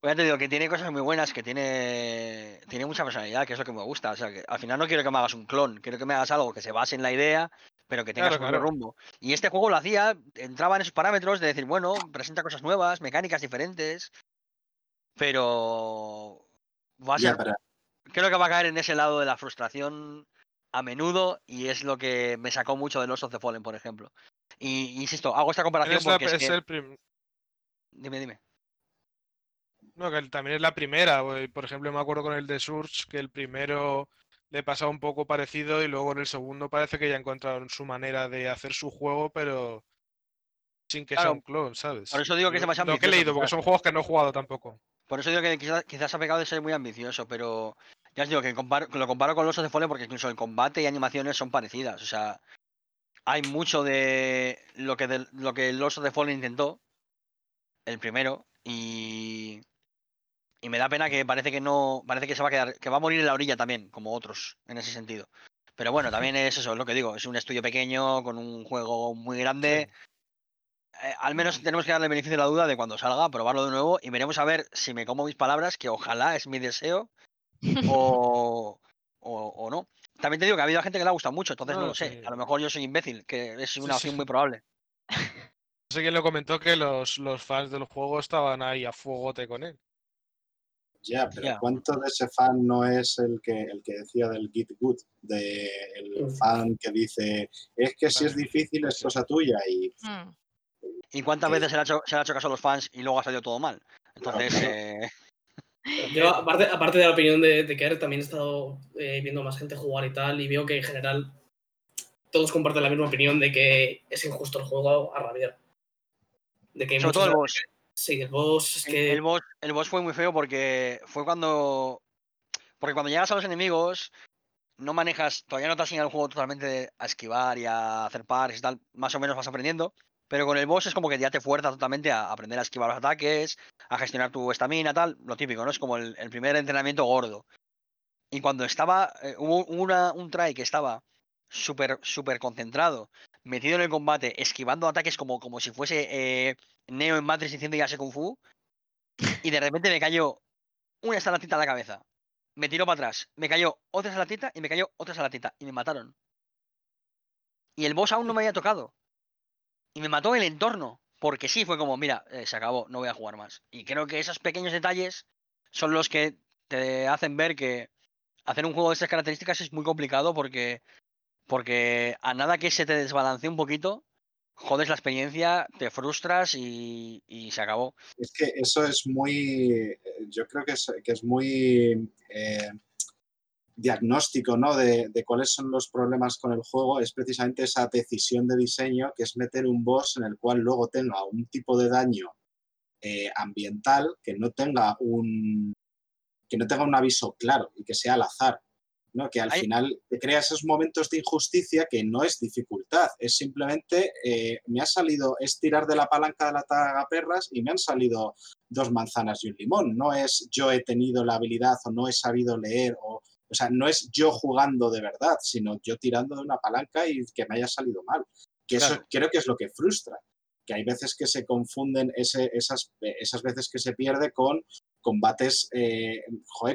[0.00, 3.54] Pues ya te digo que tiene cosas muy buenas, que tiene, tiene mucha personalidad, que
[3.54, 4.10] es lo que me gusta.
[4.12, 6.14] O sea, que al final no quiero que me hagas un clon, quiero que me
[6.14, 7.50] hagas algo que se base en la idea,
[7.88, 8.70] pero que tenga Claro, su propio claro.
[8.70, 8.96] rumbo.
[9.20, 13.00] Y este juego lo hacía, entraba en esos parámetros de decir, bueno, presenta cosas nuevas,
[13.00, 14.12] mecánicas diferentes,
[15.14, 16.46] pero
[17.08, 17.54] va a ser, pero
[18.12, 20.26] creo que va a caer en ese lado de la frustración
[20.72, 23.74] a menudo y es lo que me sacó mucho de Lost of the Fallen, por
[23.74, 24.12] ejemplo.
[24.58, 26.46] Y insisto, hago esta comparación Es la- porque es es que...
[26.54, 26.96] el prim-
[27.92, 28.38] Dime, dime.
[29.96, 31.22] No, que el- también es la primera.
[31.52, 34.08] Por ejemplo, me acuerdo con el de Surge que el primero
[34.50, 37.84] le pasaba un poco parecido y luego en el segundo parece que ya encontraron su
[37.84, 39.82] manera de hacer su juego, pero
[40.88, 42.10] sin que sea un clon, ¿sabes?
[42.10, 43.82] por eso digo que es Lo- demasiado Lo que he ambicioso, leído, porque son juegos
[43.82, 44.80] que no he jugado tampoco.
[45.08, 47.76] Por eso digo que quizás, quizás ha pecado de ser muy ambicioso, pero
[48.14, 50.82] ya os digo que comparo- lo comparo con los the Fallen porque incluso el combate
[50.82, 52.00] y animaciones son parecidas.
[52.02, 52.40] O sea,
[53.24, 56.80] hay mucho de lo que, del- lo que Lost of the Fallen intentó,
[57.84, 59.35] el primero, y,
[60.66, 62.90] y me da pena que parece que no, parece que se va a quedar, que
[62.90, 65.28] va a morir en la orilla también, como otros, en ese sentido.
[65.76, 68.64] Pero bueno, también es eso, es lo que digo, es un estudio pequeño, con un
[68.64, 69.88] juego muy grande.
[71.04, 73.64] Eh, al menos tenemos que darle el beneficio de la duda de cuando salga, probarlo
[73.64, 76.58] de nuevo y veremos a ver si me como mis palabras, que ojalá es mi
[76.58, 77.08] deseo,
[77.88, 78.80] o,
[79.20, 79.86] o, o no.
[80.20, 81.86] También te digo que ha habido gente que le ha gustado mucho, entonces no, No,
[81.88, 82.10] lo sé.
[82.10, 82.26] sí.
[82.26, 84.64] A lo mejor yo soy imbécil, que es una opción muy probable.
[85.88, 89.46] No sé quién lo comentó que los, los fans del juego estaban ahí a fuegote
[89.46, 89.78] con él.
[91.06, 91.56] Ya, pero.
[91.60, 94.98] ¿cuánto de ese fan no es el que, el que decía del Git Good?
[95.22, 96.36] De el Mm.
[96.36, 100.34] fan que dice, es que si es difícil es cosa tuya y Mm.
[101.12, 101.52] ¿Y cuántas Sí.
[101.54, 103.20] veces se le, ha hecho, se le ha hecho caso a los fans y luego
[103.20, 103.80] ha salido todo mal?
[104.16, 104.74] Entonces, claro.
[104.74, 105.10] eh,
[106.12, 109.56] Yo, aparte, aparte de la opinión de, de Kerr, también he estado eh, viendo más
[109.58, 111.32] gente jugar y tal, y veo que en general
[112.32, 115.58] todos comparten la misma opinión de que es injusto el juego a rabiar.
[116.74, 117.62] De que sobre todo el boss.
[117.96, 119.12] Sí, el boss es El, que.
[119.12, 119.40] el boss.
[119.60, 122.02] el boss fue muy feo porque fue cuando.
[122.78, 124.12] Porque cuando llegas a los enemigos,
[124.78, 128.24] no manejas, todavía no te has enseñado el juego totalmente a esquivar y a hacer
[128.26, 129.94] pares y tal, más o menos vas aprendiendo.
[130.28, 132.88] Pero con el boss es como que ya te fuerza totalmente a aprender a esquivar
[132.88, 133.56] los ataques,
[133.88, 135.70] a gestionar tu estamina, tal, lo típico, ¿no?
[135.70, 137.46] Es como el, el primer entrenamiento gordo.
[138.30, 141.00] Y cuando estaba, eh, hubo una- un try que estaba
[141.48, 143.08] súper, súper concentrado,
[143.46, 146.56] metido en el combate, esquivando ataques como, como si fuese eh,
[146.88, 148.38] Neo en Matrix diciendo ya sé Kung Fu,
[149.42, 150.42] y de repente me cayó
[151.02, 152.02] una salatita a la cabeza.
[152.56, 155.72] Me tiró para atrás, me cayó otra salatita y me cayó otra salatita y me
[155.72, 156.14] mataron.
[157.76, 158.94] Y el boss aún no me había tocado.
[159.94, 161.00] Y me mató el entorno.
[161.18, 163.62] Porque sí, fue como, mira, eh, se acabó, no voy a jugar más.
[163.70, 165.26] Y creo que esos pequeños detalles
[165.70, 166.36] son los que
[166.68, 167.90] te hacen ver que
[168.44, 170.82] hacer un juego de estas características es muy complicado porque,
[171.46, 174.04] porque a nada que se te desbalancee un poquito,
[174.54, 177.94] jodes la experiencia, te frustras y, y se acabó.
[178.16, 182.70] Es que eso es muy, eh, yo creo que es, que es muy eh,
[183.76, 184.74] diagnóstico ¿no?
[184.74, 189.24] de, cuáles son los problemas con el juego, es precisamente esa decisión de diseño que
[189.24, 192.32] es meter un boss en el cual luego tenga un tipo de daño
[193.02, 195.74] eh, ambiental que no tenga un
[196.48, 198.60] que no tenga un aviso claro y que sea al azar.
[199.16, 199.28] ¿No?
[199.30, 203.36] Que al Hay- final te crea esos momentos de injusticia que no es dificultad, es
[203.36, 207.70] simplemente eh, me ha salido, es tirar de la palanca de la tagaperras y me
[207.70, 208.34] han salido
[208.68, 209.96] dos manzanas y un limón.
[209.96, 213.16] No es yo he tenido la habilidad o no he sabido leer o,
[213.48, 217.24] o sea, no es yo jugando de verdad, sino yo tirando de una palanca y
[217.34, 218.22] que me haya salido mal.
[218.68, 220.18] Que eso creo que es lo que frustra,
[220.66, 224.60] que hay veces que se confunden ese- esas, esas veces que se pierde con
[225.06, 226.20] combates, eh,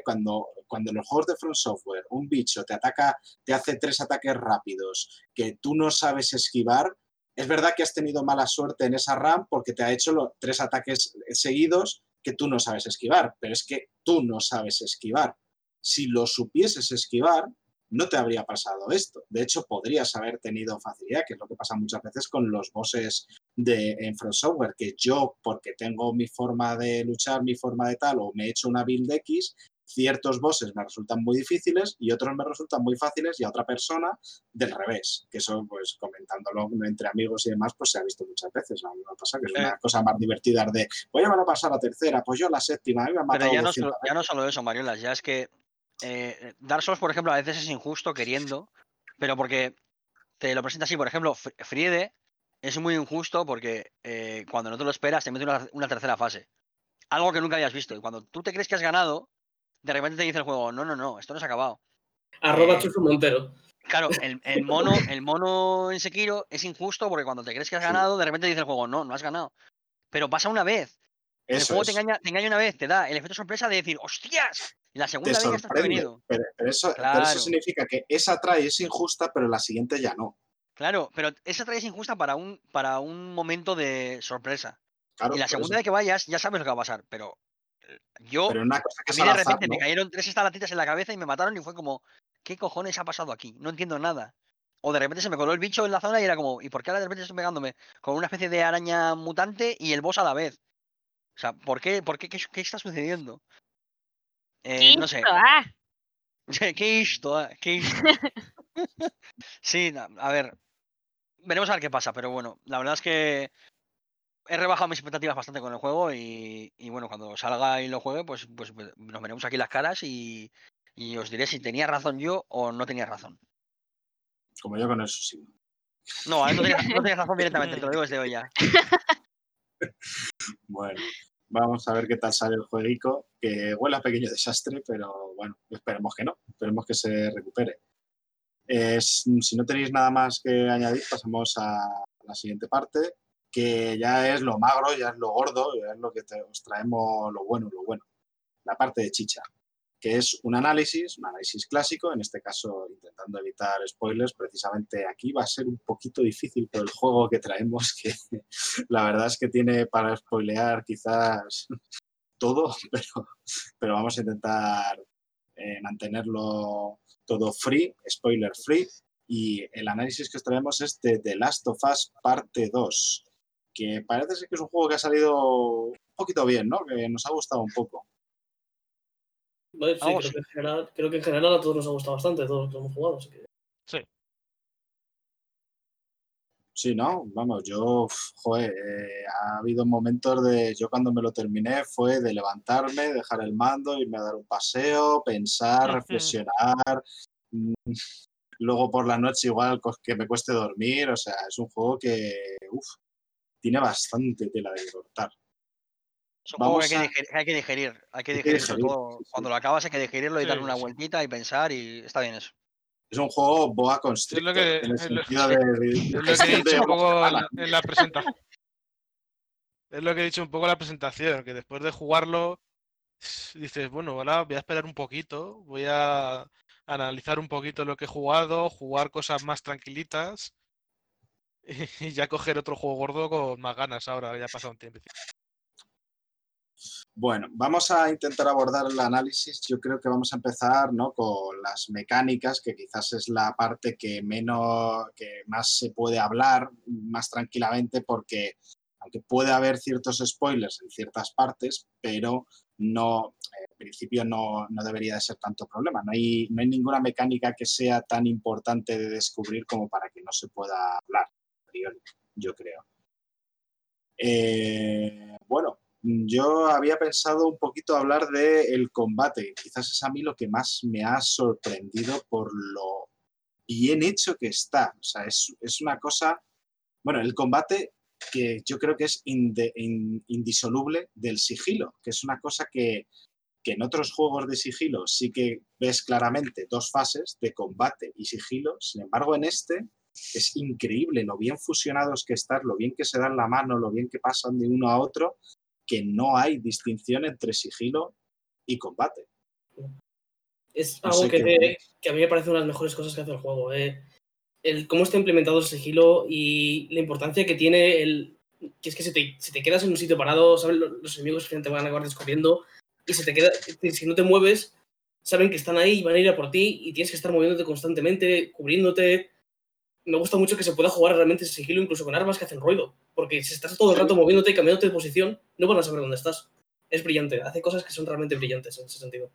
[0.06, 4.34] cuando, cuando los juegos de Front Software un bicho te ataca, te hace tres ataques
[4.36, 6.96] rápidos que tú no sabes esquivar,
[7.36, 10.30] es verdad que has tenido mala suerte en esa RAM porque te ha hecho los
[10.40, 15.36] tres ataques seguidos que tú no sabes esquivar, pero es que tú no sabes esquivar.
[15.84, 17.44] Si lo supieses esquivar,
[17.92, 19.24] no te habría pasado esto.
[19.30, 22.72] De hecho, podrías haber tenido facilidad, que es lo que pasa muchas veces con los
[22.74, 27.90] bosses de en Front Software, que yo, porque tengo mi forma de luchar, mi forma
[27.90, 31.98] de tal, o me he hecho una build X, ciertos bosses me resultan muy difíciles
[32.00, 34.18] y otros me resultan muy fáciles y a otra persona
[34.54, 35.28] del revés.
[35.30, 38.82] Que eso, pues comentándolo entre amigos y demás, pues se ha visto muchas veces.
[38.86, 39.78] A mí me pasa que es una Eh.
[39.82, 43.08] cosa más divertida de, voy a a pasar la tercera, pues yo la séptima, a
[43.08, 45.22] mí me han Pero ya no, 200 solo, ya no solo eso, Mariolas, ya es
[45.22, 45.50] que
[46.02, 48.70] eh, Dark Souls, por ejemplo, a veces es injusto queriendo,
[49.18, 49.76] pero porque
[50.38, 52.14] te lo presenta así, por ejemplo, Fr- Friede
[52.62, 56.18] es muy injusto porque eh, cuando no te lo esperas te mete una, una tercera
[56.18, 56.48] fase.
[57.10, 57.96] Algo que nunca habías visto.
[57.96, 59.30] Y cuando tú te crees que has ganado,
[59.82, 61.82] de repente te dice el juego, no, no, no, esto no se ha acabado.
[62.42, 63.54] Arroba Eh, Montero.
[63.84, 67.76] Claro, el, el mono, el mono en Sekiro es injusto porque cuando te crees que
[67.76, 69.52] has ganado, de repente dice el juego, no, no has ganado.
[70.10, 71.00] Pero pasa una vez.
[71.48, 73.98] El juego te engaña, te engaña una vez, te da el efecto sorpresa de decir,
[74.02, 74.78] ¡hostias!
[74.94, 75.68] Y la te segunda vez sorprende.
[75.70, 76.22] prevenido.
[76.28, 80.14] Pero, pero eso, pero eso significa que esa try es injusta, pero la siguiente ya
[80.16, 80.38] no.
[80.74, 84.80] Claro, pero esa trae es injusta para un, para un momento de sorpresa.
[85.16, 85.80] Claro, y la segunda eso.
[85.80, 87.04] vez que vayas, ya sabes lo que va a pasar.
[87.08, 87.38] Pero
[87.88, 90.72] eh, yo, Pero una cosa que a mí de azar, repente me cayeron tres estalactitas
[90.72, 92.02] en la cabeza y me mataron y fue como,
[92.44, 93.54] ¿qué cojones ha pasado aquí?
[93.60, 94.34] No entiendo nada.
[94.82, 96.70] O de repente se me coló el bicho en la zona y era como, ¿y
[96.70, 100.02] por qué ahora de repente estoy pegándome con una especie de araña mutante y el
[100.02, 100.60] boss a la vez?
[101.36, 102.02] O sea, ¿por qué?
[102.02, 102.28] ¿Por qué?
[102.28, 103.42] ¿Qué, qué está sucediendo?
[104.64, 105.24] Eh, no sé.
[105.28, 105.66] Ah.
[106.76, 107.38] ¿Qué esto?
[107.38, 107.50] ah?
[107.60, 108.04] ¿Qué esto?
[109.62, 110.58] sí, a ver.
[111.44, 113.52] Veremos a ver qué pasa, pero bueno, la verdad es que
[114.48, 118.00] he rebajado mis expectativas bastante con el juego y, y bueno, cuando salga y lo
[118.00, 120.52] juegue, pues, pues ve- nos veremos aquí las caras y,
[120.96, 123.40] y os diré si tenía razón yo o no tenía razón.
[124.62, 125.44] Como yo con eso sí.
[126.28, 128.48] No, eh, no tenías, no tenías razón directamente, te lo digo desde hoy ya.
[130.68, 131.00] Bueno,
[131.52, 135.58] vamos a ver qué tal sale el jueguico, que huele a pequeño desastre, pero bueno,
[135.70, 137.80] esperemos que no, esperemos que se recupere.
[138.66, 143.00] Es- si no tenéis nada más que añadir, pasamos a la siguiente parte,
[143.52, 147.34] que ya es lo magro, ya es lo gordo, ya es lo que os traemos
[147.34, 148.04] lo bueno, lo bueno.
[148.64, 149.42] La parte de chicha,
[150.02, 155.32] que es un análisis, un análisis clásico, en este caso intentando evitar spoilers, precisamente aquí
[155.32, 158.12] va a ser un poquito difícil por el juego que traemos, que
[158.90, 161.68] la verdad es que tiene para spoilear quizás
[162.40, 163.28] todo, pero,
[163.78, 165.00] pero vamos a intentar
[165.56, 168.88] eh, mantenerlo todo free, spoiler free.
[169.28, 173.24] Y el análisis que os traemos es de The Last of Us parte 2,
[173.74, 176.80] que parece ser que es un juego que ha salido un poquito bien, ¿no?
[176.86, 178.08] Que nos ha gustado un poco.
[179.74, 182.16] Vale, sí, creo que, en general, creo que en general a todos nos ha gustado
[182.16, 183.18] bastante, a todos los que hemos jugado.
[183.18, 183.46] Así que...
[186.74, 187.26] Sí, ¿no?
[187.28, 188.08] Vamos, yo,
[188.38, 193.44] joder, eh, ha habido momentos de, yo cuando me lo terminé fue de levantarme, dejar
[193.44, 197.04] el mando, irme a dar un paseo, pensar, reflexionar,
[197.52, 197.74] mm,
[198.60, 202.00] luego por la noche igual cos- que me cueste dormir, o sea, es un juego
[202.00, 202.34] que,
[202.72, 202.86] uf,
[203.62, 205.30] tiene bastante tela de cortar.
[206.44, 208.62] Es un juego que hay, que digerir, hay que digerir, hay que Hay que digerir,
[208.62, 209.30] sobre digerir, todo sí, sí.
[209.32, 210.82] cuando lo acabas hay que digerirlo y Sí, darle una sí.
[210.82, 212.52] vueltita y pensar y está bien eso.
[213.10, 216.22] Es un juego boa constrictor, que- en el es lo- sentido de, de Es lo
[216.24, 217.48] que he dicho un poco en semana.
[217.56, 218.36] la, en la presentación.
[219.90, 222.62] Es lo que he dicho un poco en la presentación, que después de jugarlo,
[223.54, 226.46] dices, bueno, ahora voy a esperar un poquito, voy a
[226.86, 230.54] analizar un poquito lo que he jugado, jugar cosas más tranquilitas
[232.00, 235.00] y ya coger otro juego gordo con más ganas ahora, ya ha pasado un tiempo.
[237.22, 239.62] Bueno, vamos a intentar abordar el análisis.
[239.70, 241.14] Yo creo que vamos a empezar ¿no?
[241.14, 246.72] con las mecánicas, que quizás es la parte que menos, que más se puede hablar
[246.88, 248.54] más tranquilamente, porque
[249.02, 252.48] aunque puede haber ciertos spoilers en ciertas partes, pero
[252.80, 253.36] no,
[253.70, 256.02] en principio no, no debería de ser tanto problema.
[256.04, 260.24] No hay, no hay ninguna mecánica que sea tan importante de descubrir como para que
[260.24, 261.28] no se pueda hablar,
[262.34, 262.84] yo creo.
[264.18, 269.54] Eh, bueno, yo había pensado un poquito hablar del combate.
[269.62, 273.10] Quizás es a mí lo que más me ha sorprendido por lo
[273.68, 274.94] bien hecho que está.
[275.00, 276.42] O sea, es, es una cosa.
[277.04, 277.94] Bueno, el combate
[278.32, 283.08] que yo creo que es indisoluble del sigilo, que es una cosa que,
[283.64, 288.26] que en otros juegos de sigilo sí que ves claramente dos fases de combate y
[288.26, 288.78] sigilo.
[288.80, 289.88] Sin embargo, en este
[290.34, 293.92] es increíble lo bien fusionados que están, lo bien que se dan la mano, lo
[293.92, 295.38] bien que pasan de uno a otro
[295.92, 298.16] que no hay distinción entre sigilo
[298.66, 299.28] y combate.
[300.74, 303.20] Es No algo que, que a mí me parece una de las mejores cosas que
[303.20, 303.74] hace el juego.
[303.74, 304.02] eh.
[304.64, 308.38] El cómo está implementado el sigilo y la importancia que tiene el.
[308.82, 310.78] Que es que si te, si te quedas en un sitio parado, ¿sabes?
[310.78, 312.64] Los, enemigos que te van a acabar descubriendo.
[313.06, 313.52] Y si, te queda,
[313.92, 314.74] si no te mueves,
[315.24, 316.80] saben que están ahí y van a ir a por ti.
[316.84, 319.32] Y tienes que estar moviéndote constantemente, cubriéndote.
[320.06, 322.60] Me gusta mucho que se pueda jugar realmente ese sigilo incluso con armas que hacen
[322.60, 322.94] ruido.
[323.14, 326.02] Porque si estás todo el rato moviéndote y cambiándote de posición, no van a saber
[326.02, 326.50] dónde estás.
[326.90, 327.42] Es brillante.
[327.42, 329.30] Hace cosas que son realmente brillantes en ese sentido.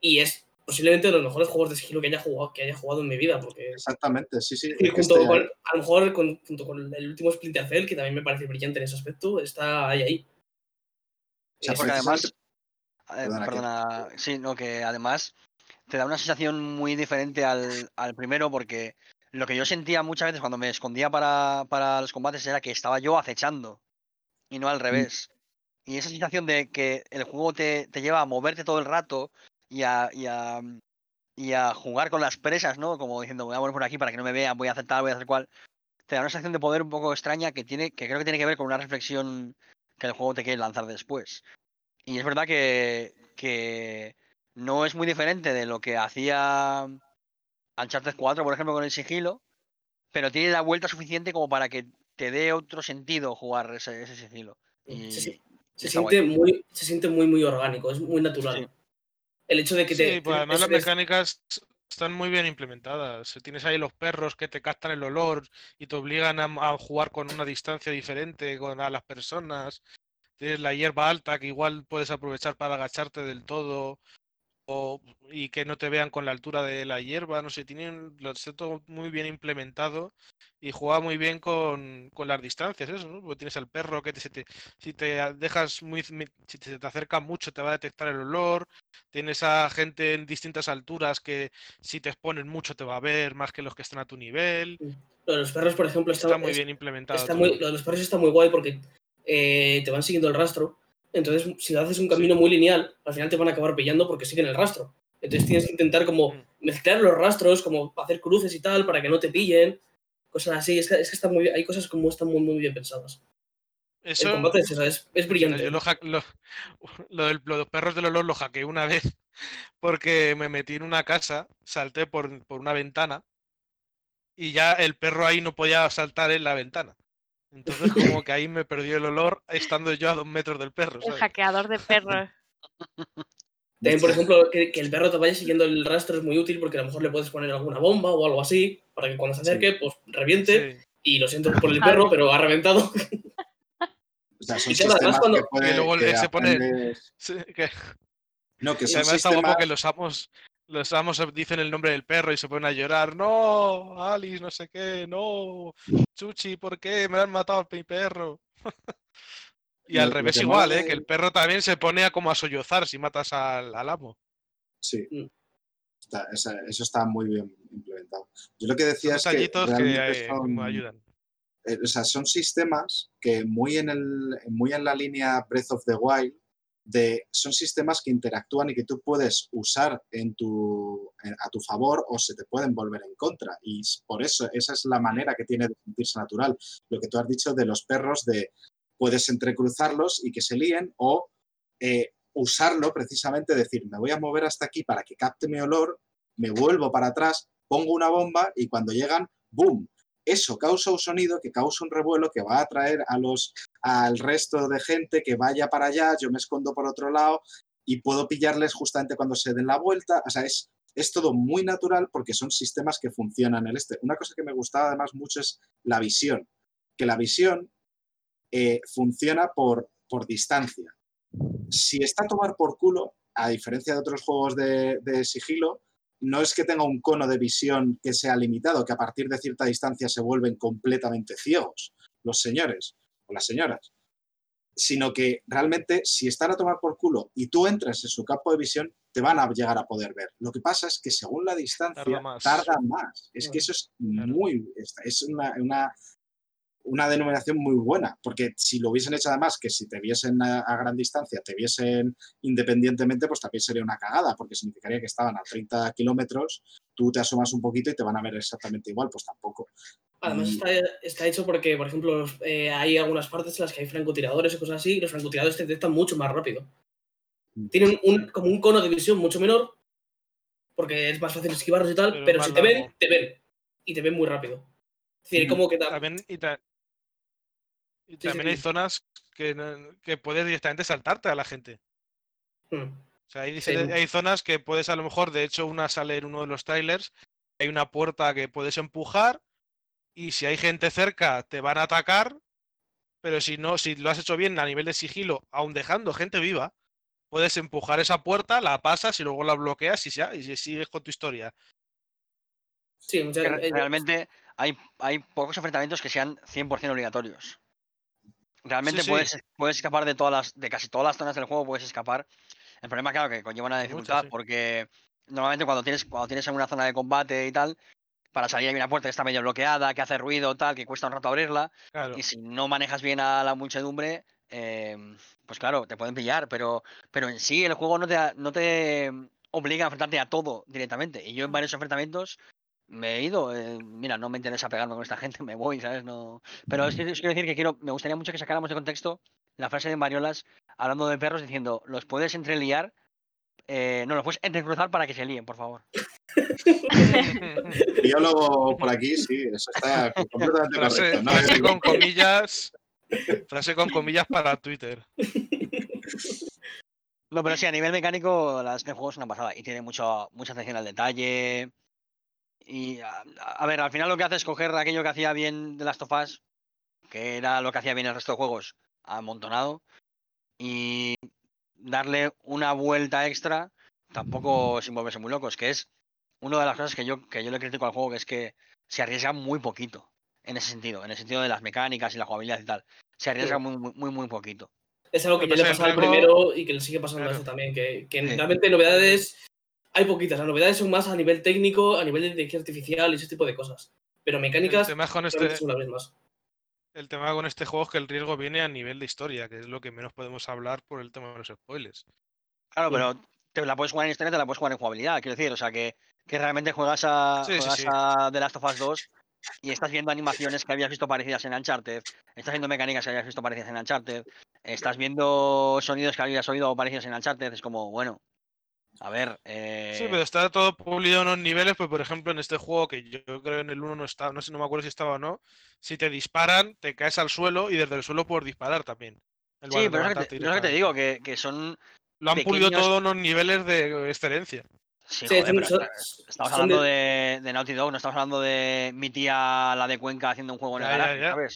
[0.00, 3.00] y es posiblemente de los mejores juegos de sigilo que haya jugado, que haya jugado
[3.00, 4.72] en mi vida, porque Exactamente, sí, sí.
[4.78, 7.94] y junto este- con, a lo mejor con- junto con el último Splinter Cell, que
[7.96, 10.26] también me parece brillante en ese aspecto, está ahí ahí.
[11.60, 12.32] o sea, porque además- Eh,
[13.16, 15.34] Perdona, Perdona, sí, no, que además
[15.88, 18.96] te da una sensación muy diferente al, al primero porque
[19.36, 22.70] lo que yo sentía muchas veces cuando me escondía para, para los combates era que
[22.70, 23.80] estaba yo acechando
[24.48, 25.30] y no al revés.
[25.84, 29.30] Y esa sensación de que el juego te, te lleva a moverte todo el rato
[29.68, 30.60] y a, y a,
[31.36, 32.98] y a jugar con las presas, ¿no?
[32.98, 34.86] Como diciendo, voy a poner por aquí para que no me vean, voy a hacer
[34.86, 35.48] tal, voy a hacer cual.
[36.06, 38.38] Te da una sensación de poder un poco extraña que tiene, que creo que tiene
[38.38, 39.54] que ver con una reflexión
[39.98, 41.44] que el juego te quiere lanzar después.
[42.04, 44.16] Y es verdad que, que
[44.54, 46.88] no es muy diferente de lo que hacía
[47.76, 49.42] Uncharted 4, por ejemplo, con el sigilo,
[50.12, 51.86] pero tiene la vuelta suficiente como para que
[52.16, 54.56] te dé otro sentido jugar ese, ese sigilo.
[54.86, 55.42] Y, Sí, sí.
[55.74, 58.60] Se siente, muy, se siente muy, muy orgánico, es muy natural.
[58.60, 58.66] Sí.
[59.46, 60.14] El hecho de que te.
[60.14, 61.42] Sí, pues además las mecánicas
[61.90, 63.38] están muy bien implementadas.
[63.42, 65.46] Tienes ahí los perros que te captan el olor
[65.78, 69.82] y te obligan a, a jugar con una distancia diferente con a las personas.
[70.36, 73.98] Tienes la hierba alta que igual puedes aprovechar para agacharte del todo
[74.66, 77.40] o, y que no te vean con la altura de la hierba.
[77.42, 80.12] No sé, tienen lo está todo muy bien implementado
[80.60, 83.20] y juega muy bien con, con las distancias, eso, ¿no?
[83.20, 84.44] Porque tienes al perro que te, se te-
[84.78, 88.66] si te dejas muy, si te, te acerca mucho te va a detectar el olor.
[89.10, 93.34] Tienes a gente en distintas alturas que si te exponen mucho te va a ver
[93.34, 94.78] más que los que están a tu nivel.
[95.26, 97.18] Lo de los perros, por ejemplo, está, Está muy es- bien implementado.
[97.20, 98.80] está muy, lo de los perros está muy guay porque
[99.24, 100.78] eh, te van siguiendo el rastro.
[101.16, 104.24] Entonces, si haces un camino muy lineal, al final te van a acabar pillando porque
[104.26, 104.94] siguen el rastro.
[105.20, 106.42] Entonces tienes que intentar como Mm.
[106.60, 109.80] mezclar los rastros, como hacer cruces y tal, para que no te pillen.
[110.30, 110.78] Cosas así.
[110.78, 113.22] Es que, es que está muy, hay cosas como están muy, muy bien pensadas.
[114.02, 115.64] Eso, el combate es, eso, es, es brillante.
[115.64, 116.22] Yo lo, lo-
[117.10, 119.02] lo del- lo de los perros del olor lo hackeé una vez
[119.80, 123.24] porque me metí en una casa, salté por, por una ventana
[124.36, 126.94] y ya el perro ahí no podía saltar en la ventana.
[127.56, 130.96] Entonces como que ahí me perdió el olor estando yo a dos metros del perro.
[131.00, 131.20] El ¿sabes?
[131.20, 132.28] hackeador de perros.
[133.80, 136.58] También, por ejemplo, que, que el perro te vaya siguiendo el rastro es muy útil
[136.60, 139.34] porque a lo mejor le puedes poner alguna bomba o algo así para que cuando
[139.36, 139.50] se Sí.
[139.50, 140.72] acerque, pues reviente.
[140.78, 140.86] Sí.
[141.02, 142.92] Y lo siento por el perro, pero ha reventado.
[144.38, 147.34] O sea, son Y además cuando- que puede- Y luego que se pone- aprendes- Sí,
[147.54, 147.70] que-
[148.60, 149.40] No, que son además está sistemas...
[149.42, 150.30] guapo que los amos,
[150.68, 153.14] los amos dicen el nombre del perro y se ponen a llorar.
[153.16, 155.72] No, Alice, no sé qué, no,
[156.14, 158.40] Chuchi, ¿por qué me han matado a mi perro?
[159.88, 160.84] y al lo revés igual, ¿eh?
[160.84, 164.18] que el perro también se pone a como a sollozar si matas al, al amo.
[164.80, 165.06] Sí.
[165.10, 165.26] Mm.
[166.00, 168.28] Está- esa- eso está muy bien implementado.
[168.58, 171.02] Yo lo que Son decía es que son, ayudan.
[171.64, 175.82] eh, o sea, son sistemas que muy en, el, muy en la línea Breath of
[175.84, 176.32] the Wild,
[176.86, 182.04] de, son sistemas que interactúan y que tú puedes usar en tu, a tu favor
[182.08, 183.58] o se te pueden volver en contra.
[183.62, 186.56] Y por eso, esa es la manera que tiene de sentirse natural.
[186.88, 188.50] Lo que tú has dicho de los perros, de
[188.96, 191.28] puedes entrecruzarlos y que se líen o
[191.80, 195.98] eh, usarlo precisamente, decir, me voy a mover hasta aquí para que capte mi olor,
[196.36, 199.88] me vuelvo para atrás, pongo una bomba y cuando llegan, ¡boom!
[200.26, 204.18] Eso causa un sonido que causa un revuelo que va a atraer a los, al
[204.18, 207.40] resto de gente que vaya para allá, yo me escondo por otro lado
[207.84, 210.20] y puedo pillarles justamente cuando se den la vuelta.
[210.26, 213.98] O sea, es, es todo muy natural porque son sistemas que funcionan el este.
[214.02, 216.48] Una cosa que me gustaba además mucho es la visión,
[216.98, 217.70] que la visión
[218.50, 220.92] eh, funciona por, por distancia.
[221.70, 225.82] Si está a tomar por culo, a diferencia de otros juegos de sigilo,
[226.20, 229.38] no es que tenga un cono de visión que sea limitado, que a partir de
[229.38, 233.92] cierta distancia se vuelven completamente ciegos los señores o las señoras,
[234.74, 238.50] sino que realmente si están a tomar por culo y tú entras en su campo
[238.52, 240.30] de visión, te van a llegar a poder ver.
[240.40, 242.42] Lo que pasa es que según la distancia, Tarda más.
[242.42, 243.30] tarda más.
[243.32, 245.94] Es que eso es muy, es una, una,
[246.86, 250.60] una denominación muy buena, porque si lo hubiesen hecho además, que si te viesen a,
[250.60, 255.36] a gran distancia, te viesen independientemente, pues también sería una cagada, porque significaría que estaban
[255.36, 256.62] a 30 kilómetros,
[256.94, 259.68] tú te asomas un poquito y te van a ver exactamente igual, pues tampoco.
[260.20, 260.68] Además está,
[261.02, 264.58] está hecho porque, por ejemplo, eh, hay algunas partes en las que hay francotiradores y
[264.58, 266.66] cosas así, y los francotiradores te detectan mucho más rápido.
[267.54, 267.68] Mm.
[267.68, 269.76] Tienen un, como un cono de visión mucho menor,
[270.74, 273.34] porque es más fácil esquivarlos y tal, Pero si te ven, te ven.
[273.84, 274.66] Y te ven muy rápido.
[275.24, 275.50] Es decir, Mm.
[275.50, 276.60] como que ta- También, y, ta-
[278.06, 278.62] y sí, también hay sí.
[278.62, 279.04] zonas
[279.34, 279.56] que,
[280.02, 281.80] que puedes directamente saltarte a la gente.
[282.70, 282.82] Mm.
[282.84, 286.24] O sea, hay, hay zonas que puedes a lo mejor, de hecho, una sale en
[286.26, 287.12] uno de los trailers,
[287.58, 289.42] hay una puerta que puedes empujar
[290.14, 292.36] y si hay gente cerca te van a atacar,
[293.20, 296.38] pero si no, si lo has hecho bien a nivel de sigilo, aun dejando gente
[296.38, 296.72] viva,
[297.28, 301.02] puedes empujar esa puerta, la pasas y luego la bloqueas y ya, y sigues con
[301.02, 301.52] tu historia.
[302.98, 307.60] Sí, muchas- realmente hay, hay pocos enfrentamientos que sean 100% obligatorios.
[308.68, 309.10] Realmente sí.
[309.10, 312.26] Puedes, puedes escapar de todas las, de casi todas las zonas del juego, puedes escapar.
[312.82, 314.28] El problema, claro, que conlleva una dificultad sí.
[314.30, 314.88] porque
[315.28, 317.76] normalmente cuando tienes, cuando tienes en una zona de combate y tal,
[318.32, 321.06] para salir hay una puerta que está medio bloqueada, que hace ruido, tal, que cuesta
[321.06, 321.72] un rato abrirla.
[321.92, 322.18] Claro.
[322.18, 324.96] Y si no manejas bien a la muchedumbre, eh,
[325.46, 329.10] pues claro, te pueden pillar, pero, pero en sí el juego no te, no te
[329.52, 331.26] obliga a enfrentarte a todo directamente.
[331.26, 332.38] Y yo en varios enfrentamientos
[332.88, 336.04] me he ido, eh, mira, no me interesa pegarme con esta gente, me voy, ¿sabes?
[336.04, 336.42] No...
[336.68, 339.20] Pero es que os quiero decir que quiero, me gustaría mucho que sacáramos de contexto
[339.56, 340.44] la frase de Mariolas
[340.76, 342.92] hablando de perros diciendo, los puedes entreliar,
[343.66, 345.82] eh, no, los puedes entrecruzar para que se líen, por favor.
[348.02, 351.22] Biólogo por aquí, sí, eso está completamente Frase, correcto.
[351.22, 351.32] ¿no?
[351.32, 352.72] frase con comillas.
[353.48, 355.02] Frase con comillas para Twitter.
[357.30, 360.28] No, pero sí, a nivel mecánico, la este juego es una pasada y tiene mucho,
[360.32, 361.70] mucha atención al detalle.
[362.66, 365.78] Y a, a ver, al final lo que hace es coger aquello que hacía bien
[365.78, 366.42] de Last of Us,
[367.08, 368.74] que era lo que hacía bien el resto de juegos,
[369.04, 369.82] amontonado,
[370.58, 371.14] y
[371.76, 373.70] darle una vuelta extra,
[374.12, 375.88] tampoco sin volverse muy locos, que es
[376.40, 378.54] una de las cosas que yo, que yo le critico al juego, que es que
[378.88, 380.10] se arriesga muy poquito
[380.42, 382.84] en ese sentido, en el sentido de las mecánicas y la jugabilidad y tal.
[383.16, 384.70] Se arriesga muy, muy, muy, muy poquito.
[385.10, 387.32] Es algo que ya le el pasaba al primero y que le sigue pasando a
[387.32, 387.72] este también.
[387.72, 388.36] Que, que Sí.
[388.36, 389.46] realmente novedades
[389.96, 390.38] hay poquitas.
[390.38, 393.46] Las novedades son más a nivel técnico, a nivel de inteligencia artificial y ese tipo
[393.46, 393.92] de cosas.
[394.24, 396.12] Pero El mecánicas tema con este, son las mismas.
[396.94, 399.60] el tema con este juego es que el riesgo viene a nivel de historia, que
[399.60, 402.04] es lo que menos podemos hablar por el tema de los spoilers.
[402.70, 402.94] Claro, Sí.
[402.94, 403.20] pero
[403.52, 405.56] te la puedes jugar en historia, te la puedes jugar en jugabilidad, quiero decir, o
[405.56, 405.96] sea que,
[406.26, 407.86] que realmente juegas a Sí, sí, juegas sí.
[407.90, 409.10] a The Last of Us 2
[409.62, 412.02] y estás viendo animaciones que habías visto parecidas en Uncharted,
[412.34, 414.24] estás viendo mecánicas que habías visto parecidas en Uncharted,
[414.64, 418.20] estás viendo sonidos que habías oído parecidos en Uncharted, es como, bueno,
[419.00, 422.38] a ver, eh, Sí, pero está todo pulido en unos niveles, pues por ejemplo en
[422.38, 424.82] este juego, que yo creo en el 1 no está, no sé, no me acuerdo
[424.82, 425.40] si estaba o no,
[425.80, 429.20] si te disparan, te caes al suelo y desde el suelo puedes disparar también.
[429.62, 431.76] sí, pero es lo que te, que te digo, que, que son,
[432.20, 434.64] Lo han pulido pequeños- todo en unos niveles de excelencia.
[435.08, 435.88] sí, joder, pero son-
[436.28, 439.86] estamos son hablando de- de, de Naughty Dog, no estamos hablando de mi tía, la
[439.86, 441.30] de Cuenca, haciendo un juego en el Ya, ya, garaje, ya.
[441.30, 441.54] ¿sabes?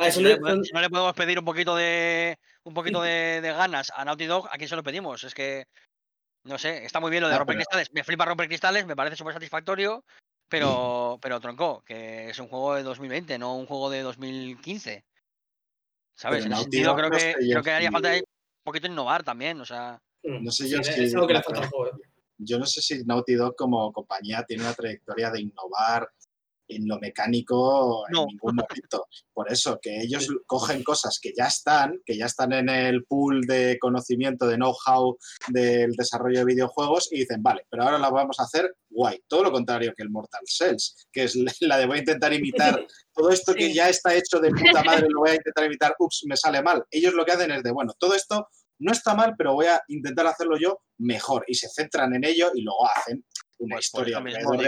[0.00, 1.74] Ah, Si son no, de- le, pode- son- si no le podemos pedir un poquito
[1.76, 5.24] de un poquito de, de ganas a Naughty Dog, ¿a quién se lo pedimos?
[5.24, 5.66] Es que
[6.48, 8.86] no sé, está muy bien lo de Ah, romper pero- cristales, me flipa romper cristales,
[8.86, 10.04] me parece súper satisfactorio,
[10.48, 15.04] pero pero tronco, que es un juego de 2020, no un juego de 2015.
[16.16, 16.42] ¿Sabes?
[16.42, 18.22] Pero en ese Naughty sentido Dog creo no que creo que haría falta un
[18.64, 21.60] poquito innovar también, o sea, No sé sí, yo es si algo que le falta
[21.60, 21.86] al juego.
[21.86, 22.00] eh.
[22.40, 26.08] Yo no sé si Naughty Dog como compañía tiene una trayectoria de innovar
[26.68, 28.22] en lo mecánico No.
[28.22, 29.06] en ningún momento.
[29.32, 33.42] Por eso, que ellos cogen cosas que ya están, que ya están en el pool
[33.42, 35.16] de conocimiento, de know-how
[35.48, 39.20] del desarrollo de videojuegos y dicen, vale, pero ahora la vamos a hacer guay.
[39.28, 42.86] Todo lo contrario que el Mortal Cells, que es la de voy a intentar imitar
[43.14, 46.24] todo esto que ya está hecho de puta madre, lo voy a intentar imitar, ups,
[46.26, 46.84] me sale mal.
[46.90, 48.48] Ellos lo que hacen es de, bueno, todo esto
[48.80, 51.44] no está mal, pero voy a intentar hacerlo yo mejor.
[51.48, 53.24] Y se centran en ello y luego hacen
[53.58, 54.20] una Pues por historia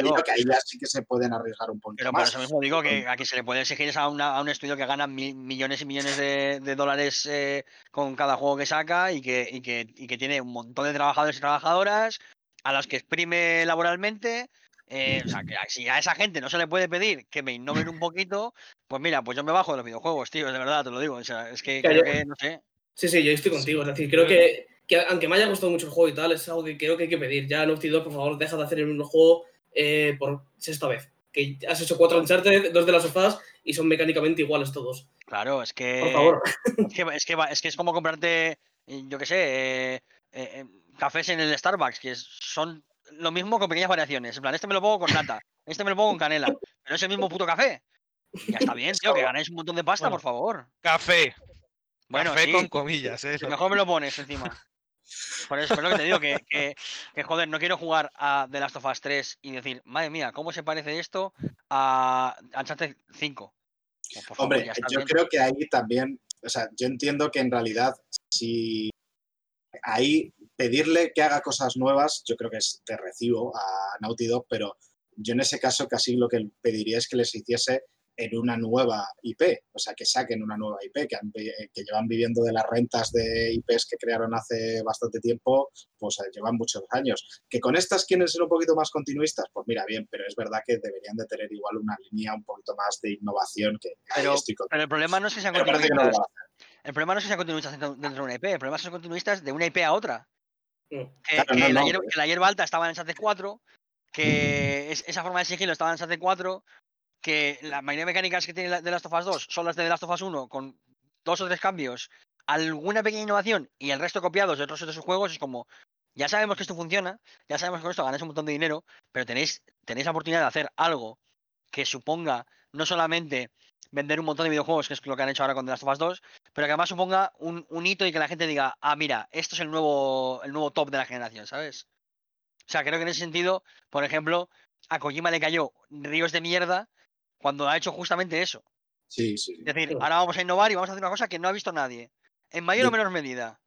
[0.02, 2.28] digo- que ahí ya sí que se pueden arriesgar un poquito pero por más.
[2.30, 4.76] eso mismo digo que a que se le puede exigir a, una- a un estudio
[4.76, 9.12] que gana mi- millones y millones de, de dólares eh, con cada juego que saca
[9.12, 12.18] y que, y, que, y que tiene un montón de trabajadores y trabajadoras
[12.64, 14.48] a los que exprime laboralmente.
[14.88, 17.52] eh, o sea, que si a esa gente no se le puede pedir que me
[17.52, 18.54] innoven un poquito,
[18.88, 21.14] pues mira, pues yo me bajo de los videojuegos, tío, de verdad, te lo digo.
[21.14, 22.00] O sea, es que Claro.
[22.02, 22.60] creo que, no sé.
[22.94, 23.82] Sí, sí, yo estoy contigo.
[23.82, 26.48] Es decir, creo que, que aunque me haya gustado mucho el juego y tal, es
[26.48, 27.46] algo que creo que hay que pedir.
[27.46, 31.12] Ya Naughty Dog, por favor, deja de hacer el mismo juego eh, por sexta vez.
[31.30, 35.06] Que has hecho cuatro Uncharted, dos de las sofás y son mecánicamente iguales todos.
[35.26, 36.00] Claro, es que.
[36.02, 36.42] Por favor.
[36.90, 39.36] Es que, es, que, es que es como comprarte, yo qué sé,
[39.94, 40.02] eh,
[40.32, 40.64] eh,
[40.98, 44.34] cafés en el Starbucks, que son lo mismo con pequeñas variaciones.
[44.34, 46.52] En plan, este me lo pongo con nata, este me lo pongo con canela,
[46.82, 47.80] pero es el mismo puto café.
[48.48, 50.16] Ya está bien, tío, que ganáis un montón de pasta, Bueno.
[50.16, 50.66] por favor.
[50.80, 51.32] Café.
[52.08, 53.38] Bueno, Café sí, con comillas, ¿eh?
[53.48, 54.50] mejor me lo pones encima.
[55.48, 56.74] Por eso, por lo que te digo, que, que,
[57.14, 60.32] que, joder, no quiero jugar a The Last of Us 3 y decir, madre mía,
[60.32, 61.32] ¿cómo se parece esto
[61.68, 63.54] a Uncharted 5?
[64.12, 65.06] Pues, favor, Hombre, yo bien.
[65.06, 67.94] creo que ahí también, o sea, yo entiendo que en realidad
[68.30, 68.90] si
[69.82, 74.46] ahí pedirle que haga cosas nuevas, yo creo que es de recibo a Naughty Dog,
[74.48, 74.76] pero
[75.16, 77.84] yo en ese caso casi lo que pediría es que les hiciese
[78.24, 79.42] en una nueva IP,
[79.72, 82.64] o sea, que saquen una nueva IP, que, han vi- que llevan viviendo de las
[82.70, 87.42] rentas de IPs que crearon hace bastante tiempo, pues eh, llevan muchos años.
[87.48, 90.60] Que con estas quieren ser un poquito más continuistas, pues mira, bien, pero es verdad
[90.66, 94.54] que deberían de tener igual una línea un poquito más de innovación que Pero- estoy
[94.54, 96.08] con- Pero el problema no es que sean no continuistas.
[96.08, 96.24] hacer.
[96.84, 98.82] el problema no es que sean continuistas dentro dentro de una IP, el problema es
[98.82, 100.28] que son continuistas de una IP a otra.
[100.90, 101.04] Mm.
[101.22, 103.14] Que, Claro, que no, la, no, hierba, pero- que la hierba alta estaba en Uncharted
[103.18, 103.62] 4,
[104.12, 106.64] que es- esa forma de sigilo estaba en Uncharted 4,
[107.20, 109.84] que la mayoría de mecánicas que tiene The Last of Us 2 son las de
[109.84, 110.78] The Last of Us 1, con
[111.24, 112.10] dos o tres cambios,
[112.46, 115.66] alguna pequeña innovación y el resto copiados de otros de sus juegos, es como,
[116.14, 118.84] ya sabemos que esto funciona, ya sabemos que con esto ganáis un montón de dinero,
[119.12, 121.18] pero tenéis, tenéis la oportunidad de hacer algo
[121.70, 123.50] que suponga no solamente
[123.92, 125.82] vender un montón de videojuegos, que es lo que han hecho ahora con The Last
[125.82, 126.22] of Us 2,
[126.52, 129.56] pero que además suponga un, un hito y que la gente diga, ah, mira, esto
[129.56, 131.86] es el nuevo, el nuevo top de la generación, ¿sabes?
[132.66, 134.48] O sea, creo que en ese sentido, por ejemplo,
[134.88, 136.88] a Kojima le cayó ríos de mierda
[137.40, 138.62] cuando ha hecho justamente eso.
[139.08, 139.54] Sí, sí.
[139.54, 139.56] sí.
[139.58, 139.94] Es decir, Sí.
[140.00, 142.10] ahora vamos a innovar y vamos a hacer una cosa que no ha visto nadie.
[142.50, 143.58] En mayor o menor medida.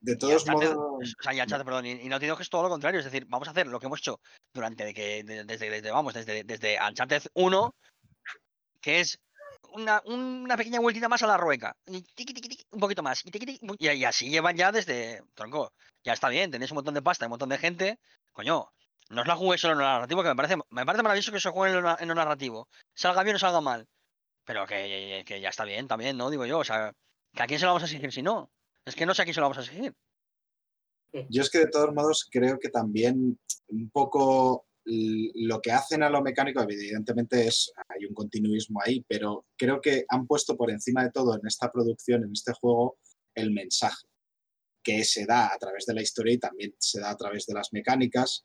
[0.00, 2.68] De todos modos, o sea, y Uncharted, perdón, y, y Naughty Dog es todo lo
[2.68, 2.98] contrario.
[2.98, 4.18] Es decir, vamos a hacer lo que hemos hecho
[4.52, 7.74] durante de que, de- desde, desde, vamos, desde, desde Uncharted 1,
[8.80, 9.18] que es
[9.74, 11.76] una, una pequeña vueltita más a la rueca.
[11.86, 13.22] Y tiqui, tiqui, tiqui, un poquito más.
[13.24, 15.22] Y, y así llevan ya desde.
[15.34, 15.72] Tronco,
[16.04, 17.98] ya está bien, tenéis un montón de pasta, un montón de gente.
[18.32, 18.66] Coño,
[19.12, 21.40] no os la juguéis solo en lo narrativo, que me parece, me parece maravilloso que
[21.40, 22.68] se juegue en lo, en lo narrativo.
[22.94, 23.86] Salga bien o salga mal.
[24.44, 26.30] Pero que, que ya está bien también, ¿no?
[26.30, 26.58] Digo yo.
[26.58, 26.92] O sea,
[27.34, 28.50] que a quién se lo vamos a exigir si no.
[28.86, 29.94] Es que no sé a quién se lo vamos a exigir.
[31.28, 36.10] yo es que de todos modos creo que también un poco lo que hacen a
[36.10, 41.04] lo mecánico, evidentemente es hay un continuismo ahí, pero creo que han puesto por encima
[41.04, 42.96] de todo en esta producción, en este juego,
[43.34, 44.06] el mensaje
[44.82, 47.54] que se da a través de la historia y también se da a través de
[47.54, 48.44] las mecánicas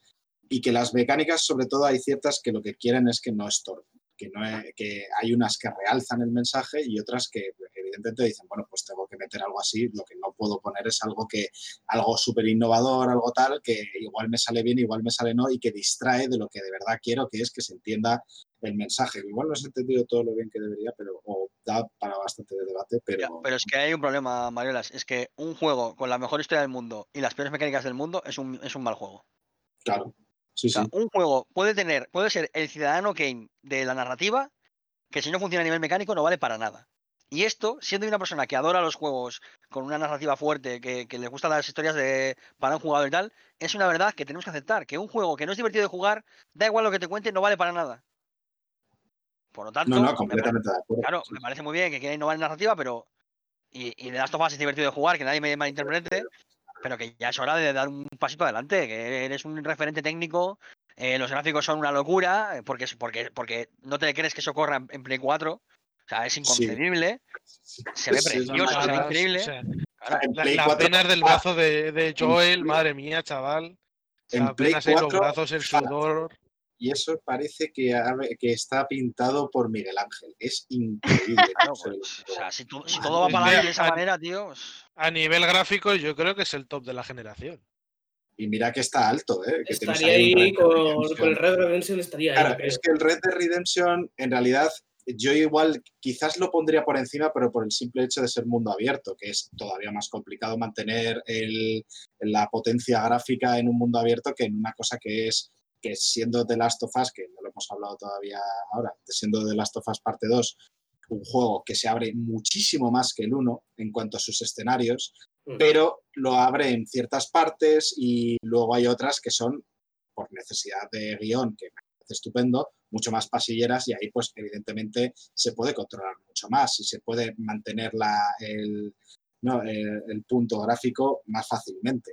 [0.49, 3.47] y que las mecánicas sobre todo hay ciertas que lo que quieren es que no
[3.47, 3.85] estorben,
[4.17, 4.41] que, no
[4.75, 9.07] que hay unas que realzan el mensaje y otras que evidentemente dicen, bueno, pues tengo
[9.07, 11.47] que meter algo así, lo que no puedo poner es algo que
[11.87, 15.59] algo súper innovador, algo tal, que igual me sale bien, igual me sale no, y
[15.59, 18.23] que distrae de lo que de verdad quiero, que es que se entienda
[18.61, 19.21] el mensaje.
[19.27, 22.55] Igual no se ha entendido todo lo bien que debería, pero o da para bastante
[22.55, 24.91] de debate, pero, Ya, pero es que hay un problema, Mariolas.
[24.91, 27.93] Es que un juego con la mejor historia del mundo y las peores mecánicas del
[27.93, 29.25] mundo es un, es un mal juego.
[29.83, 30.13] claro,
[30.57, 30.89] sí, O sea, sí.
[30.91, 34.49] un juego puede tener, puede ser el ciudadano Kane de la narrativa,
[35.11, 36.87] que si no funciona a nivel mecánico no vale para nada.
[37.29, 41.19] Y esto, siendo una persona que adora los juegos con una narrativa fuerte, que, que
[41.19, 44.45] le gustan las historias de para un jugador y tal, es una verdad que tenemos
[44.45, 46.23] que aceptar, que un juego que no es divertido de jugar,
[46.53, 48.03] da igual lo que te cuente, no vale para nada.
[49.51, 52.15] Por lo tanto, No, no, completamente de claro, sí, me parece muy bien que quiera
[52.15, 53.07] innovar en narrativa, pero.
[53.71, 56.23] Y, y The Last of Us es divertido de jugar, que nadie me malinterprete,
[56.81, 60.59] pero que ya es hora de dar un pasito adelante, que eres un referente técnico,
[60.95, 64.53] eh, los gráficos son una locura, eh, porque, porque, porque no te crees que eso
[64.53, 65.61] corra en, en Play 4, o
[66.07, 67.21] sea, es inconcebible,
[67.93, 69.39] se ve precioso, se ve increíble.
[69.39, 73.77] o sea, la- las 4 venas del brazo de, de Joel, madre mía, chaval.
[73.77, 76.31] O sea, En Play apenas en los 4, brazos, el sudor.
[76.79, 80.35] Y eso parece que, ha- que está pintado por Miguel Ángel.
[80.39, 81.53] Es increíble.
[81.55, 83.89] claro, o sea, pues, o sea, si, to- si todo va para de esa a-
[83.89, 84.47] manera, tío.
[84.47, 84.59] pues,
[84.95, 87.59] A nivel gráfico, yo creo que es el top de la generación.
[88.39, 89.63] Y mira que está alto, ¿eh?
[89.65, 92.37] Que Estaría ahí con, el Red Redemption, estaría ahí.
[92.39, 94.69] Claro, es que el Red Dead Redemption, en realidad,
[95.07, 98.71] yo igual quizás lo pondría por encima, pero por el simple hecho de ser mundo
[98.71, 101.83] abierto, que es todavía más complicado mantener el-
[102.19, 105.51] la potencia gráfica en un mundo abierto que en una cosa que es
[105.89, 108.39] que siendo The Last of Us, que no lo hemos hablado todavía
[108.73, 110.57] ahora, siendo The Last of Us parte 2,
[111.09, 115.13] un juego que se abre muchísimo más que el 1 en cuanto a sus escenarios,
[115.47, 115.57] Mm.
[115.57, 119.63] pero lo abre en ciertas partes y luego hay otras que son
[120.13, 125.13] por necesidad de guion, que me parece estupendo, mucho más pasilleras y ahí pues evidentemente
[125.33, 128.93] se puede controlar mucho más y se puede mantener la, el,
[129.41, 132.11] no, el, el punto gráfico más fácilmente.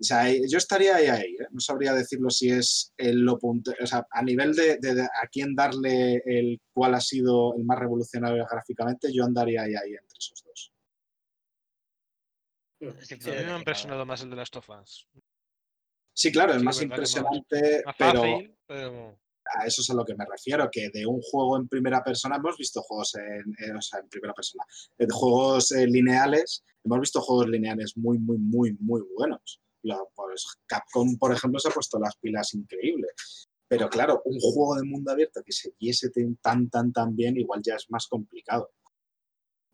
[0.00, 1.46] O sea, yo estaría ahí, ahí ¿eh?
[1.50, 5.02] no sabría decirlo si es el lo punto, o sea, a nivel de, de- de
[5.02, 9.90] a quién darle el cuál ha sido el más revolucionario gráficamente, yo andaría ahí, ahí
[9.94, 10.72] entre esos dos.
[12.80, 15.08] Es sí, A mí me ha impresionado más el de las Us.
[16.14, 19.18] Sí, claro, es Sí, que más- impresionante, Más pero fácil, pero.
[19.56, 22.36] a eso es a lo que me refiero, que de un juego en primera persona
[22.36, 24.62] hemos visto juegos en, o sea, en primera persona,
[24.96, 29.60] de juegos eh, lineales, hemos visto juegos lineales muy, muy, muy, muy buenos.
[30.66, 33.48] Capcom, por ejemplo, se ha puesto las pilas increíbles.
[33.68, 36.10] Pero claro, un juego de mundo abierto que se viese
[36.40, 38.70] tan, tan, tan, bien, igual ya es más complicado.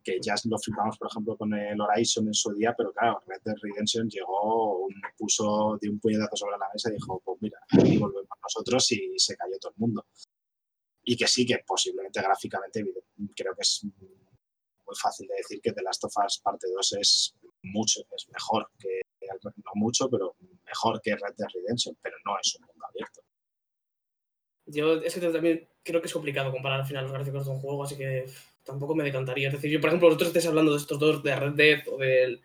[0.02, 3.40] Que ya lo flipamos, por ejemplo, con el Horizon en su día, pero claro, Red
[3.44, 7.96] Dead Redemption llegó, puso de un puñetazo sobre la mesa y dijo, pues mira, aquí
[7.96, 10.04] volvemos nosotros y se cayó todo el mundo.
[11.04, 12.84] Y que sí, que posiblemente gráficamente
[13.36, 17.34] creo que es muy fácil de decir que The Last of Us parte 2 es
[17.64, 19.00] mucho, es mejor que,
[19.42, 23.20] no mucho, pero mejor que Red Dead Redemption, pero no es un mundo abierto.
[24.66, 27.60] Yo es que también creo que es complicado comparar al final los gráficos de un
[27.60, 28.26] juego, así que
[28.64, 29.48] tampoco me decantaría.
[29.48, 31.98] Es decir, yo, por ejemplo, vosotros estáis hablando de estos dos, de Red Dead o
[31.98, 32.40] del,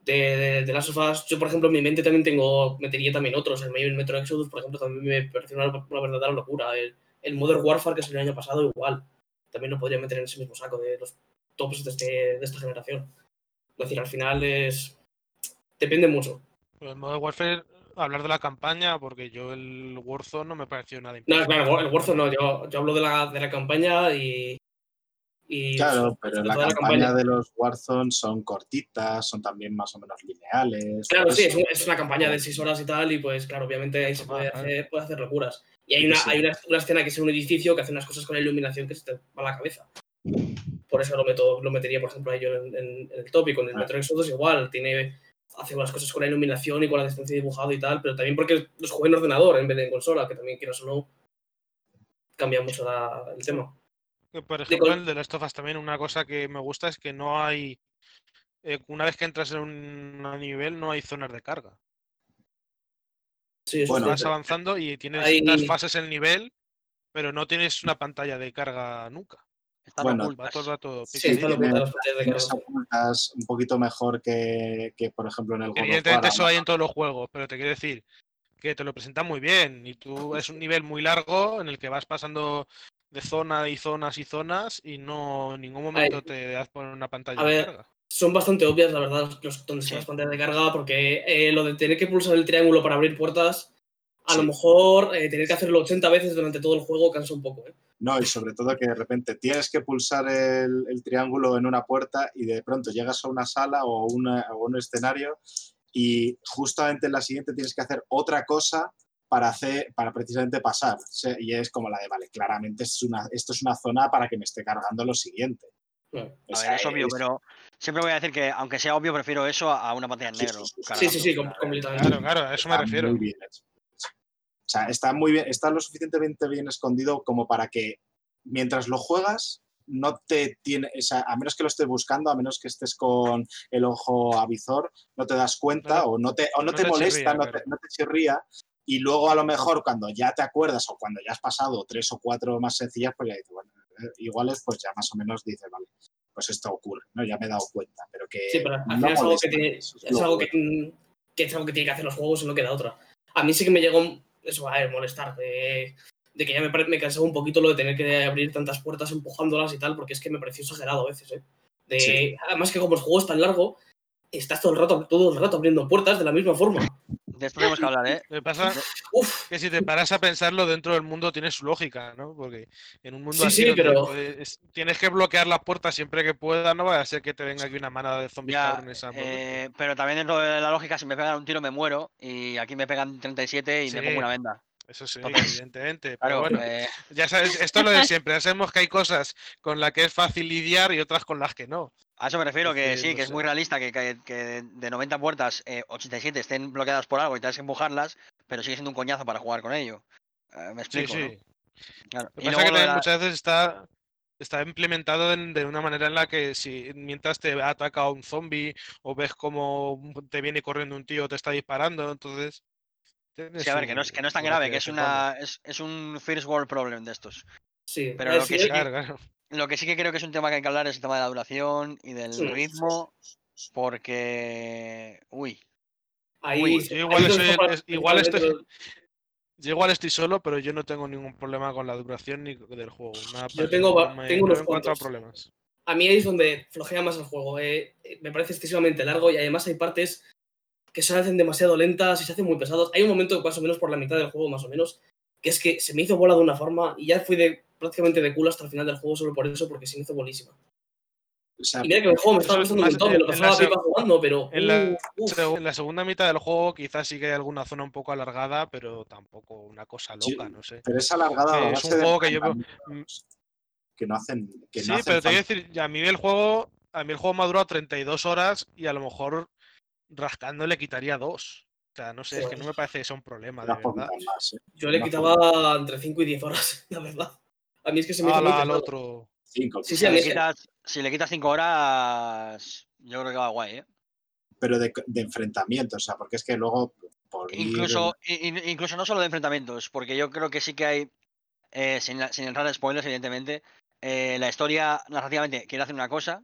[0.00, 1.26] de, de, de Last of Us.
[1.26, 3.62] Yo, por ejemplo, en mi mente también tengo, metería también otros.
[3.62, 6.76] El medio Metro Exodus, por ejemplo, también me pareció una, una verdadera locura.
[6.76, 9.04] El, el Modern Warfare, que salió el año pasado, igual.
[9.50, 11.16] También lo podría meter en ese mismo saco de los
[11.56, 12.04] tops de, este,
[12.38, 13.14] de esta generación.
[13.76, 14.96] Es decir, al final es.
[15.78, 16.40] Depende mucho.
[16.78, 17.62] Pero el Modern Warfare,
[17.96, 21.64] hablar de la campaña, porque yo el Warzone no me pareció nada No, impresionante.
[21.64, 24.56] claro, el Warzone no, yo, yo hablo de la, de la campaña y.
[25.48, 30.22] y Claro, pero la campaña de los Warzone son cortitas, son también más o menos
[30.22, 31.08] lineales.
[31.08, 31.58] Claro, por sí, es, eso.
[31.58, 34.24] un- es una campaña de 6 horas y tal, y pues claro, obviamente ahí se
[34.24, 35.62] puede hacer, puede hacer locuras.
[35.86, 36.30] Y hay una, Sí.
[36.30, 38.40] hay una, una escena que es en un edificio que hace unas cosas con la
[38.40, 39.90] iluminación que se te va a la cabeza.
[40.94, 43.62] Por eso lo, meto, lo metería, por ejemplo, a ello en, en- en el tópico.
[43.62, 43.78] En el Ah.
[43.80, 45.18] Metro Exodus igual, tiene,
[45.58, 48.36] hace unas cosas con la iluminación y con la distancia dibujado y tal, pero también
[48.36, 51.08] porque los jugué en ordenador en vez de en consola, que también quieras o no,
[52.36, 53.76] cambia mucho la- el tema.
[54.32, 56.86] Que, Por de ejemplo, el de Last of Us también, una cosa que me gusta
[56.88, 57.76] es que no hay.
[58.62, 61.76] eh, una vez que entras en un nivel, no hay zonas de carga.
[63.66, 64.32] Sí, eso Bueno, es Vas cierto.
[64.32, 66.52] avanzando y tienes Hay- distintas fases el nivel,
[67.12, 69.43] pero no tienes una pantalla de carga nunca.
[69.86, 70.50] Están Bueno, Va ocultas.
[70.52, 71.92] todo el rato Sí, están ocultas
[72.26, 75.78] las de ocultas un poquito mejor que, que, por ejemplo, en el War.
[75.78, 78.02] Evidentemente eso hay en todos los juegos, pero te quiero decir
[78.60, 81.78] que te lo presentan muy bien y tú es un nivel muy largo en el
[81.78, 82.66] que vas pasando
[83.10, 87.08] de zona y zonas y zonas y no en ningún momento te das por una
[87.08, 87.88] pantalla a de ver, carga.
[88.08, 89.94] son bastante obvias, la verdad, los, donde Sí.
[89.94, 93.16] las pantallas de carga, porque eh, lo de tener que pulsar el triángulo para abrir
[93.18, 93.70] puertas,
[94.24, 94.38] a Sí.
[94.38, 97.66] lo mejor eh, tener que hacerlo 80 veces durante todo el juego cansa un poco.
[97.68, 97.74] ¿eh?
[98.00, 101.82] No, y sobre todo que de repente tienes que pulsar el, el triángulo en una
[101.84, 105.38] puerta y de pronto llegas a una sala o, una- o un escenario
[105.92, 108.90] y justamente en la siguiente tienes que hacer otra cosa
[109.28, 110.96] para, hacer, para precisamente pasar.
[110.96, 114.10] O sea, Y es como la de, vale, claramente es una, esto es una zona
[114.10, 115.66] para que me esté cargando lo siguiente.
[116.12, 116.22] O A
[116.62, 117.40] ver, es obvio, es- pero
[117.78, 120.64] siempre voy a decir que, aunque sea obvio, prefiero eso a una pantalla en negro.
[120.64, 121.08] sí, sí, sí.
[121.08, 121.80] Sí, sí, completamente.
[121.86, 123.08] Claro, claro, a eso me está refiero.
[123.10, 123.62] muy bien hecho.
[124.64, 127.96] O sea, está muy bien, está lo suficientemente bien escondido como para que
[128.44, 132.36] mientras lo juegas no te tiene, o sea, a menos que lo estés buscando, a
[132.36, 136.48] menos que estés con el ojo avizor, no te das cuenta No, o no te,
[136.56, 138.42] o no no te te molesta, chirría, no, te, no te chirría.
[138.86, 142.10] Y luego a lo mejor cuando ya te acuerdas o cuando ya has pasado tres
[142.12, 145.42] o cuatro más sencillas, pues ya dices, bueno, eh, iguales, pues ya más o menos
[145.44, 145.86] dices, vale,
[146.32, 147.24] pues esto ocurre, ¿no?
[147.24, 149.48] Ya me he dado cuenta, pero que Sí, pero al no final es algo, que
[149.48, 150.92] tiene, eso es es lo algo que, mm,
[151.34, 152.98] que es algo que tiene que hacer los juegos y no queda otra.
[153.34, 154.00] A mí sí que me llegó
[154.44, 155.94] eso a ver, molestar, de,
[156.34, 159.10] de que ya me, me cansaba un poquito lo de tener que abrir tantas puertas
[159.12, 161.32] empujándolas y tal, porque es que me pareció exagerado a veces.
[161.32, 161.42] ¿eh?
[161.86, 162.36] De, Sí.
[162.48, 163.78] Además que como el juego es tan largo,
[164.30, 166.86] estás todo el rato, todo el rato abriendo puertas de la misma forma.
[167.44, 168.22] De esto tenemos que hablar, ¿eh?
[168.28, 168.72] Que pasa
[169.12, 172.34] Uf, que si te paras a pensarlo dentro del mundo tiene su lógica, ¿no?
[172.34, 172.68] Porque
[173.02, 176.24] en un mundo Sí, así sí, donde pero- puedes- tienes que bloquear las puertas siempre
[176.24, 179.04] que puedas, no vaya a ser que te venga aquí una manada de zombies cabrones
[179.14, 182.56] eh, pero también dentro de la lógica, si me pegan un tiro me muero y
[182.58, 184.06] aquí me pegan 37 y me Sí.
[184.06, 184.62] pongo una venda.
[184.86, 186.08] Eso sí, entonces, evidentemente.
[186.10, 188.34] Pero Claro, bueno, eh, ya sabes, esto es lo de siempre.
[188.34, 191.54] Ya sabemos que hay cosas con las que es fácil lidiar y otras con las
[191.54, 191.90] que no.
[192.24, 194.90] A eso me refiero, que sí, no que es muy realista que, que- que de
[194.90, 198.90] 90 puertas, eh, 87 estén bloqueadas por algo y tengas que empujarlas, pero sigue siendo
[198.90, 200.02] un coñazo para jugar con ello.
[200.52, 201.20] Eh, me Sí, explico, sí.
[201.20, 202.08] ¿no?
[202.10, 202.30] Claro.
[202.36, 203.84] Lo Y que pasa también la- muchas veces está,
[204.38, 208.74] está implementado en- de una manera en la que si mientras te ataca un zombie
[209.02, 212.62] o ves como te viene corriendo un tío te está disparando, entonces...
[213.36, 215.60] Sí, a ver, que no es, que no es tan grave, que es una es,
[215.64, 217.44] es un first world problem de estos.
[217.84, 218.14] sí.
[218.16, 219.18] Pero lo que sí, sí- Claro, claro.
[219.50, 221.02] Lo que sí que creo que es un tema que hay que hablar es el
[221.02, 222.46] tema de la duración y del Sí.
[222.46, 223.12] ritmo,
[223.72, 225.20] porque...
[225.30, 225.60] Uy,
[226.40, 228.66] ahí, Uy, yo igual soy es- igual estoy-
[229.56, 232.90] Yo igual estoy solo, pero yo no tengo ningún problema con la duración ni del
[232.90, 233.12] juego.
[233.32, 234.98] Nada Yo tengo no me- tengo no unos cuantos.
[234.98, 235.52] problemas.
[235.86, 237.58] a mí ahí es donde flojea más el juego.
[237.58, 240.24] Eh, Me parece excesivamente largo y además hay partes
[240.92, 242.90] que se hacen demasiado lentas y se hacen muy pesados.
[242.94, 245.00] Hay un momento más o menos por la mitad del juego, más o menos,
[245.42, 248.20] que es que se me hizo bola de una forma y ya fui de, prácticamente
[248.22, 250.52] de culo hasta el final del juego solo por eso, porque se me hizo bolísima.
[251.56, 253.58] O sea, Y mira que el juego me estaba gustando un montón, me lo pasaba
[253.58, 254.50] pipa jugando, pero...
[254.52, 257.84] En la, uh, en la segunda mitad del juego quizás sí que hay alguna zona
[257.84, 260.80] un poco alargada, pero tampoco una cosa Sí, loca, no sé.
[260.84, 263.26] pero es alargada que es un juego que yo veo- enfrentamientos
[263.96, 266.16] que no hacen que Sí, no hacen pero te voy a decir, a mí el
[266.16, 269.48] juego, a mí el juego me ha durado 32 horas y a lo mejor
[270.08, 271.66] rascando le quitaría dos.
[271.92, 274.08] O sea, no sé, es que no me parece que sea un problema, de verdad.
[274.26, 274.58] más, ¿eh?
[274.74, 277.38] Yo le quitaba entre 5 y 10 horas, la verdad.
[277.84, 279.28] A mí es que se me hizo muy al otro.
[279.44, 283.48] Cinco, Sí, sí, si le quitas, si le quitas 5 horas, yo creo que va
[283.48, 283.84] guay, ¿eh?
[284.58, 286.94] pero de, de enfrentamiento, o sea, porque es que luego
[287.28, 291.10] por Incluso, incluso no solo de enfrentamientos, porque yo creo que sí que hay,
[291.72, 293.62] eh, sin, la- sin entrar en spoilers, evidentemente,
[294.00, 296.42] eh, la historia narrativamente quiere hacer una cosa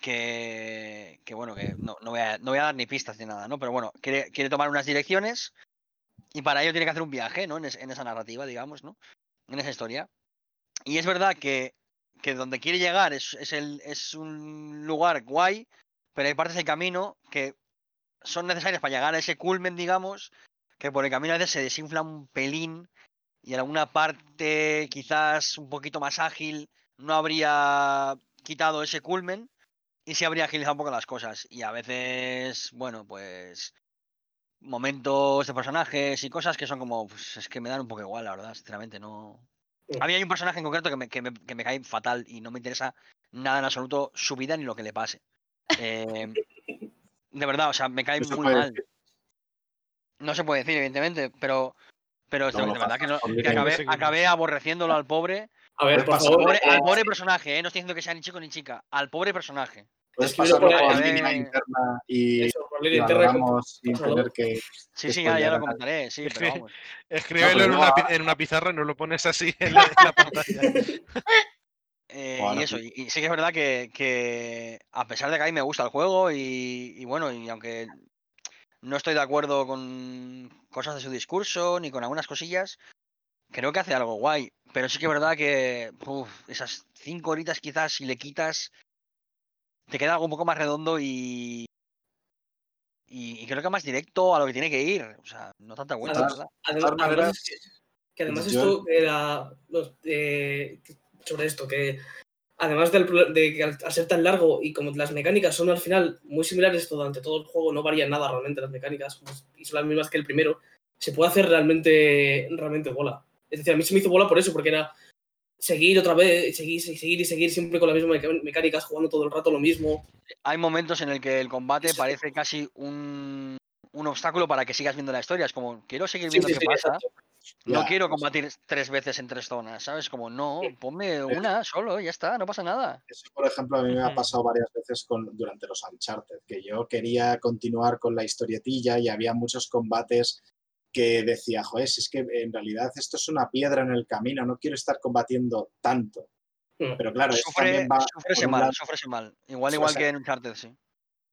[0.00, 3.24] que, que bueno, que no, no voy a, no voy a dar ni pistas ni
[3.24, 3.58] nada, ¿no?
[3.58, 5.52] Pero bueno, quiere, quiere tomar unas direcciones
[6.34, 7.56] y para ello tiene que hacer un viaje, ¿no?
[7.56, 8.96] En, es- en esa narrativa, digamos, ¿no?
[9.48, 10.08] En esa historia.
[10.86, 11.74] Y es verdad que,
[12.22, 15.66] que donde quiere llegar es, es, el, es un lugar guay,
[16.14, 17.56] pero hay partes del camino que
[18.22, 20.30] son necesarias para llegar a ese culmen, digamos,
[20.78, 22.88] que por el camino a veces se desinfla un pelín
[23.42, 28.14] y en alguna parte quizás un poquito más ágil no habría
[28.44, 29.50] quitado ese culmen
[30.04, 31.48] y se habría agilizado un poco las cosas.
[31.50, 33.74] Y a veces, bueno, pues
[34.60, 38.02] momentos de personajes y cosas que son como, pues es que me dan un poco
[38.02, 39.40] igual, la verdad, sinceramente, no...
[40.00, 42.24] A mí hay un personaje en concreto que me, que me, que me cae fatal
[42.26, 42.94] y no me interesa
[43.32, 45.20] nada en absoluto su vida ni lo que le pase.
[45.78, 46.32] Eh,
[47.30, 48.72] de verdad, o sea, me cae muy mal.
[48.72, 48.86] decir.
[50.18, 51.76] No se puede decir, evidentemente, pero,
[52.30, 56.06] pero de, No de verdad que, no- que acabé, aborreciéndolo al pobre, A ver, Puede
[56.06, 56.40] por favor.
[56.42, 57.62] pobre- eh, al pobre personaje, ¿eh?
[57.62, 59.86] no estoy diciendo que sea ni chico ni chica, al pobre personaje.
[60.14, 64.60] Puedes Escribe pasarlo por línea interna y eso, interna, valoramos sin tener que.
[64.94, 66.72] Sí, sí, ya, ya lo comentaré, sí, pero que- vamos.
[67.08, 69.74] Escríbelo pero en, no una, a- en una pizarra y nos lo pones así en
[69.74, 70.62] la, en la pantalla.
[72.08, 72.92] Eh, Bueno, y eso, sí.
[72.94, 75.60] y, y sí que es verdad que, que a pesar de que a mí me
[75.60, 77.88] gusta el juego y, y bueno, y aunque
[78.80, 82.78] no estoy de acuerdo con cosas de su discurso ni con algunas cosillas,
[83.50, 84.48] creo que hace algo guay.
[84.72, 88.70] Pero sí que es verdad que uf, esas cinco horitas quizás si le quitas,
[89.90, 91.65] te queda algo un poco más redondo y,
[93.08, 95.02] y, y creo que más directo a lo que tiene que ir.
[95.02, 96.26] O sea, no tanta vuelta,
[96.64, 97.54] Además- que,
[98.14, 100.80] que además esto era los, eh,
[101.24, 101.98] sobre esto, que
[102.58, 105.78] además del, de que al, al ser tan largo y como las mecánicas son al
[105.78, 109.64] final muy similares durante todo el juego, no varían nada realmente las mecánicas pues, y
[109.64, 110.60] son las mismas que el primero,
[110.98, 113.22] se puede hacer realmente, realmente bola.
[113.50, 114.92] Es decir, a mí se me hizo bola por eso, porque era
[115.58, 119.30] seguir otra vez, seguir, seguir y seguir siempre con las mismas mecánicas, jugando todo el
[119.30, 120.06] rato lo mismo.
[120.42, 121.96] hay momentos en el que el combate Sí.
[121.96, 123.56] parece casi un,
[123.92, 125.46] un obstáculo para que sigas viendo la historia.
[125.46, 126.88] Es como, quiero seguir viendo sí, qué sí, pasa.
[126.96, 127.08] exacto.
[127.64, 130.10] No Ya, quiero combatir tres veces en tres zonas, ¿sabes?
[130.10, 131.38] Como, no, ponme ¿Ves?
[131.38, 133.04] una solo, ya está, no pasa nada.
[133.08, 136.60] Eso, por ejemplo, a mí me ha pasado varias veces con, durante los Uncharted, que
[136.60, 140.42] yo quería continuar con la historietilla y había muchos combates
[140.96, 144.46] que decía, joder, si es que en realidad esto es una piedra en el camino,
[144.46, 146.30] no quiero estar combatiendo tanto.
[146.78, 146.96] Mm.
[146.96, 149.36] Pero claro, Sufre, va sufrese mal, lado- sufrese mal.
[149.46, 150.74] Igual, Sí, o igual sea, que en Uncharted, sí.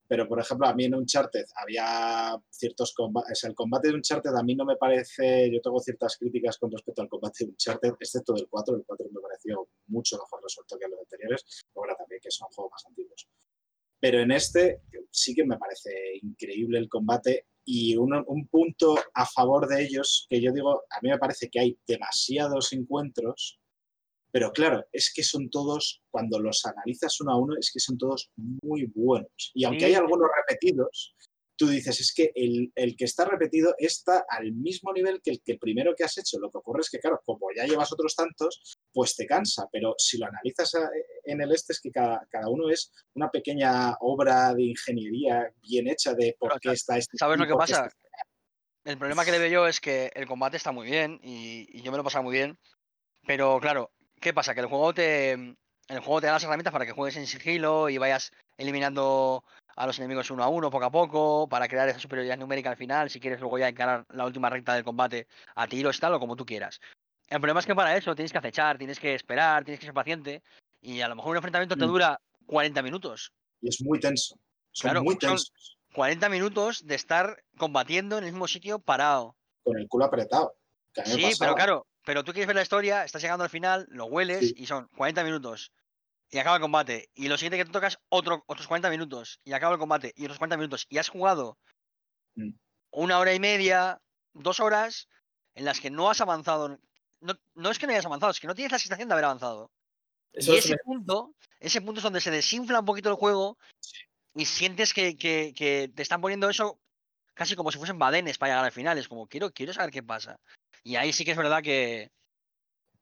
[0.06, 3.42] Pero, por ejemplo, a mí en Uncharted había ciertos combates.
[3.46, 5.50] el combate de Uncharted a mí no me parece.
[5.50, 8.76] Yo tengo ciertas críticas con respecto al combate de Uncharted, excepto del 4.
[8.76, 11.46] El 4 me pareció mucho mejor resuelto que los anteriores.
[11.74, 13.28] Ahora también que son juegos más antiguos.
[14.02, 15.92] Pero en este sí que me parece
[16.22, 17.48] increíble el combate.
[17.66, 21.50] Y un, un punto a favor de ellos, que yo digo, a mí me parece
[21.50, 23.60] que hay demasiados encuentros
[24.34, 28.00] pero claro, es que son todos, cuando los analizas uno a uno, es que son
[28.00, 29.52] todos muy buenos.
[29.54, 29.86] Y aunque Sí.
[29.86, 31.16] hay algunos repetidos,
[31.56, 35.42] tú dices, es que el, el que está repetido está al mismo nivel que el
[35.44, 36.40] que primero que has hecho.
[36.40, 39.68] Lo que ocurre es que, claro, como ya llevas otros tantos, pues te cansa.
[39.72, 40.90] Pero si lo analizas a-
[41.26, 45.88] en el este, es que cada, cada uno es una pequeña obra de ingeniería bien
[45.88, 47.18] hecha de por Pero, qué está este.
[47.18, 47.86] ¿Sabes lo que pasa?
[47.86, 47.98] este-
[48.86, 51.82] El problema que le veo yo es que el combate está muy bien y, y
[51.82, 52.58] yo me lo he pasado muy bien.
[53.26, 54.54] Pero claro, ¿qué pasa?
[54.54, 55.32] Que el juego te.
[55.90, 59.44] El juego te da las herramientas para que juegues en sigilo y vayas eliminando
[59.76, 62.78] a los enemigos uno a uno, poco a poco, para crear esa superioridad numérica al
[62.78, 66.20] final, si quieres luego ya encarar la última recta del combate a tiros, tal, o
[66.20, 66.80] como tú quieras.
[67.34, 69.94] El problema es que para eso tienes que acechar, tienes que esperar, tienes que ser
[69.96, 70.44] paciente,
[70.82, 71.88] y a lo mejor un enfrentamiento te Mm.
[71.88, 73.34] dura 40 minutos.
[73.60, 74.36] Y es muy tenso.
[74.72, 75.52] Son Claro, muy son- tensos.
[75.96, 79.36] 40 minutos de estar combatiendo en el mismo sitio parado.
[79.64, 80.54] Con el culo apretado.
[81.06, 84.50] Sí, pero claro, pero tú quieres ver la historia, estás llegando al final, lo hueles
[84.50, 84.54] Sí.
[84.56, 85.72] y son 40 minutos.
[86.30, 87.10] Y acaba el combate.
[87.16, 89.40] Y lo siguiente que te tocas otro, otros 40 minutos.
[89.44, 90.14] Y acaba el combate.
[90.16, 90.86] Y otros 40 minutos.
[90.88, 91.58] Y has jugado
[92.36, 92.52] Mm.
[92.92, 94.00] una hora y media,
[94.34, 95.08] dos horas,
[95.56, 96.78] en las que no has avanzado.
[97.24, 99.26] No, no es que no hayas avanzado, es que no tienes la sensación de haber
[99.26, 99.72] avanzado.
[100.34, 103.58] Eso y es ese punto, ese punto es donde se desinfla un poquito el juego
[104.36, 106.80] y sientes que, que- que te están poniendo eso
[107.34, 108.98] casi como si fuesen badenes para llegar al final.
[108.98, 110.38] Es como, quiero, quiero saber qué pasa.
[110.84, 112.12] Y ahí sí que es verdad que,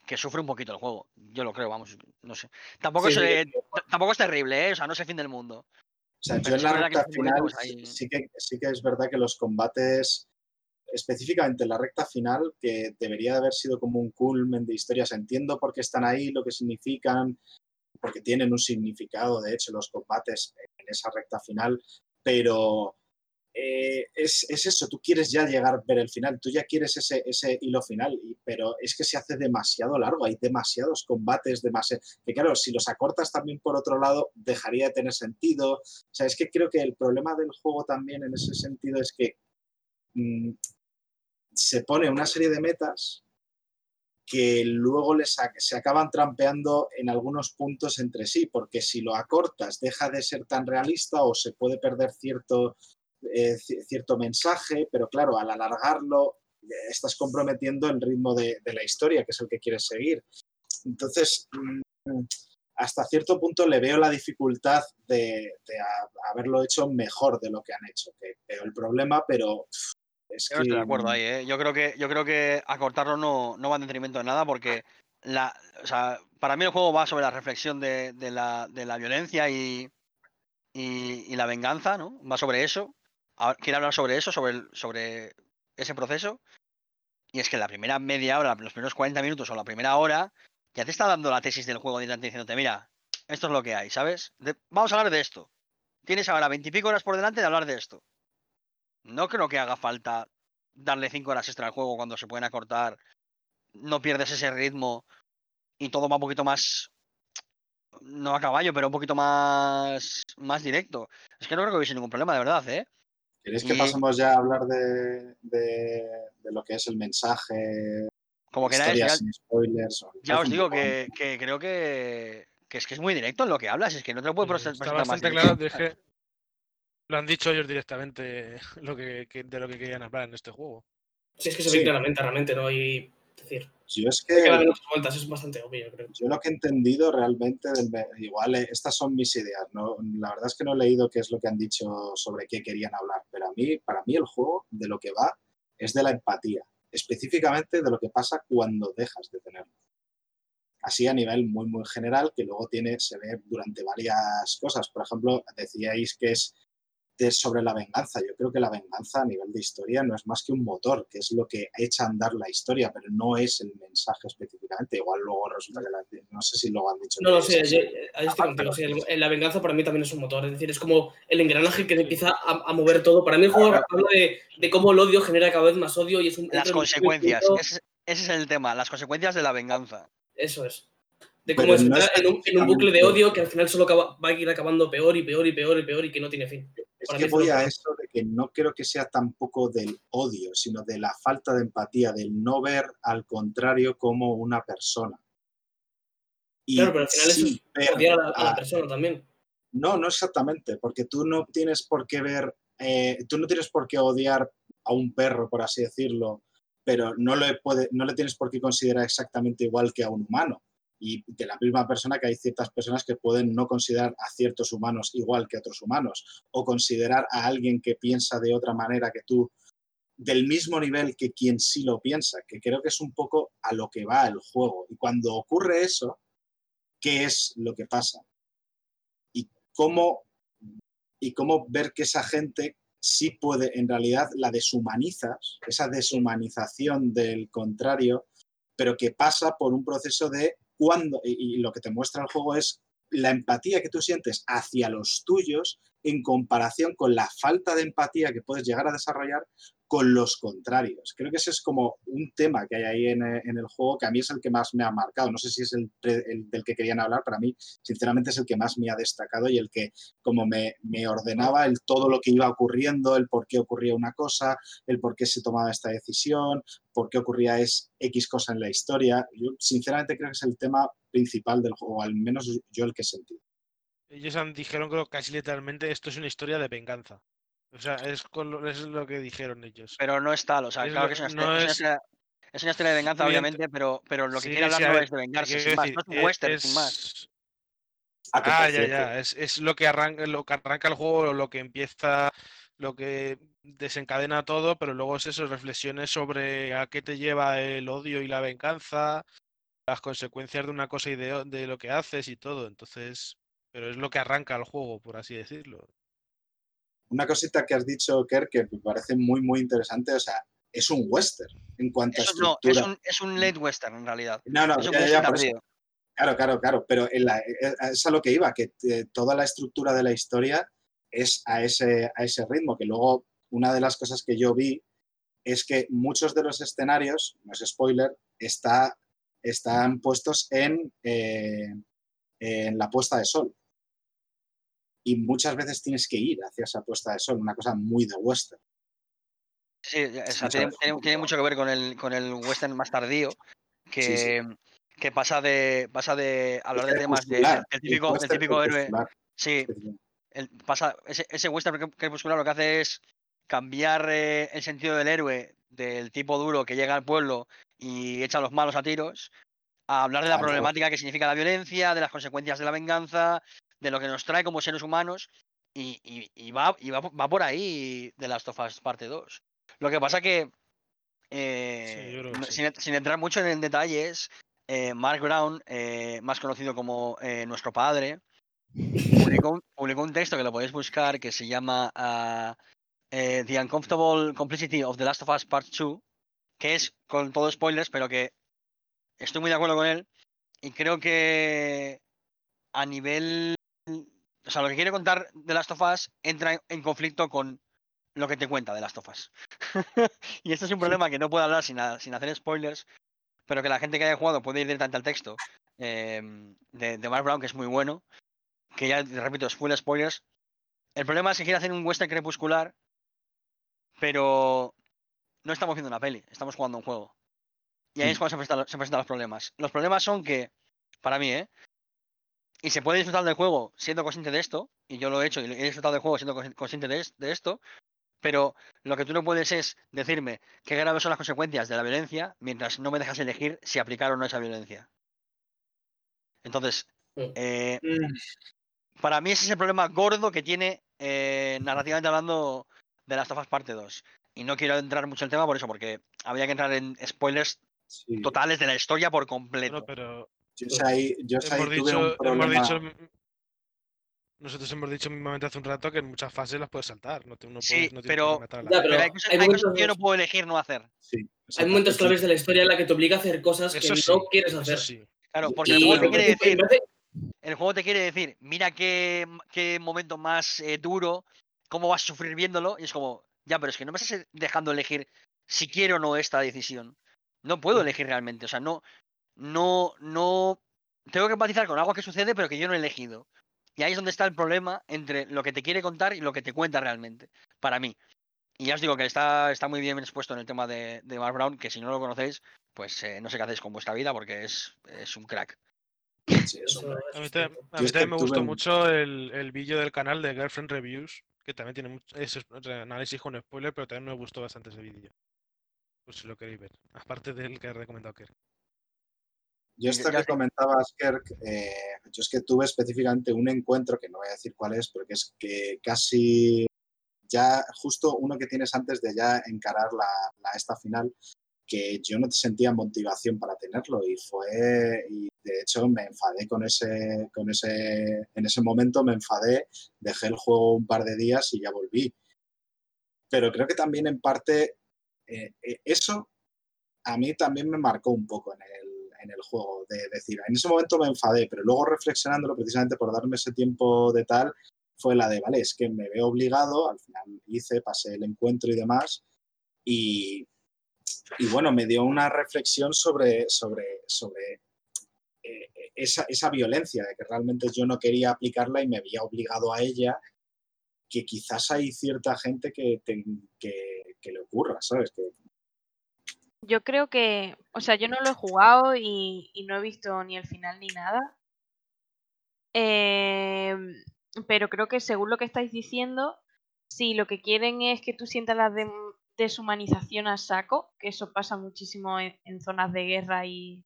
[0.05, 1.07] que sufre un poquito el juego.
[1.15, 2.49] Yo lo creo, vamos, no sé.
[2.79, 3.45] Tampoco, Sí, es, sí, eh,
[3.89, 4.73] tampoco es terrible, ¿eh?
[4.73, 5.59] O sea, no es el fin del mundo.
[5.59, 8.59] O sea, Pero yo en la es verdad que recta final ahí- sí, que, sí
[8.59, 10.27] que es verdad que los combates,
[10.91, 15.11] específicamente en la recta final, que debería de haber sido como un culmen de historias,
[15.11, 17.37] entiendo por qué están ahí, lo que significan,
[17.99, 21.81] porque tienen un significado, de hecho, los combates en esa recta final,
[22.23, 22.95] pero
[23.53, 26.95] eh, es, es eso, tú quieres ya llegar a ver el final, tú ya quieres
[26.95, 32.01] ese, ese hilo final, pero es que se hace demasiado largo, hay demasiados combates, demasiado,
[32.25, 35.73] que claro, si los acortas también por otro lado, dejaría de tener sentido.
[35.73, 35.81] O
[36.11, 39.35] sea, es que creo que el problema del juego también en ese sentido es que
[40.13, 40.51] mm,
[41.61, 43.23] se pone una serie de metas
[44.25, 45.15] que luego
[45.57, 50.45] se acaban trampeando en algunos puntos entre sí, porque si lo acortas deja de ser
[50.45, 52.77] tan realista o se puede perder cierto,
[53.21, 58.83] eh, ci- cierto mensaje, pero claro, al alargarlo eh, estás comprometiendo el ritmo de, la
[58.83, 60.23] historia, que es el que quieres seguir.
[60.85, 62.21] Entonces, mm,
[62.75, 65.55] hasta cierto punto le veo la dificultad de,
[66.31, 69.67] haberlo hecho mejor de lo que han hecho, que veo el problema, pero
[70.33, 70.63] es Yo no que...
[70.63, 71.45] estoy de acuerdo ahí, ¿eh?
[71.45, 74.83] Yo creo que, yo creo que acortarlo no, no va en detrimento de nada porque
[75.23, 75.53] la,
[75.83, 78.97] o sea, para mí el juego va sobre la reflexión de, de la, de la
[78.97, 79.89] violencia y,
[80.73, 82.19] y, y la venganza, ¿no?
[82.23, 82.95] Va sobre eso.
[83.37, 85.33] A- Quiere hablar sobre eso, sobre, el- sobre
[85.75, 86.39] ese proceso.
[87.31, 90.33] Y es que la primera media hora, los primeros 40 minutos o la primera hora,
[90.73, 92.89] ya te está dando la tesis del juego directamente diciéndote, mira,
[93.27, 94.33] esto es lo que hay, ¿sabes?
[94.37, 95.49] De- vamos a hablar de esto.
[96.05, 98.03] Tienes ahora veintipico horas por delante de hablar de esto.
[99.03, 100.27] No creo que haga falta
[100.73, 102.97] darle cinco horas extra al juego cuando se pueden acortar.
[103.73, 105.05] No pierdes ese ritmo
[105.77, 106.89] y todo va un poquito más.
[108.01, 110.23] No a caballo, pero un poquito más.
[110.37, 111.07] más directo.
[111.39, 112.85] Es que no creo que hubiese ningún problema, de verdad, ¿eh?
[113.43, 118.07] ¿Queréis que Y- pasemos ya a hablar de, de- de lo que es el mensaje,
[118.51, 120.05] Como que historia ya, sin spoilers?
[120.23, 123.57] ya os digo que, que creo que, que es que es muy directo en lo
[123.57, 123.95] que hablas.
[123.95, 125.57] Es que no te lo puedo Sí, presen- Está presentar más bastante directo.
[125.57, 125.97] claro, que
[127.11, 130.51] lo han dicho ellos directamente lo que, que- de lo que querían hablar en este
[130.51, 130.83] juego.
[131.37, 131.77] Si es que se Sí.
[131.79, 132.69] ve claramente, realmente, ¿no?
[132.71, 134.35] Y, decir, Yo es que
[134.89, 136.07] vueltas, es bastante obvio, creo.
[136.13, 137.69] yo lo que he entendido realmente,
[138.19, 139.97] igual eh, estas son mis ideas, ¿no?
[140.19, 141.85] la verdad es que no he leído qué es lo que han dicho
[142.15, 145.35] sobre qué querían hablar, pero a mí, para mí el juego de lo que va
[145.77, 146.61] es de la empatía,
[146.91, 149.73] específicamente de lo que pasa cuando dejas de tenerlo.
[150.83, 154.89] Así a nivel muy, muy general, que luego tiene, se ve durante varias cosas.
[154.89, 156.55] Por ejemplo, decíais que es
[157.25, 158.19] de- sobre la venganza.
[158.19, 161.07] Yo creo que la venganza a nivel de historia no es más que un motor,
[161.09, 164.97] que es lo que echa a andar la historia, pero no es el mensaje específicamente.
[164.97, 167.19] Igual luego resulta que la- no sé si luego han dicho.
[167.21, 167.79] No lo sé, yo-
[168.15, 168.73] ahí estoy contigo.
[168.73, 168.85] sí,
[169.17, 170.45] la venganza para mí también es un motor.
[170.45, 173.23] Es decir, es como el engranaje que empieza a, a mover todo.
[173.23, 176.21] Para mí el juego habla de, de cómo el odio genera cada vez más odio
[176.21, 176.49] y es un.
[176.51, 177.43] Las un consecuencias.
[177.59, 180.09] Ese, ese es el tema, las consecuencias de la venganza.
[180.35, 180.87] Eso es.
[181.43, 183.67] De cómo es no entrar en, un, en un bucle de odio que al final
[183.67, 186.19] solo acaba- va a ir acabando peor y peor y peor y peor y que
[186.19, 186.71] no tiene fin.
[187.01, 189.99] Es Para que voy lo a eso de que no creo que sea tampoco del
[190.11, 195.19] odio, sino de la falta de empatía, del no ver al contrario como una persona.
[196.65, 199.27] Y Claro, pero al final sí es odiar a la, a la a- persona también.
[199.73, 203.87] No, no exactamente, porque tú no tienes por qué ver, eh, tú no tienes por
[203.87, 204.51] qué odiar
[204.83, 206.43] a un perro, por así decirlo,
[206.83, 210.25] pero no le, puede, no le tienes por qué considerar exactamente igual que a un
[210.27, 210.61] humano.
[211.03, 214.71] Y de la misma persona que hay ciertas personas que pueden no considerar a ciertos
[214.71, 219.09] humanos igual que a otros humanos, o considerar a alguien que piensa de otra manera
[219.11, 219.51] que tú,
[220.15, 223.73] del mismo nivel que quien sí lo piensa, que creo que es un poco a
[223.73, 224.85] lo que va el juego.
[224.89, 226.19] Y cuando ocurre eso,
[226.99, 228.21] ¿qué es lo que pasa?
[229.33, 230.25] Y cómo,
[231.19, 237.49] y cómo ver que esa gente sí puede, en realidad la deshumanizas, esa deshumanización del
[237.49, 238.27] contrario,
[238.75, 242.27] pero que pasa por un proceso de cuando, y, y lo que te muestra el
[242.27, 242.81] juego es
[243.11, 248.33] la empatía que tú sientes hacia los tuyos en comparación con la falta de empatía
[248.33, 249.45] que puedes llegar a desarrollar
[249.91, 251.13] con los contrarios.
[251.17, 253.97] Creo que ese es como un tema que hay ahí en, eh, en el juego
[253.97, 255.29] que a mí es el que más me ha marcado.
[255.29, 258.45] No sé si es el, el del que querían hablar, para mí sinceramente es el
[258.45, 259.89] que más me ha destacado y el que
[260.21, 264.13] como me, me ordenaba el todo lo que iba ocurriendo, el por qué ocurría una
[264.13, 264.55] cosa,
[264.87, 266.63] el por qué se tomaba esta decisión,
[266.93, 269.27] por qué ocurría es X cosa en la historia.
[269.35, 273.01] Yo sinceramente creo que es el tema principal del juego, al menos yo el que
[273.01, 273.41] he sentido.
[274.07, 277.21] Ellos han, dijeron creo casi literalmente esto es una historia de venganza.
[277.73, 279.95] O sea, es, con lo, es lo que dijeron ellos.
[279.97, 281.65] Pero no es tal, o sea, Es claro lo- que es una, no es una
[281.65, 281.99] es- historia-
[282.53, 285.09] es una historia de venganza, obviamente, pero, pero lo que Sí, quiere hablar no es
[285.09, 285.85] de vengarse, más.
[285.85, 286.93] decir, No es un western, sin más.
[287.05, 287.27] es-
[288.33, 289.19] Ah, Ah, ya, ya.
[289.19, 292.31] Es, es lo que arranca, lo que arranca el juego, lo que empieza,
[292.77, 297.87] lo que desencadena todo, pero luego es eso, reflexiones sobre a qué te lleva el
[297.89, 299.25] odio y la venganza,
[299.87, 302.67] las consecuencias de una cosa y de, de lo que haces y todo.
[302.67, 303.37] Entonces,
[303.71, 305.87] pero es lo que arranca el juego, por así decirlo.
[307.11, 310.35] Una cosita que has dicho, Kerr, que me parece muy, muy interesante, o sea,
[310.71, 312.81] es un western en cuanto Eso a no, estructura.
[312.81, 314.41] es un, es un late western en realidad.
[314.45, 315.61] No, no, ya, ya, por eso.
[316.15, 319.35] Claro, claro, claro, pero en la- eh, es a lo que iba, que eh, toda
[319.35, 320.65] la estructura de la historia
[321.11, 324.81] es a ese, a ese ritmo, que luego una de las cosas que yo vi
[325.43, 328.97] es que muchos de los escenarios, no es spoiler, está,
[329.43, 331.73] están puestos en, eh,
[332.39, 333.53] en la puesta de sol.
[335.03, 338.15] Y muchas veces tienes que ir hacia esa puesta de sol, una cosa muy de
[338.15, 338.61] western.
[339.83, 340.77] Sí, tiene, veces.
[340.79, 343.29] tiene- tiene mucho que ver con el, con el western más tardío,
[343.89, 344.57] que, Sí, sí.
[344.99, 348.89] que pasa de pasa de hablar de temas del el típico, western típico héroe.
[349.35, 349.65] Sí,
[350.31, 353.01] el- pasa, ese, ese western cre- crepuscular lo que hace es
[353.47, 357.47] cambiar eh, el sentido del héroe del tipo duro que llega al pueblo
[357.79, 359.31] y echa a los malos a tiros,
[359.87, 360.47] a hablar de la Claro.
[360.49, 363.41] problemática que significa la violencia, de las consecuencias de la venganza,
[363.81, 365.29] de lo que nos trae como seres humanos,
[365.73, 369.41] y, y- y va, y va, va por ahí de Last of Us parte 2.
[369.79, 370.49] Lo que pasa que,
[371.29, 372.63] eh, que sí.
[372.77, 374.29] sin, entrar mucho en detalles,
[374.67, 377.17] eh, Mark Brown, eh, más conocido como
[377.47, 378.19] nuestro padre,
[379.17, 382.55] publicó un, publicó un texto que lo podéis buscar que se llama ah,
[383.09, 385.99] The Uncomfortable Complicity of The Last of Us Part 2,
[386.59, 388.31] que es con todo spoilers, pero que
[389.19, 390.05] estoy muy de acuerdo con él
[390.61, 391.99] y creo que
[392.73, 393.55] a nivel...
[393.87, 397.59] O sea, lo que quiere contar The Last of Us entra en- conflicto con
[398.15, 399.31] lo que te cuenta The Last of Us.
[400.43, 402.85] y esto es un problema que no puedo hablar sin, ha- sin hacer spoilers,
[403.45, 405.35] pero que la gente que haya jugado puede ir directamente al texto
[405.77, 406.21] eh,
[406.71, 408.03] de, de Mark Brown, que es muy bueno,
[408.75, 410.23] que ya, repito, es full spoilers.
[410.95, 412.73] El problema es que quiere hacer un western crepuscular,
[413.99, 414.73] pero
[415.43, 417.15] no estamos viendo una peli, estamos jugando un juego.
[417.93, 418.19] Y ahí es Mm.
[418.19, 419.53] cuando se presentan, se presentan los problemas.
[419.57, 420.49] Los problemas son que,
[421.01, 421.47] para mí, ¿eh?
[422.61, 425.41] Y se puede disfrutar del juego siendo consciente de esto, y yo lo he hecho
[425.41, 427.59] y he disfrutado del juego siendo consci- consciente de, es- de esto,
[428.19, 431.81] pero lo que tú no puedes es decirme qué graves son las consecuencias de la
[431.83, 434.89] violencia mientras no me dejas elegir si aplicar o no esa violencia.
[436.43, 442.67] Entonces, eh, Mm, para mí ese es el problema gordo que tiene eh, narrativamente hablando
[443.07, 444.03] de las tofas parte 2.
[444.35, 446.95] Y no quiero entrar mucho en el tema por eso, porque habría que entrar en
[447.05, 448.21] spoilers Sí.
[448.21, 449.73] totales de la historia por completo.
[449.81, 452.61] Bueno, pero Yo sé ahí, yo sé ahí hemos tuve un dicho, hemos problema.
[452.61, 452.79] dicho,
[454.39, 457.35] nosotros hemos dicho mismamente hace un rato que en muchas fases las puedes saltar, no,
[457.37, 458.81] te, no Sí, puedes, no tienes pero- por qué matar a la Ya, gente.
[458.89, 460.89] pero pero hay cosas, hay hay cosas momentos- que yo no puedo elegir no hacer.
[460.99, 461.17] Sí,
[461.57, 463.75] Hay momentos Sí, claves de la historia en la que te obliga a hacer cosas
[463.75, 465.07] Eso que sí, no quieres hacer.
[465.31, 467.83] Claro, porque Y el juego te me quiere parece- me decir, parece- el juego te
[467.83, 471.25] quiere decir, mira qué, qué momento más eh, duro,
[471.69, 474.25] cómo vas a sufrir viéndolo, y es como, ya, pero es que no me estás
[474.31, 475.07] dejando elegir
[475.45, 476.95] si quiero o no esta decisión.
[477.43, 478.81] No puedo elegir realmente, o sea, no,
[479.35, 480.61] no, no,
[481.11, 483.27] tengo que empatizar con algo que sucede, pero que yo no he elegido.
[483.75, 486.33] Y ahí es donde está el problema entre lo que te quiere contar y lo
[486.33, 487.29] que te cuenta realmente,
[487.59, 487.95] para mí.
[488.57, 491.19] Y ya os digo que está, está muy bien expuesto en el tema de, de
[491.19, 492.41] Mark Brown, que si no lo conocéis,
[492.73, 495.57] pues eh, no sé qué hacéis con vuestra vida porque es, es un crack.
[496.45, 500.21] sí, Eso- A mí, a que también me gustó mucho el, el vídeo del canal
[500.21, 504.41] de Girlfriend Reviews, que también tiene mucho, es análisis con spoiler, pero también me gustó
[504.41, 505.11] bastante ese vídeo.
[506.05, 506.71] Pues si lo queréis ver.
[506.93, 508.31] Aparte del que ha recomendado Kerr.
[509.77, 511.73] Yo esto que comentabas, Kirk, eh,
[512.11, 515.05] yo es que tuve específicamente un encuentro, que no voy a decir cuál es, pero
[515.07, 516.65] que es que casi
[517.27, 520.07] ya justo uno que tienes antes de ya encarar la,
[520.43, 521.11] la esta final,
[521.65, 526.47] que yo no te sentía motivación para tenerlo y fue, y de hecho me enfadé
[526.47, 529.67] con ese, con ese, en ese momento me enfadé,
[529.99, 532.13] dejé el juego un par de días y ya volví.
[533.29, 534.75] Pero creo que también en parte
[535.27, 536.29] eh, eh, eso
[537.05, 538.90] a mí también me marcó un poco en el,
[539.23, 543.13] en el juego, de decir, en ese momento me enfadé, pero luego reflexionándolo precisamente por
[543.13, 544.53] darme ese tiempo de tal,
[544.97, 548.71] fue la de, vale, es que me veo obligado, al final hice, pasé el encuentro
[548.71, 549.23] y demás,
[549.83, 550.47] y,
[551.39, 554.61] y bueno, me dio una reflexión sobre, sobre, sobre
[555.43, 559.73] eh, esa, esa violencia, de que realmente yo no quería aplicarla y me había obligado
[559.73, 560.19] a ella,
[561.09, 563.25] que quizás hay cierta gente que, te-
[563.59, 565.11] que, que le ocurra, ¿sabes?
[565.11, 565.23] Que,
[566.63, 570.37] Yo creo que, o sea, yo no lo he jugado y, no he visto ni
[570.37, 571.19] el final ni nada.
[572.73, 573.93] Em,
[574.47, 576.37] pero creo que según lo que estáis diciendo,
[576.89, 578.71] si lo que quieren es que tú sientas la
[579.37, 583.85] deshumanización a saco, que eso pasa muchísimo en, zonas de guerra y,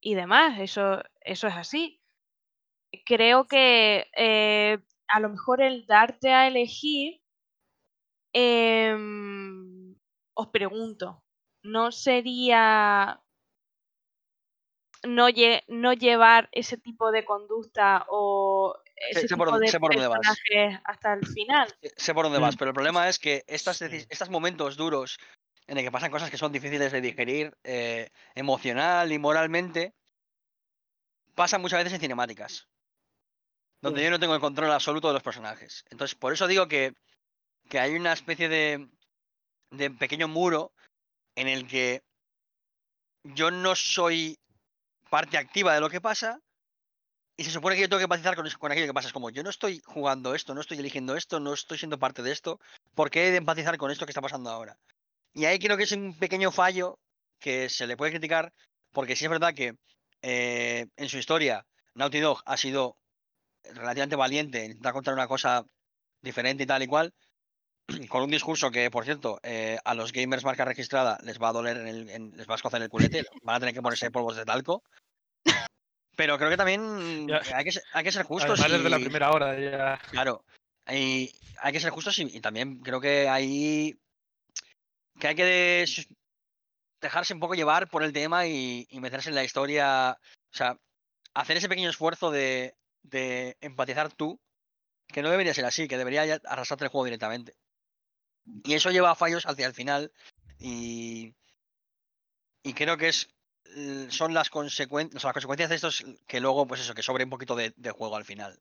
[0.00, 2.00] y demás, eso, eso es así.
[3.06, 4.78] Creo que eh,
[5.08, 7.22] a lo mejor el darte a elegir,
[8.34, 9.94] em,
[10.34, 11.21] os pregunto,
[11.62, 13.20] ¿no sería
[15.04, 18.76] no, lle- no llevar ese tipo de conducta o
[19.10, 20.20] ese sé por tipo dónde- de sé por dónde vas.
[20.84, 21.68] hasta el final?
[21.96, 22.58] Sé por dónde vas, Mm.
[22.58, 25.18] pero el problema es que estas estos momentos duros
[25.66, 29.94] en el que pasan cosas que son difíciles de digerir eh, emocional y moralmente,
[31.34, 32.68] pasan muchas veces en cinemáticas,
[33.80, 35.84] donde yo no tengo el control absoluto de los personajes.
[35.90, 36.94] Entonces, por eso digo que
[37.68, 38.88] que hay una especie de,
[39.70, 40.72] de pequeño muro
[41.36, 42.02] en el que
[43.24, 44.38] yo no soy
[45.10, 46.40] parte activa de lo que pasa
[47.36, 49.08] y se supone que yo tengo que empatizar con, aquello que pasa.
[49.08, 52.22] Es como, yo no estoy jugando esto, no estoy eligiendo esto, no estoy siendo parte
[52.22, 52.60] de esto,
[52.94, 54.78] ¿por qué he de empatizar con esto que está pasando ahora?
[55.34, 56.98] Y ahí creo que es un pequeño fallo
[57.38, 58.52] que se le puede criticar,
[58.92, 59.74] porque sí es verdad que
[60.20, 62.96] eh, en su historia Naughty Dog ha sido
[63.64, 65.64] relativamente valiente en intentar contar una cosa
[66.20, 67.14] diferente y tal y cual,
[68.08, 71.52] con un discurso que, por cierto, eh, a los gamers marca registrada les va a
[71.52, 74.10] doler, en el, en- les va a escocer el culete, van a tener que ponerse
[74.10, 74.82] polvos de talco.
[76.16, 78.60] Pero creo que también hay que, ser- hay que ser justos.
[78.60, 79.98] Además, desde la primera hora ya.
[80.10, 80.44] Claro.
[80.90, 83.96] Y hay que ser justos y, y también creo que hay
[85.18, 86.08] que hay que des-
[87.00, 90.18] dejarse un poco llevar por el tema y, y meterse en la historia.
[90.52, 90.76] O sea,
[91.34, 94.38] hacer ese pequeño esfuerzo de, de empatizar tú,
[95.08, 97.54] que no debería ser así, que debería ya arrasarte el juego directamente.
[98.44, 100.12] Y eso lleva a fallos hacia el final.
[100.58, 101.34] Y,
[102.62, 103.28] y creo que es
[103.76, 107.30] l- son las, las consecuencias de esto es que luego, pues eso, que sobre un
[107.30, 108.60] poquito de, juego al final.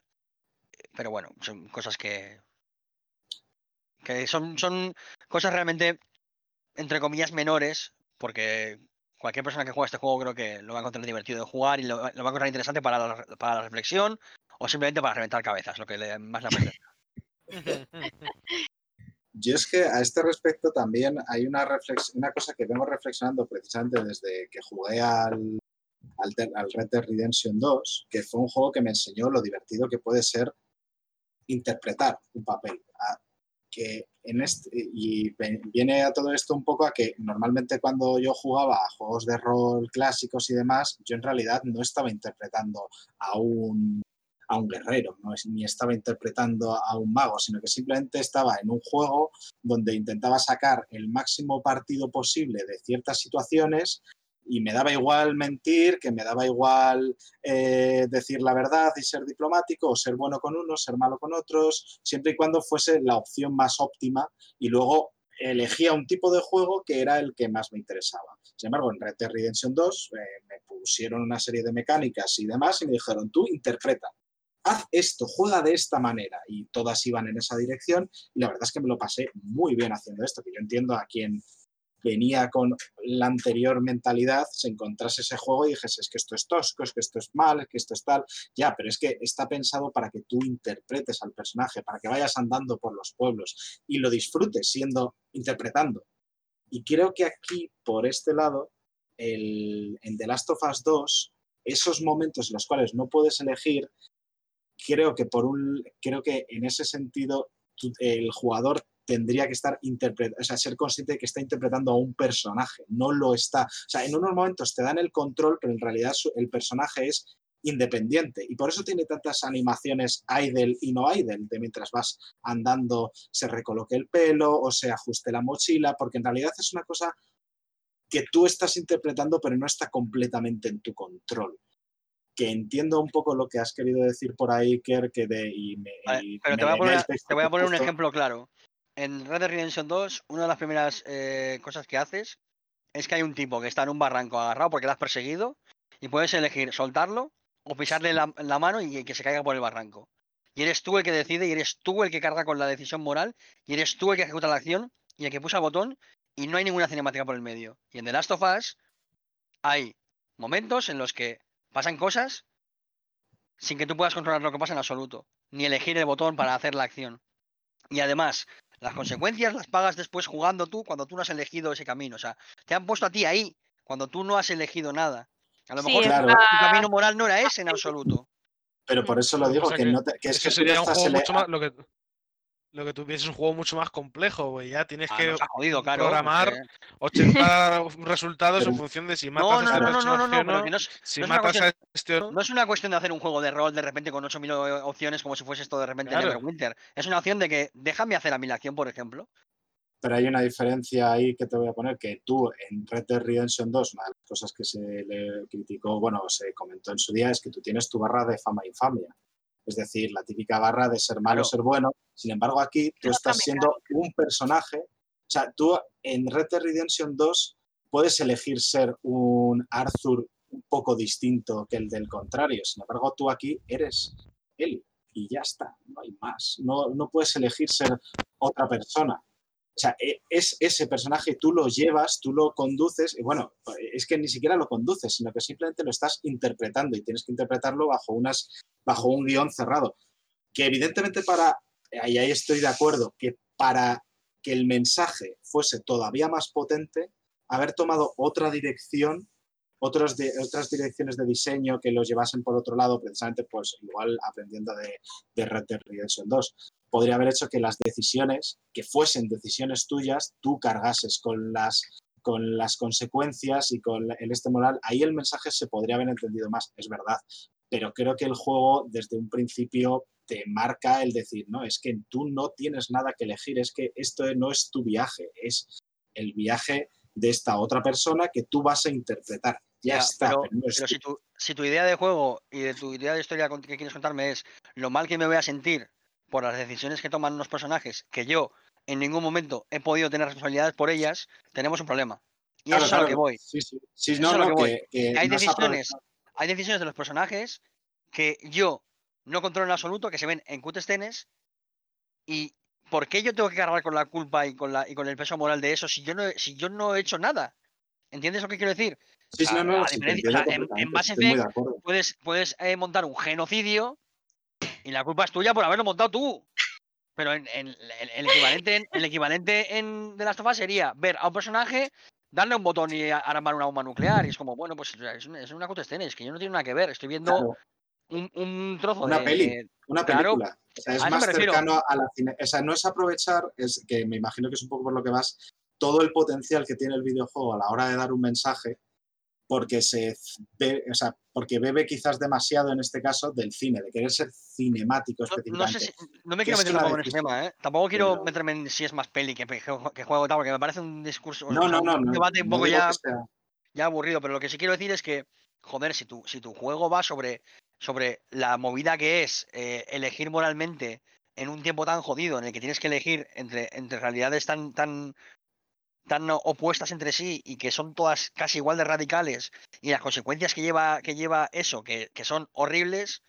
[0.95, 2.41] Pero bueno, son cosas que.
[4.03, 4.93] que son, son
[5.27, 5.99] cosas realmente,
[6.75, 8.79] entre comillas, menores, porque
[9.19, 11.79] cualquier persona que juega este juego creo que lo va a encontrar divertido de jugar
[11.79, 14.19] y lo, va- a encontrar interesante para la, para la reflexión
[14.59, 16.87] o simplemente para reventar cabezas, lo que le, más le apetezca.
[19.33, 21.65] Yo es que a este respecto también hay una,
[22.15, 25.57] una cosa que vengo reflexionando precisamente desde que jugué al,
[26.17, 29.87] al, al Red Dead Redemption 2, que fue un juego que me enseñó lo divertido
[29.89, 30.51] que puede ser
[31.47, 32.81] interpretar un papel.
[32.99, 33.17] A-
[33.73, 35.33] que en este, y
[35.71, 39.37] viene a todo esto un poco a que normalmente cuando yo jugaba a juegos de
[39.37, 42.89] rol clásicos y demás, yo en realidad no estaba interpretando
[43.19, 44.01] a un,
[44.51, 48.57] a un guerrero, no es, ni estaba interpretando a un mago, sino que simplemente estaba
[48.61, 54.01] en un juego donde intentaba sacar el máximo partido posible de ciertas situaciones
[54.45, 59.23] y me daba igual mentir, que me daba igual eh, decir la verdad y ser
[59.25, 63.15] diplomático, o ser bueno con unos, ser malo con otros, siempre y cuando fuese la
[63.15, 64.27] opción más óptima
[64.59, 68.37] y luego elegía un tipo de juego que era el que más me interesaba.
[68.55, 70.17] Sin embargo, en Red Dead Redemption 2 eh,
[70.49, 74.07] me pusieron una serie de mecánicas y demás y me dijeron, tú interpreta,
[74.63, 76.39] haz esto, juega de esta manera.
[76.47, 79.75] Y todas iban en esa dirección y la verdad es que me lo pasé muy
[79.75, 81.41] bien haciendo esto, que yo entiendo a quien
[82.03, 86.47] venía con la anterior mentalidad, se encontrase ese juego y dijese, es que esto es
[86.47, 88.25] tosco, es que esto es mal, es que esto es tal.
[88.55, 92.35] Ya, pero es que está pensado para que tú interpretes al personaje, para que vayas
[92.37, 96.03] andando por los pueblos y lo disfrutes siendo, interpretando.
[96.69, 98.71] Y creo que aquí, por este lado,
[99.17, 101.33] en The Last of Us 2,
[101.65, 103.87] esos momentos en los cuales no puedes elegir,
[104.85, 107.49] creo que por un, creo que en ese sentido
[107.99, 111.97] el jugador tendría que estar interpretando, o sea, ser consciente de que está interpretando a
[111.97, 113.63] un personaje, no lo está.
[113.63, 117.25] O sea, en unos momentos te dan el control, pero en realidad el personaje es
[117.63, 123.11] independiente y por eso tiene tantas animaciones idle y no idle, de mientras vas andando
[123.13, 127.13] se recoloque el pelo o se ajuste la mochila, porque en realidad es una cosa
[128.09, 131.57] que tú estás interpretando pero no está completamente en tu control.
[132.35, 135.51] Que entiendo un poco lo que has querido decir por ahí, Kerr, que de...
[135.53, 137.47] Y me, Vale, y pero me te voy, a poner, el texto te voy a
[137.47, 138.49] que poner un ejemplo claro.
[138.95, 142.39] En Red Dead Redemption 2, una de las primeras eh, cosas que haces
[142.93, 145.57] es que hay un tipo que está en un barranco agarrado porque le has perseguido
[145.99, 147.31] y puedes elegir soltarlo
[147.63, 150.09] o pisarle la, la mano y que se caiga por el barranco.
[150.53, 153.01] Y eres tú el que decide y eres tú el que carga con la decisión
[153.01, 153.35] moral
[153.65, 155.97] y eres tú el que ejecuta la acción y el que pulsa el botón
[156.35, 157.77] y no hay ninguna cinemática por el medio.
[157.91, 158.77] Y en The Last of Us
[159.61, 159.95] hay
[160.37, 161.39] momentos en los que
[161.71, 162.45] pasan cosas
[163.57, 166.55] sin que tú puedas controlar lo que pasa en absoluto, ni elegir el botón para
[166.55, 167.21] hacer la acción.
[167.89, 168.47] Y además,
[168.79, 172.15] las consecuencias las pagas después jugando tú cuando tú no has elegido ese camino.
[172.15, 175.29] O sea, te han puesto a ti ahí cuando tú no has elegido nada.
[175.69, 176.27] A lo Sí, mejor Claro.
[176.29, 178.27] tu camino moral no era ese en absoluto.
[178.85, 180.85] Pero por eso lo digo, que, que no te- que es Es que sería un
[180.87, 181.47] juego mucho más.
[181.47, 181.71] Lo que,
[182.73, 184.69] lo que tuviese es un juego mucho más complejo, güey.
[184.69, 186.03] Ya tienes Ah, que jodido, claro.
[186.03, 186.67] programar porque-
[186.99, 190.79] 80 resultados Pero- en función de si No, matas no, a este no, no, no,
[191.03, 192.39] si matas cuestión- a este no.
[192.41, 195.21] es una cuestión de hacer un juego de rol de repente con 8.000 o- opciones
[195.21, 196.27] como si fuese esto de repente Claro.
[196.29, 196.75] Neverwinter.
[196.95, 199.27] Es una opción de que déjame hacer a mí la acción, por ejemplo.
[199.99, 203.19] Pero hay una diferencia ahí que te voy a poner, que tú en Red Dead
[203.21, 207.13] Redemption 2, una de las cosas que se le criticó, bueno, se comentó en su
[207.13, 209.07] día, es que tú tienes tu barra de fama e infamia.
[209.71, 211.45] Es decir, la típica barra de ser malo, Claro.
[211.45, 211.91] ser bueno.
[212.13, 214.77] Sin embargo, aquí tú estás siendo un personaje.
[214.79, 217.57] O sea, tú en Red Dead Redemption 2
[217.89, 222.61] puedes elegir ser un Arthur un poco distinto que el del contrario.
[222.65, 224.13] Sin embargo, tú aquí eres
[224.57, 224.83] él
[225.13, 226.57] y ya está, no hay más.
[226.63, 227.97] No, no puedes elegir ser
[228.39, 229.21] otra persona.
[229.73, 233.53] O sea, e- es ese personaje, tú lo llevas, tú lo conduces, y bueno,
[233.93, 237.31] es que ni siquiera lo conduces, sino que simplemente lo estás interpretando y tienes que
[237.31, 238.49] interpretarlo bajo, unas,
[238.85, 239.95] bajo un guion cerrado.
[240.53, 241.57] Que evidentemente para,
[241.91, 244.03] y ahí estoy de acuerdo, que para
[244.41, 247.11] que el mensaje fuese todavía más potente,
[247.47, 249.29] haber tomado otra dirección,
[249.83, 254.17] otros de- otras direcciones de diseño que los llevasen por otro lado, precisamente pues igual
[254.29, 256.55] aprendiendo de, Red Dead Redemption 2,
[256.89, 261.81] podría haber hecho que las decisiones, que fuesen decisiones tuyas, tú cargases con las,
[262.21, 264.79] con las consecuencias y con el este moral.
[264.83, 267.17] Ahí el mensaje se podría haber entendido más, es verdad.
[267.69, 271.97] Pero creo que el juego desde un principio te marca el decir, no, es que
[272.07, 275.65] tú no tienes nada que elegir, es que esto no es tu viaje, es
[276.13, 279.57] el viaje de esta otra persona que tú vas a interpretar.
[279.83, 280.27] Ya, Ya, está.
[280.29, 282.73] pero, pero no es pero tu- si, tu, si tu idea de juego y de
[282.73, 284.43] tu idea de historia que quieres contarme es
[284.75, 285.89] lo mal que me voy a sentir
[286.29, 288.51] por las decisiones que toman unos personajes que yo
[288.85, 292.21] en ningún momento he podido tener responsabilidades por ellas, tenemos un problema.
[292.63, 293.37] Y Claro, eso es a lo que voy.
[293.37, 293.79] Sí, sí.
[293.93, 294.69] Sí, Eso no, es a lo no, que voy.
[294.69, 296.03] que, que Que hay decisiones, aprovechado.
[296.35, 297.61] hay decisiones de los personajes
[298.11, 298.83] que yo
[299.25, 301.27] no controlo en absoluto, que se ven en cutscenes
[302.25, 302.53] y
[302.89, 305.17] ¿por qué yo tengo que cargar con la culpa y con la y con el
[305.17, 307.55] peso moral de eso si yo no si yo no he hecho nada?
[308.09, 308.97] ¿Entiendes lo que quiero decir?
[309.33, 310.67] Sí, O sí, sea, no, no, a sí, te diferencia- o entiendo
[311.03, 311.79] sea, en- de Effect, acuerdo.
[311.83, 313.97] Puedes, puedes eh, montar un genocidio
[314.83, 316.45] y la culpa es tuya por haberlo montado tú.
[317.15, 320.93] Pero en, en- el, el equivalente, en, el equivalente en The Last of Us sería
[320.95, 321.91] ver a un personaje,
[322.31, 324.25] darle un botón y armar una bomba nuclear.
[324.25, 326.51] Y es como, bueno, pues es una, es una cutscene, es que yo no tiene
[326.53, 326.89] nada que ver.
[326.89, 327.57] Estoy viendo Claro,
[328.09, 329.47] un, un trozo Una de, peli.
[329.49, 330.57] de- una claro, película.
[330.77, 332.35] O sea, es más cercano a la cine.
[332.41, 335.03] O sea, no es aprovechar, es que me imagino que es un poco por lo
[335.03, 335.37] que vas,
[335.77, 338.77] todo el potencial que tiene el videojuego a la hora de dar un mensaje,
[339.51, 340.15] porque se
[340.57, 344.31] ve, o sea, porque bebe quizás demasiado en este caso del cine, de querer ser
[344.31, 345.79] cinemático No, no específicamente.
[345.81, 345.91] sé si,
[346.23, 347.53] no me quiero meter tampoco en decisión, tema, ¿eh?
[347.61, 349.59] Tampoco quiero pero- meterme en si es más peli que, que
[350.05, 352.65] juego tal, porque me parece un discurso, o No, sea, no, un debate un poco
[352.65, 352.91] ya,
[353.73, 355.25] ya aburrido, pero lo que sí quiero decir es que,
[355.59, 357.41] joder, si tu, si tu juego va sobre,
[357.77, 361.01] sobre la movida que es eh, elegir moralmente
[361.35, 364.71] en un tiempo tan jodido, en el que tienes que elegir entre, entre realidades tan,
[364.71, 365.13] tan,
[366.07, 369.51] tan opuestas entre sí y que son todas casi igual de radicales,
[369.81, 373.23] y las consecuencias que lleva, que lleva eso, que, que son horribles,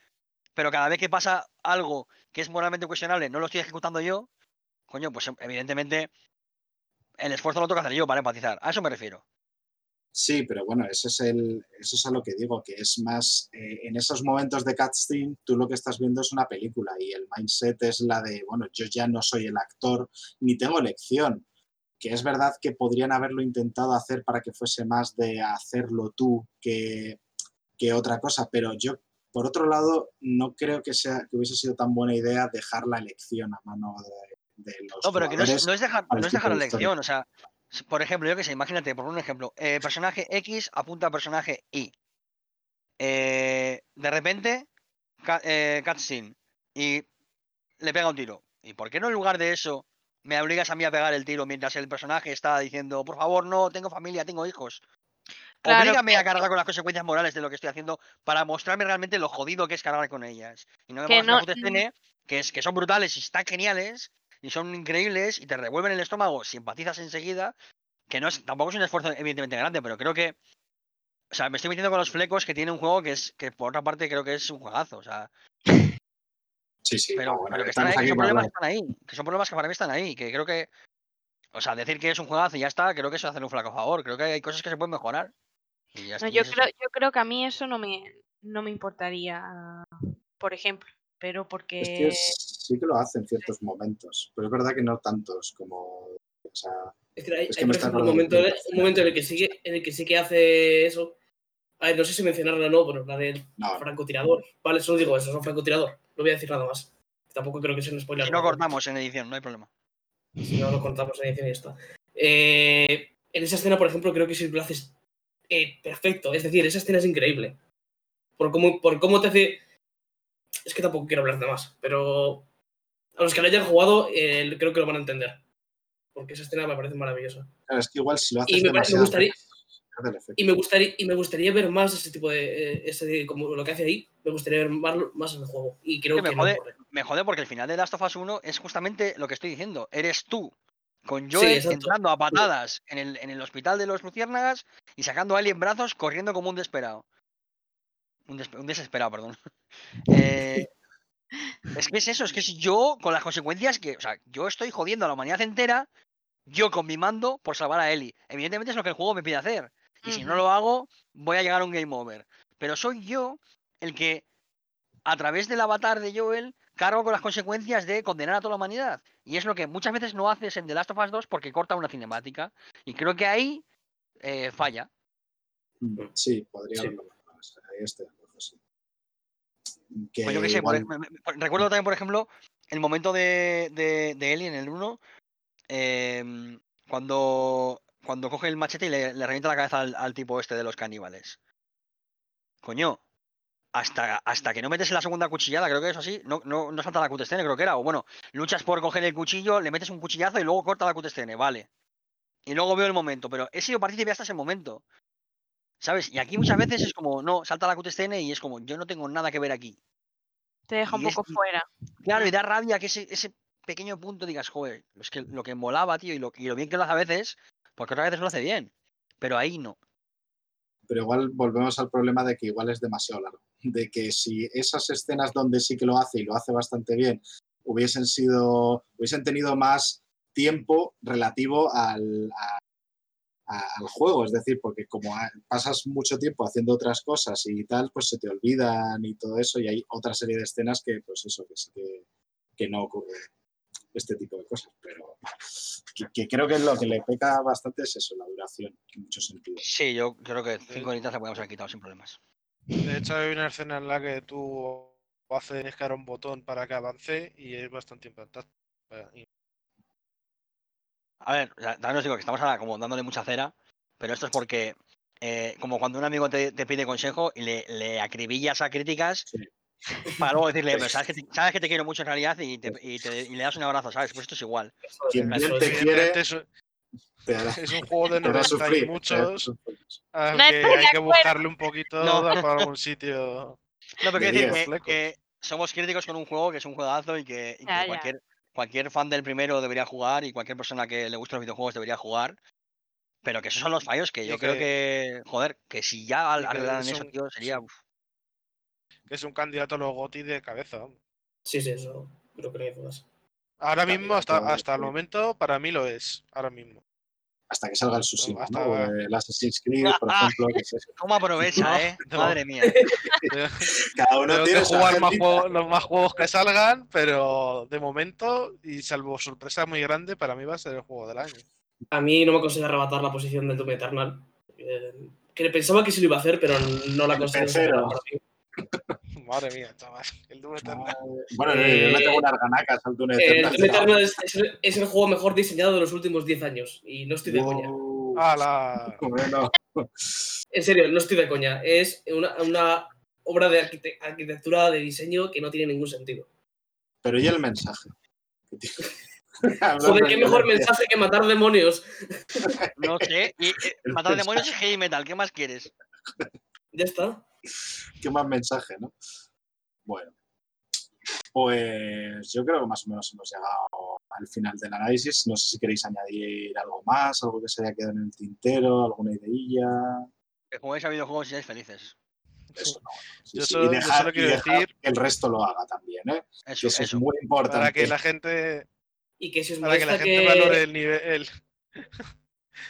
[0.54, 4.28] pero cada vez que pasa algo que es moralmente cuestionable, no lo estoy ejecutando yo,
[4.86, 6.10] coño, pues evidentemente
[7.18, 8.58] el esfuerzo lo tengo que hacer yo para empatizar.
[8.60, 9.24] A eso me refiero.
[10.14, 13.48] Sí, pero bueno, eso es, el, eso es a lo que digo, que es más,
[13.52, 17.12] eh, en esos momentos de cutscene, tú lo que estás viendo es una película y
[17.12, 21.46] el mindset es la de, bueno, yo ya no soy el actor ni tengo elección,
[22.02, 26.48] que es verdad que podrían haberlo intentado hacer para que fuese más de hacerlo tú
[26.60, 27.20] que,
[27.78, 28.94] que otra cosa, pero yo,
[29.30, 32.98] por otro lado, no creo que, sea, que hubiese sido tan buena idea dejar la
[32.98, 33.94] elección a mano
[34.56, 36.50] de, de los No, pero que no es, jugadores no es dejar, no es dejar
[36.50, 36.98] la elección.
[36.98, 37.24] O sea,
[37.88, 41.64] por ejemplo, yo que sé, imagínate, por un ejemplo, eh, personaje X apunta al personaje
[41.70, 41.92] Y.
[42.98, 44.66] Eh, de repente,
[45.22, 46.34] ca- eh, cutscene,
[46.74, 47.02] y
[47.78, 48.42] le pega un tiro.
[48.62, 49.86] ¿Y por qué no en lugar de eso
[50.24, 53.46] me obligas a mí a pegar el tiro mientras el personaje está diciendo, por favor,
[53.46, 54.82] no, tengo familia, tengo hijos?
[55.60, 58.84] Claro, Oblígame a cargar con las consecuencias morales de lo que estoy haciendo para mostrarme
[58.84, 60.66] realmente lo jodido que es cargar con ellas.
[60.88, 61.92] Y no me Que no- escena
[62.26, 66.00] que, es, que son brutales y están geniales y son increíbles y te revuelven el
[66.00, 67.54] estómago si empatizas enseguida.
[68.08, 70.34] Que no es, tampoco es un esfuerzo evidentemente grande, pero creo que.
[71.30, 73.52] O sea, me estoy metiendo con los flecos que tiene un juego que es, que
[73.52, 74.98] por otra parte creo que es un juegazo.
[74.98, 75.30] O sea,
[76.92, 78.44] Sí, sí, pero, no, bueno, pero que están estamos ahí, que aquí son para problemas
[78.44, 78.96] que están ahí.
[79.06, 80.14] Que son problemas que para mí están ahí.
[80.14, 80.68] Que creo que.
[81.54, 83.42] O sea, decir que es un juegazo y ya está, creo que eso es hacer
[83.44, 84.02] un flaco favor.
[84.02, 85.32] Creo que hay cosas que se pueden mejorar.
[85.94, 88.02] Y ya No, yo, creo, yo creo que a mí eso no me,
[88.40, 89.84] no me importaría,
[90.38, 90.88] por ejemplo,
[91.18, 91.80] pero porque...
[91.82, 92.34] Es que es-
[92.66, 95.76] sí que lo hace en ciertos momentos, pero es verdad que no tantos como.
[95.76, 96.72] O sea,
[97.14, 99.08] Es que hay, Es hay, que me ejemplo, un momento, de en- un momento en
[99.08, 101.16] el que sí que, en el que sí que hace eso.
[101.80, 104.44] A ver, no sé si mencionarlo o no, pero la del no, francotirador.
[104.62, 105.98] Vale, solo digo eso, es un francotirador.
[106.16, 106.92] No voy a decir nada más.
[107.32, 108.26] Tampoco creo que sea un spoiler.
[108.26, 109.68] Si no cortamos en edición, no hay problema.
[110.34, 111.76] Si no lo contamos en edición y ya está.
[112.14, 114.92] Eh, en esa escena, por ejemplo, creo que si lo haces
[115.48, 116.32] eh, perfecto.
[116.34, 117.56] Es decir, esa escena es increíble.
[118.36, 119.58] Por cómo, por cómo te hace.
[120.64, 122.46] Es que tampoco quiero hablar de más, pero
[123.16, 125.30] a los que lo hayan jugado, eh, creo que lo van a entender.
[126.12, 127.46] Porque esa escena me parece maravillosa.
[127.66, 129.32] claro, es que igual si lo haces Y me, parece- me gustaría.
[130.36, 132.72] Y, me gustaría, y me gustaría ver más ese tipo de.
[132.74, 135.46] eh, ese de- como lo que hace ahí, me gustaría ver más, más en el
[135.46, 135.78] juego.
[135.82, 136.58] Y creo Que me que jode.
[136.90, 139.50] Me jode porque el final de Last of Us 1 es justamente lo que estoy
[139.50, 139.88] diciendo.
[139.92, 140.52] Eres tú,
[141.06, 144.66] con Joel entrando a patadas en el, en el hospital de los luciérnagas
[144.96, 147.04] y sacando a Ellie en brazos corriendo como un desesperado.
[148.28, 149.36] Un desesperado, perdón.
[150.08, 150.68] Eh,
[151.76, 153.96] Es que es eso, es que es yo con las consecuencias que.
[153.96, 155.88] O sea, yo estoy jodiendo a la humanidad entera,
[156.44, 158.14] yo con mi mando por salvar a Ellie.
[158.28, 159.72] Evidentemente es lo que el juego me pide hacer.
[160.04, 162.26] Y si no lo hago, voy a llegar a un game over.
[162.58, 163.38] Pero soy yo
[163.80, 164.24] el que,
[165.04, 168.56] a través del avatar de Joel, cargo con las consecuencias de condenar a toda la
[168.56, 169.02] humanidad.
[169.24, 171.52] Y es lo que muchas veces no haces en The Last of Us 2 porque
[171.52, 172.52] corta una cinemática.
[172.84, 173.64] Y creo que ahí
[174.20, 174.88] eh, falla.
[176.14, 176.88] Sí, podría Sí.
[176.88, 178.56] Ahí estoy de acuerdo, sí.
[180.12, 180.98] Que Pues yo qué sé, igual- me-
[181.36, 182.28] recuerdo también, por ejemplo,
[182.68, 185.00] el momento de, de, de Ellie en el 1,
[185.68, 190.40] em, cuando, cuando coge el machete y le, le revienta la cabeza al, al tipo
[190.40, 191.40] este de los caníbales.
[192.60, 193.00] Coño,
[193.72, 196.70] hasta, hasta que no metes en la segunda cuchillada, creo que es así, no, no,
[196.70, 197.76] no salta la cutescene, creo que era.
[197.76, 200.94] O bueno, luchas por coger el cuchillo, le metes un cuchillazo y luego corta la
[200.94, 201.70] cutescene, vale.
[202.44, 204.84] Y luego veo el momento, pero he sido partícipe hasta ese momento.
[205.80, 206.12] ¿Sabes?
[206.12, 208.86] Y aquí muchas veces es como, no, salta la cutescene y es como, yo no
[208.86, 209.80] tengo nada que ver aquí.
[210.66, 211.62] Te deja un es- poco fuera.
[212.04, 213.34] Claro, y da rabia que ese, ese
[213.66, 216.68] pequeño punto digas, joder, es que lo que molaba, tío, y lo, y lo bien
[216.68, 217.36] que lo hace a veces,
[217.82, 218.72] porque otras veces lo hace bien.
[219.18, 219.76] Pero ahí no.
[220.86, 223.40] pero igual volvemos al problema de que igual es demasiado largo.
[223.60, 227.20] De que si esas escenas donde sí que lo hace y lo hace bastante bien
[227.64, 230.00] hubiesen sido, hubiesen tenido más
[230.32, 232.30] tiempo relativo al,
[233.46, 235.12] al juego, es decir, porque como
[235.48, 239.58] pasas mucho tiempo haciendo otras cosas y tal, pues se te olvidan y todo eso
[239.58, 242.04] y hay otra serie de escenas que, pues eso, que sí que,
[242.56, 243.18] que no ocurre
[243.94, 245.18] este tipo de cosas, pero
[245.94, 249.26] que, que creo que lo que le peca bastante es eso, la duración, en muchos
[249.26, 249.62] sentidos.
[249.64, 252.20] Sí, yo creo que cinco horitas la podemos haber quitado sin problemas.
[252.66, 254.88] De hecho, hay una escena en la que tú
[255.28, 258.50] haces que un botón para que avance y es bastante impactante.
[261.20, 263.54] A ver, también os digo que estamos ahora como dándole mucha cera,
[263.96, 264.74] pero esto es porque,
[265.20, 269.24] eh, como cuando un amigo te, te pide consejo y le, le acribillas a críticas
[269.26, 269.38] Sí.
[270.18, 272.58] Para luego decirle, pero sabes que, te, sabes que te quiero mucho en realidad y,
[272.58, 274.12] te- y te- y le das un abrazo, ¿sabes?
[274.12, 274.72] Pues esto es igual.
[275.10, 276.46] Quien bien es- te quiere, es, un-
[277.24, 278.84] te hará, es un juego de te hará 90 sufrir.
[278.84, 279.52] y muchos,
[280.12, 282.22] al que de hay que buscarle un poquito No.
[282.22, 283.58] dar para algún sitio.
[284.04, 287.18] No, pero quiero decir 10 que, somos críticos con un juego que es un juegazo
[287.18, 287.86] y que, y que Ya, ya.
[287.88, 288.22] cualquier,
[288.54, 291.96] cualquier fan del primero debería jugar y cualquier persona que le guste los videojuegos debería
[291.96, 292.36] jugar.
[293.24, 296.06] Pero que esos son los fallos que Y yo creo que- que, joder, que si
[296.06, 297.58] ya y arreglaran es eso, un- tío, sería...
[297.60, 297.72] uf.
[299.12, 300.86] Que es un candidato a los GOTY de cabeza.
[301.42, 303.04] Sí, sí, eso creo que no hay dudas.
[303.58, 306.24] Ahora Candidato mismo, hasta, hasta el momento, para mí lo es.
[306.32, 306.82] Ahora mismo.
[307.46, 308.04] Hasta que salga el
[308.40, 308.70] hasta ¿no?
[308.70, 308.86] O ahora.
[309.04, 310.92] el Assassin's Creed, por ejemplo, que es eso.
[310.96, 311.96] ¿Cómo aprovecha, No, eh?
[312.10, 312.16] no.
[312.20, 312.62] Madre mía.
[313.96, 315.24] Cada uno Tengo tiene que jugar más agendita.
[315.26, 320.34] juegos- los más juegos que salgan, pero de momento, y salvo sorpresa muy grande, para
[320.34, 321.34] mí va a ser el juego del año.
[321.90, 324.24] A mí no me consigue arrebatar la posición del Doom Eternal.
[324.56, 324.94] Eh,
[325.34, 326.54] que pensaba que sí lo iba a hacer, pero
[326.96, 327.20] no la El
[329.26, 330.04] Madre mía, chaval.
[330.28, 330.96] El Doom Eternal.
[331.36, 333.42] Bueno, Eh, yo le tengo unas ganacas al Dune Eh, El.
[333.42, 336.80] Doom Eternal es, es el- es el juego mejor diseñado de los últimos 10 años.
[336.84, 337.68] Y no estoy de coña.
[338.16, 338.96] ¡Hala!
[339.00, 339.50] Bueno,
[340.50, 341.62] En serio, no estoy de coña.
[341.64, 342.86] Es una, una
[343.24, 346.28] obra de arquite- arquitectura, de diseño que no tiene ningún sentido.
[347.00, 347.88] pero ¿y el mensaje?
[349.80, 351.82] Joder, qué mejor mensaje que matar demonios.
[352.76, 353.34] No sé.
[353.38, 353.54] Y, eh,
[353.86, 354.66] matar demonios y mensaje.
[354.66, 355.72] heavy metal, ¿qué más quieres?
[356.72, 357.24] Ya está.
[358.02, 358.92] Qué más mensaje, ¿no?
[359.84, 360.12] Bueno,
[361.32, 365.26] pues yo creo que más o menos hemos llegado al final del análisis.
[365.26, 368.84] No sé si queréis añadir algo más, algo que se haya quedado en el tintero,
[368.84, 369.66] alguna ideilla.
[370.50, 371.96] Que juguéis a videojuegos y seáis felices.
[372.54, 372.90] Eso no.
[373.24, 375.42] Sí, Yo sí, solo- y yo dejar, y quiero dejar decir- que el resto lo
[375.44, 376.22] haga también, ¿eh?
[376.46, 377.58] Eso, eso, es muy importante.
[377.58, 378.66] Para que la gente,
[379.18, 381.00] Y que si os para que la gente que, valore el nivel.
[381.02, 381.28] el-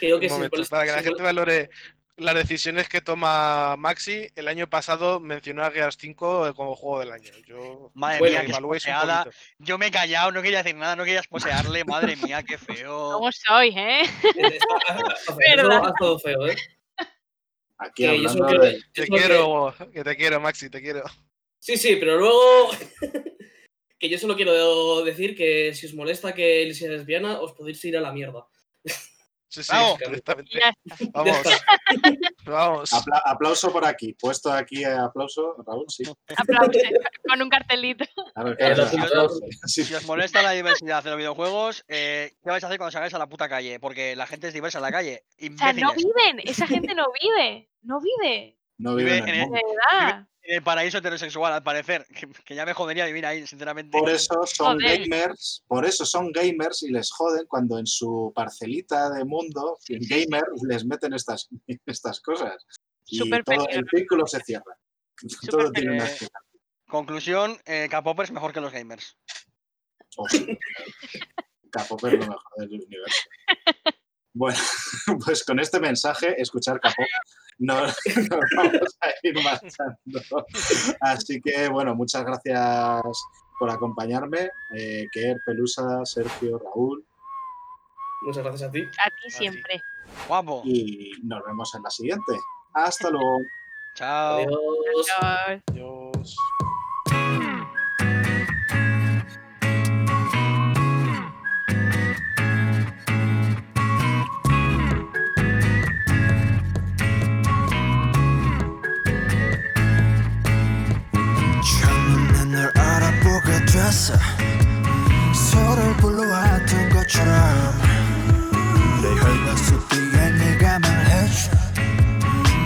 [0.01, 1.71] que yo que si momento, molesta- para que la si gente valore
[2.17, 4.29] las decisiones que toma Maxi.
[4.37, 7.31] El año pasado mencionó a Gears 5 como juego del año.
[7.47, 9.31] Yo Madre Bueno, mía, que qué.
[9.59, 11.85] Yo me he callado, no quería decir nada, no quería esposearle.
[11.85, 13.13] Madre mía, qué feo.
[13.19, 14.03] ¿Cómo sois, eh?
[14.35, 16.57] Está- está feo, ¿eh?
[17.79, 18.29] Aquí Que yo
[18.61, 21.03] de- Te quiero, que te quiero, Maxi, te quiero.
[21.59, 22.71] Sí, sí, pero luego.
[23.99, 27.85] que yo solo quiero decir que si os molesta que él sea lesbiana, os podéis
[27.85, 28.47] ir a la mierda.
[29.53, 29.99] Sí, sí, Vamos.
[31.13, 31.43] Vamos,
[32.47, 32.93] vamos.
[32.95, 34.15] Apla- aplauso por aquí.
[34.15, 36.05] Puesto aquí eh, aplauso, Raúl, sí.
[36.37, 36.83] Aplausos
[37.29, 38.05] con un cartelito.
[38.35, 39.41] Claro, Eh, claro, aplauso.
[39.67, 43.13] Si os molesta la diversidad de los videojuegos, eh, ¿qué vais a hacer cuando salgáis
[43.15, 43.79] a la puta calle?
[43.79, 45.25] Porque la gente es diversa en la calle.
[45.39, 46.41] O sea, no viven.
[46.45, 47.69] Esa gente no vive.
[47.83, 48.57] No vive.
[48.83, 50.27] No Vive viven en en el.
[50.45, 52.05] En paraíso heterosexual, al parecer.
[52.07, 53.97] Que, que ya me jodería vivir ahí, sinceramente.
[53.97, 55.09] Por eso son Joder.
[55.09, 60.43] gamers, por eso son gamers y les joden cuando en su parcelita de mundo gamer
[60.69, 61.49] les meten estas,
[61.87, 62.67] estas cosas.
[63.07, 64.77] Y Súper todo el círculo se cierra.
[65.51, 66.29] Todo tiene una eh.
[66.89, 69.17] Conclusión, eh, K-Popper es mejor que los gamers.
[71.71, 73.23] K-pop es lo mejor del universo.
[74.35, 74.59] Bueno,
[75.27, 77.05] pues con este mensaje, escuchar K-pop,
[77.63, 77.97] nos,
[78.31, 80.47] nos vamos a ir marchando.
[81.01, 83.03] Así que, bueno, muchas gracias
[83.59, 84.51] por acompañarme.
[84.77, 87.05] Eh, Ker, Pelusa, Sergio, Raúl.
[88.23, 88.83] Muchas gracias a ti.
[88.83, 89.81] A ti siempre.
[90.29, 90.63] Guapo.
[90.65, 92.33] Y nos vemos en la siguiente.
[92.75, 93.39] Hasta luego.
[93.95, 94.39] Chao.
[94.39, 95.07] Adiós.
[95.21, 95.63] Adiós.
[95.71, 96.37] Adiós.
[113.93, 114.15] 됐어.
[115.35, 117.35] 서로를 불러왔던 것처럼
[119.03, 121.51] 내 혈관 속 뒤에 네가 말해줘.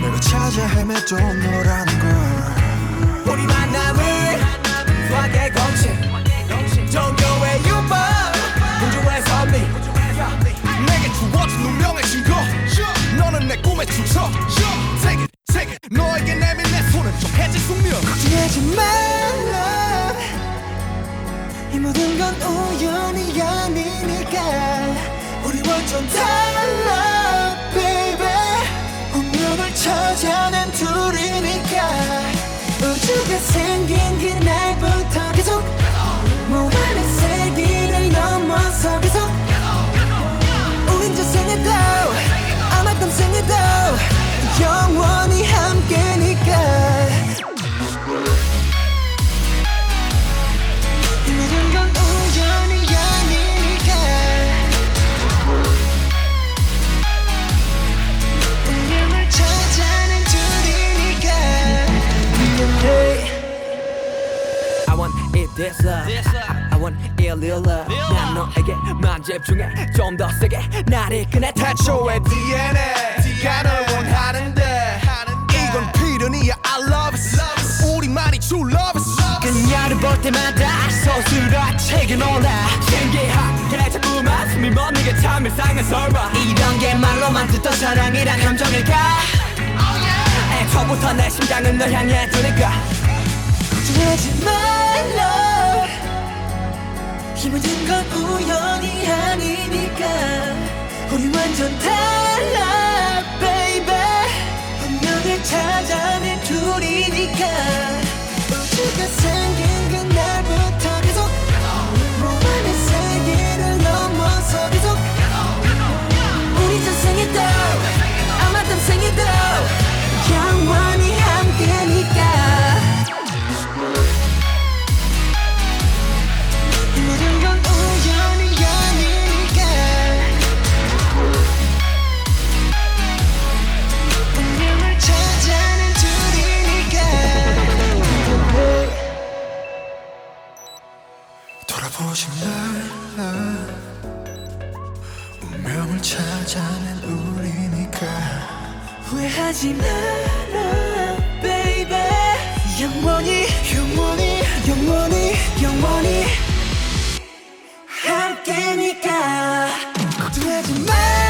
[0.01, 3.33] 내가 찾아 헤매도 너라는 걸.
[3.33, 4.39] 우리 만남을
[5.09, 7.97] 수학의 공식 종교의 유법.
[8.87, 9.59] 우주의 선미
[10.85, 12.35] 내게 주어진 운명의 증거
[13.17, 14.31] 너는 내 꿈의 주석
[15.01, 17.99] Take it, take it 너에게 내민 내 손은 좀 해질 숙명.
[17.99, 19.16] 걱정하지 이
[21.87, 24.41] 모든 건 우연이 아니니까.
[25.45, 28.27] 우리 완전 달라 baby.
[29.13, 31.89] 운명을 찾아낸 둘이니까.
[32.81, 35.63] 우주가 생긴 그날부터 계속
[36.49, 39.21] 무한의 세기를 넘어서 계속
[40.93, 41.71] 우린 저 생에도
[42.69, 43.53] 아마 땀 생에도
[44.61, 47.06] 영원히 함께니까
[65.59, 66.07] love
[66.71, 73.43] I want it real love 난 너에게만 집중해 좀 더 세게 나를 꺼내 태초의 DNA
[73.43, 75.01] 네가 널 원하는데.
[75.51, 76.53] 이건 필연이야.
[76.63, 82.49] I love it 우리만이 true love it 그녀를 볼 때마다 서술화책에 놀라
[82.89, 86.31] 신기하게 자꾸만 숨이 멎는 참 이상한 설마.
[86.33, 88.95] 이런 게 말로만 듣던 사랑이란 감정일까?
[90.61, 92.71] 애초부터 내 심장은 널 향해 두니까
[93.87, 95.87] 걱정하지 말라
[97.37, 100.05] 이 모든 건 우연이 아니니까
[101.11, 103.95] 우리 완전 달라 baby.
[104.83, 107.47] 운명을 찾아낸 둘이니까.
[108.49, 109.76] 우주가 생긴
[142.17, 143.23] 오직 날
[145.39, 148.07] 운명을 찾아낸 우리니까.
[149.03, 151.93] 후회하지 마라 baby.
[152.81, 153.45] 영원히
[153.75, 156.23] 영원히 영원히 영원히
[157.85, 159.67] 함께니까.
[160.19, 161.26] 걱정하지 마.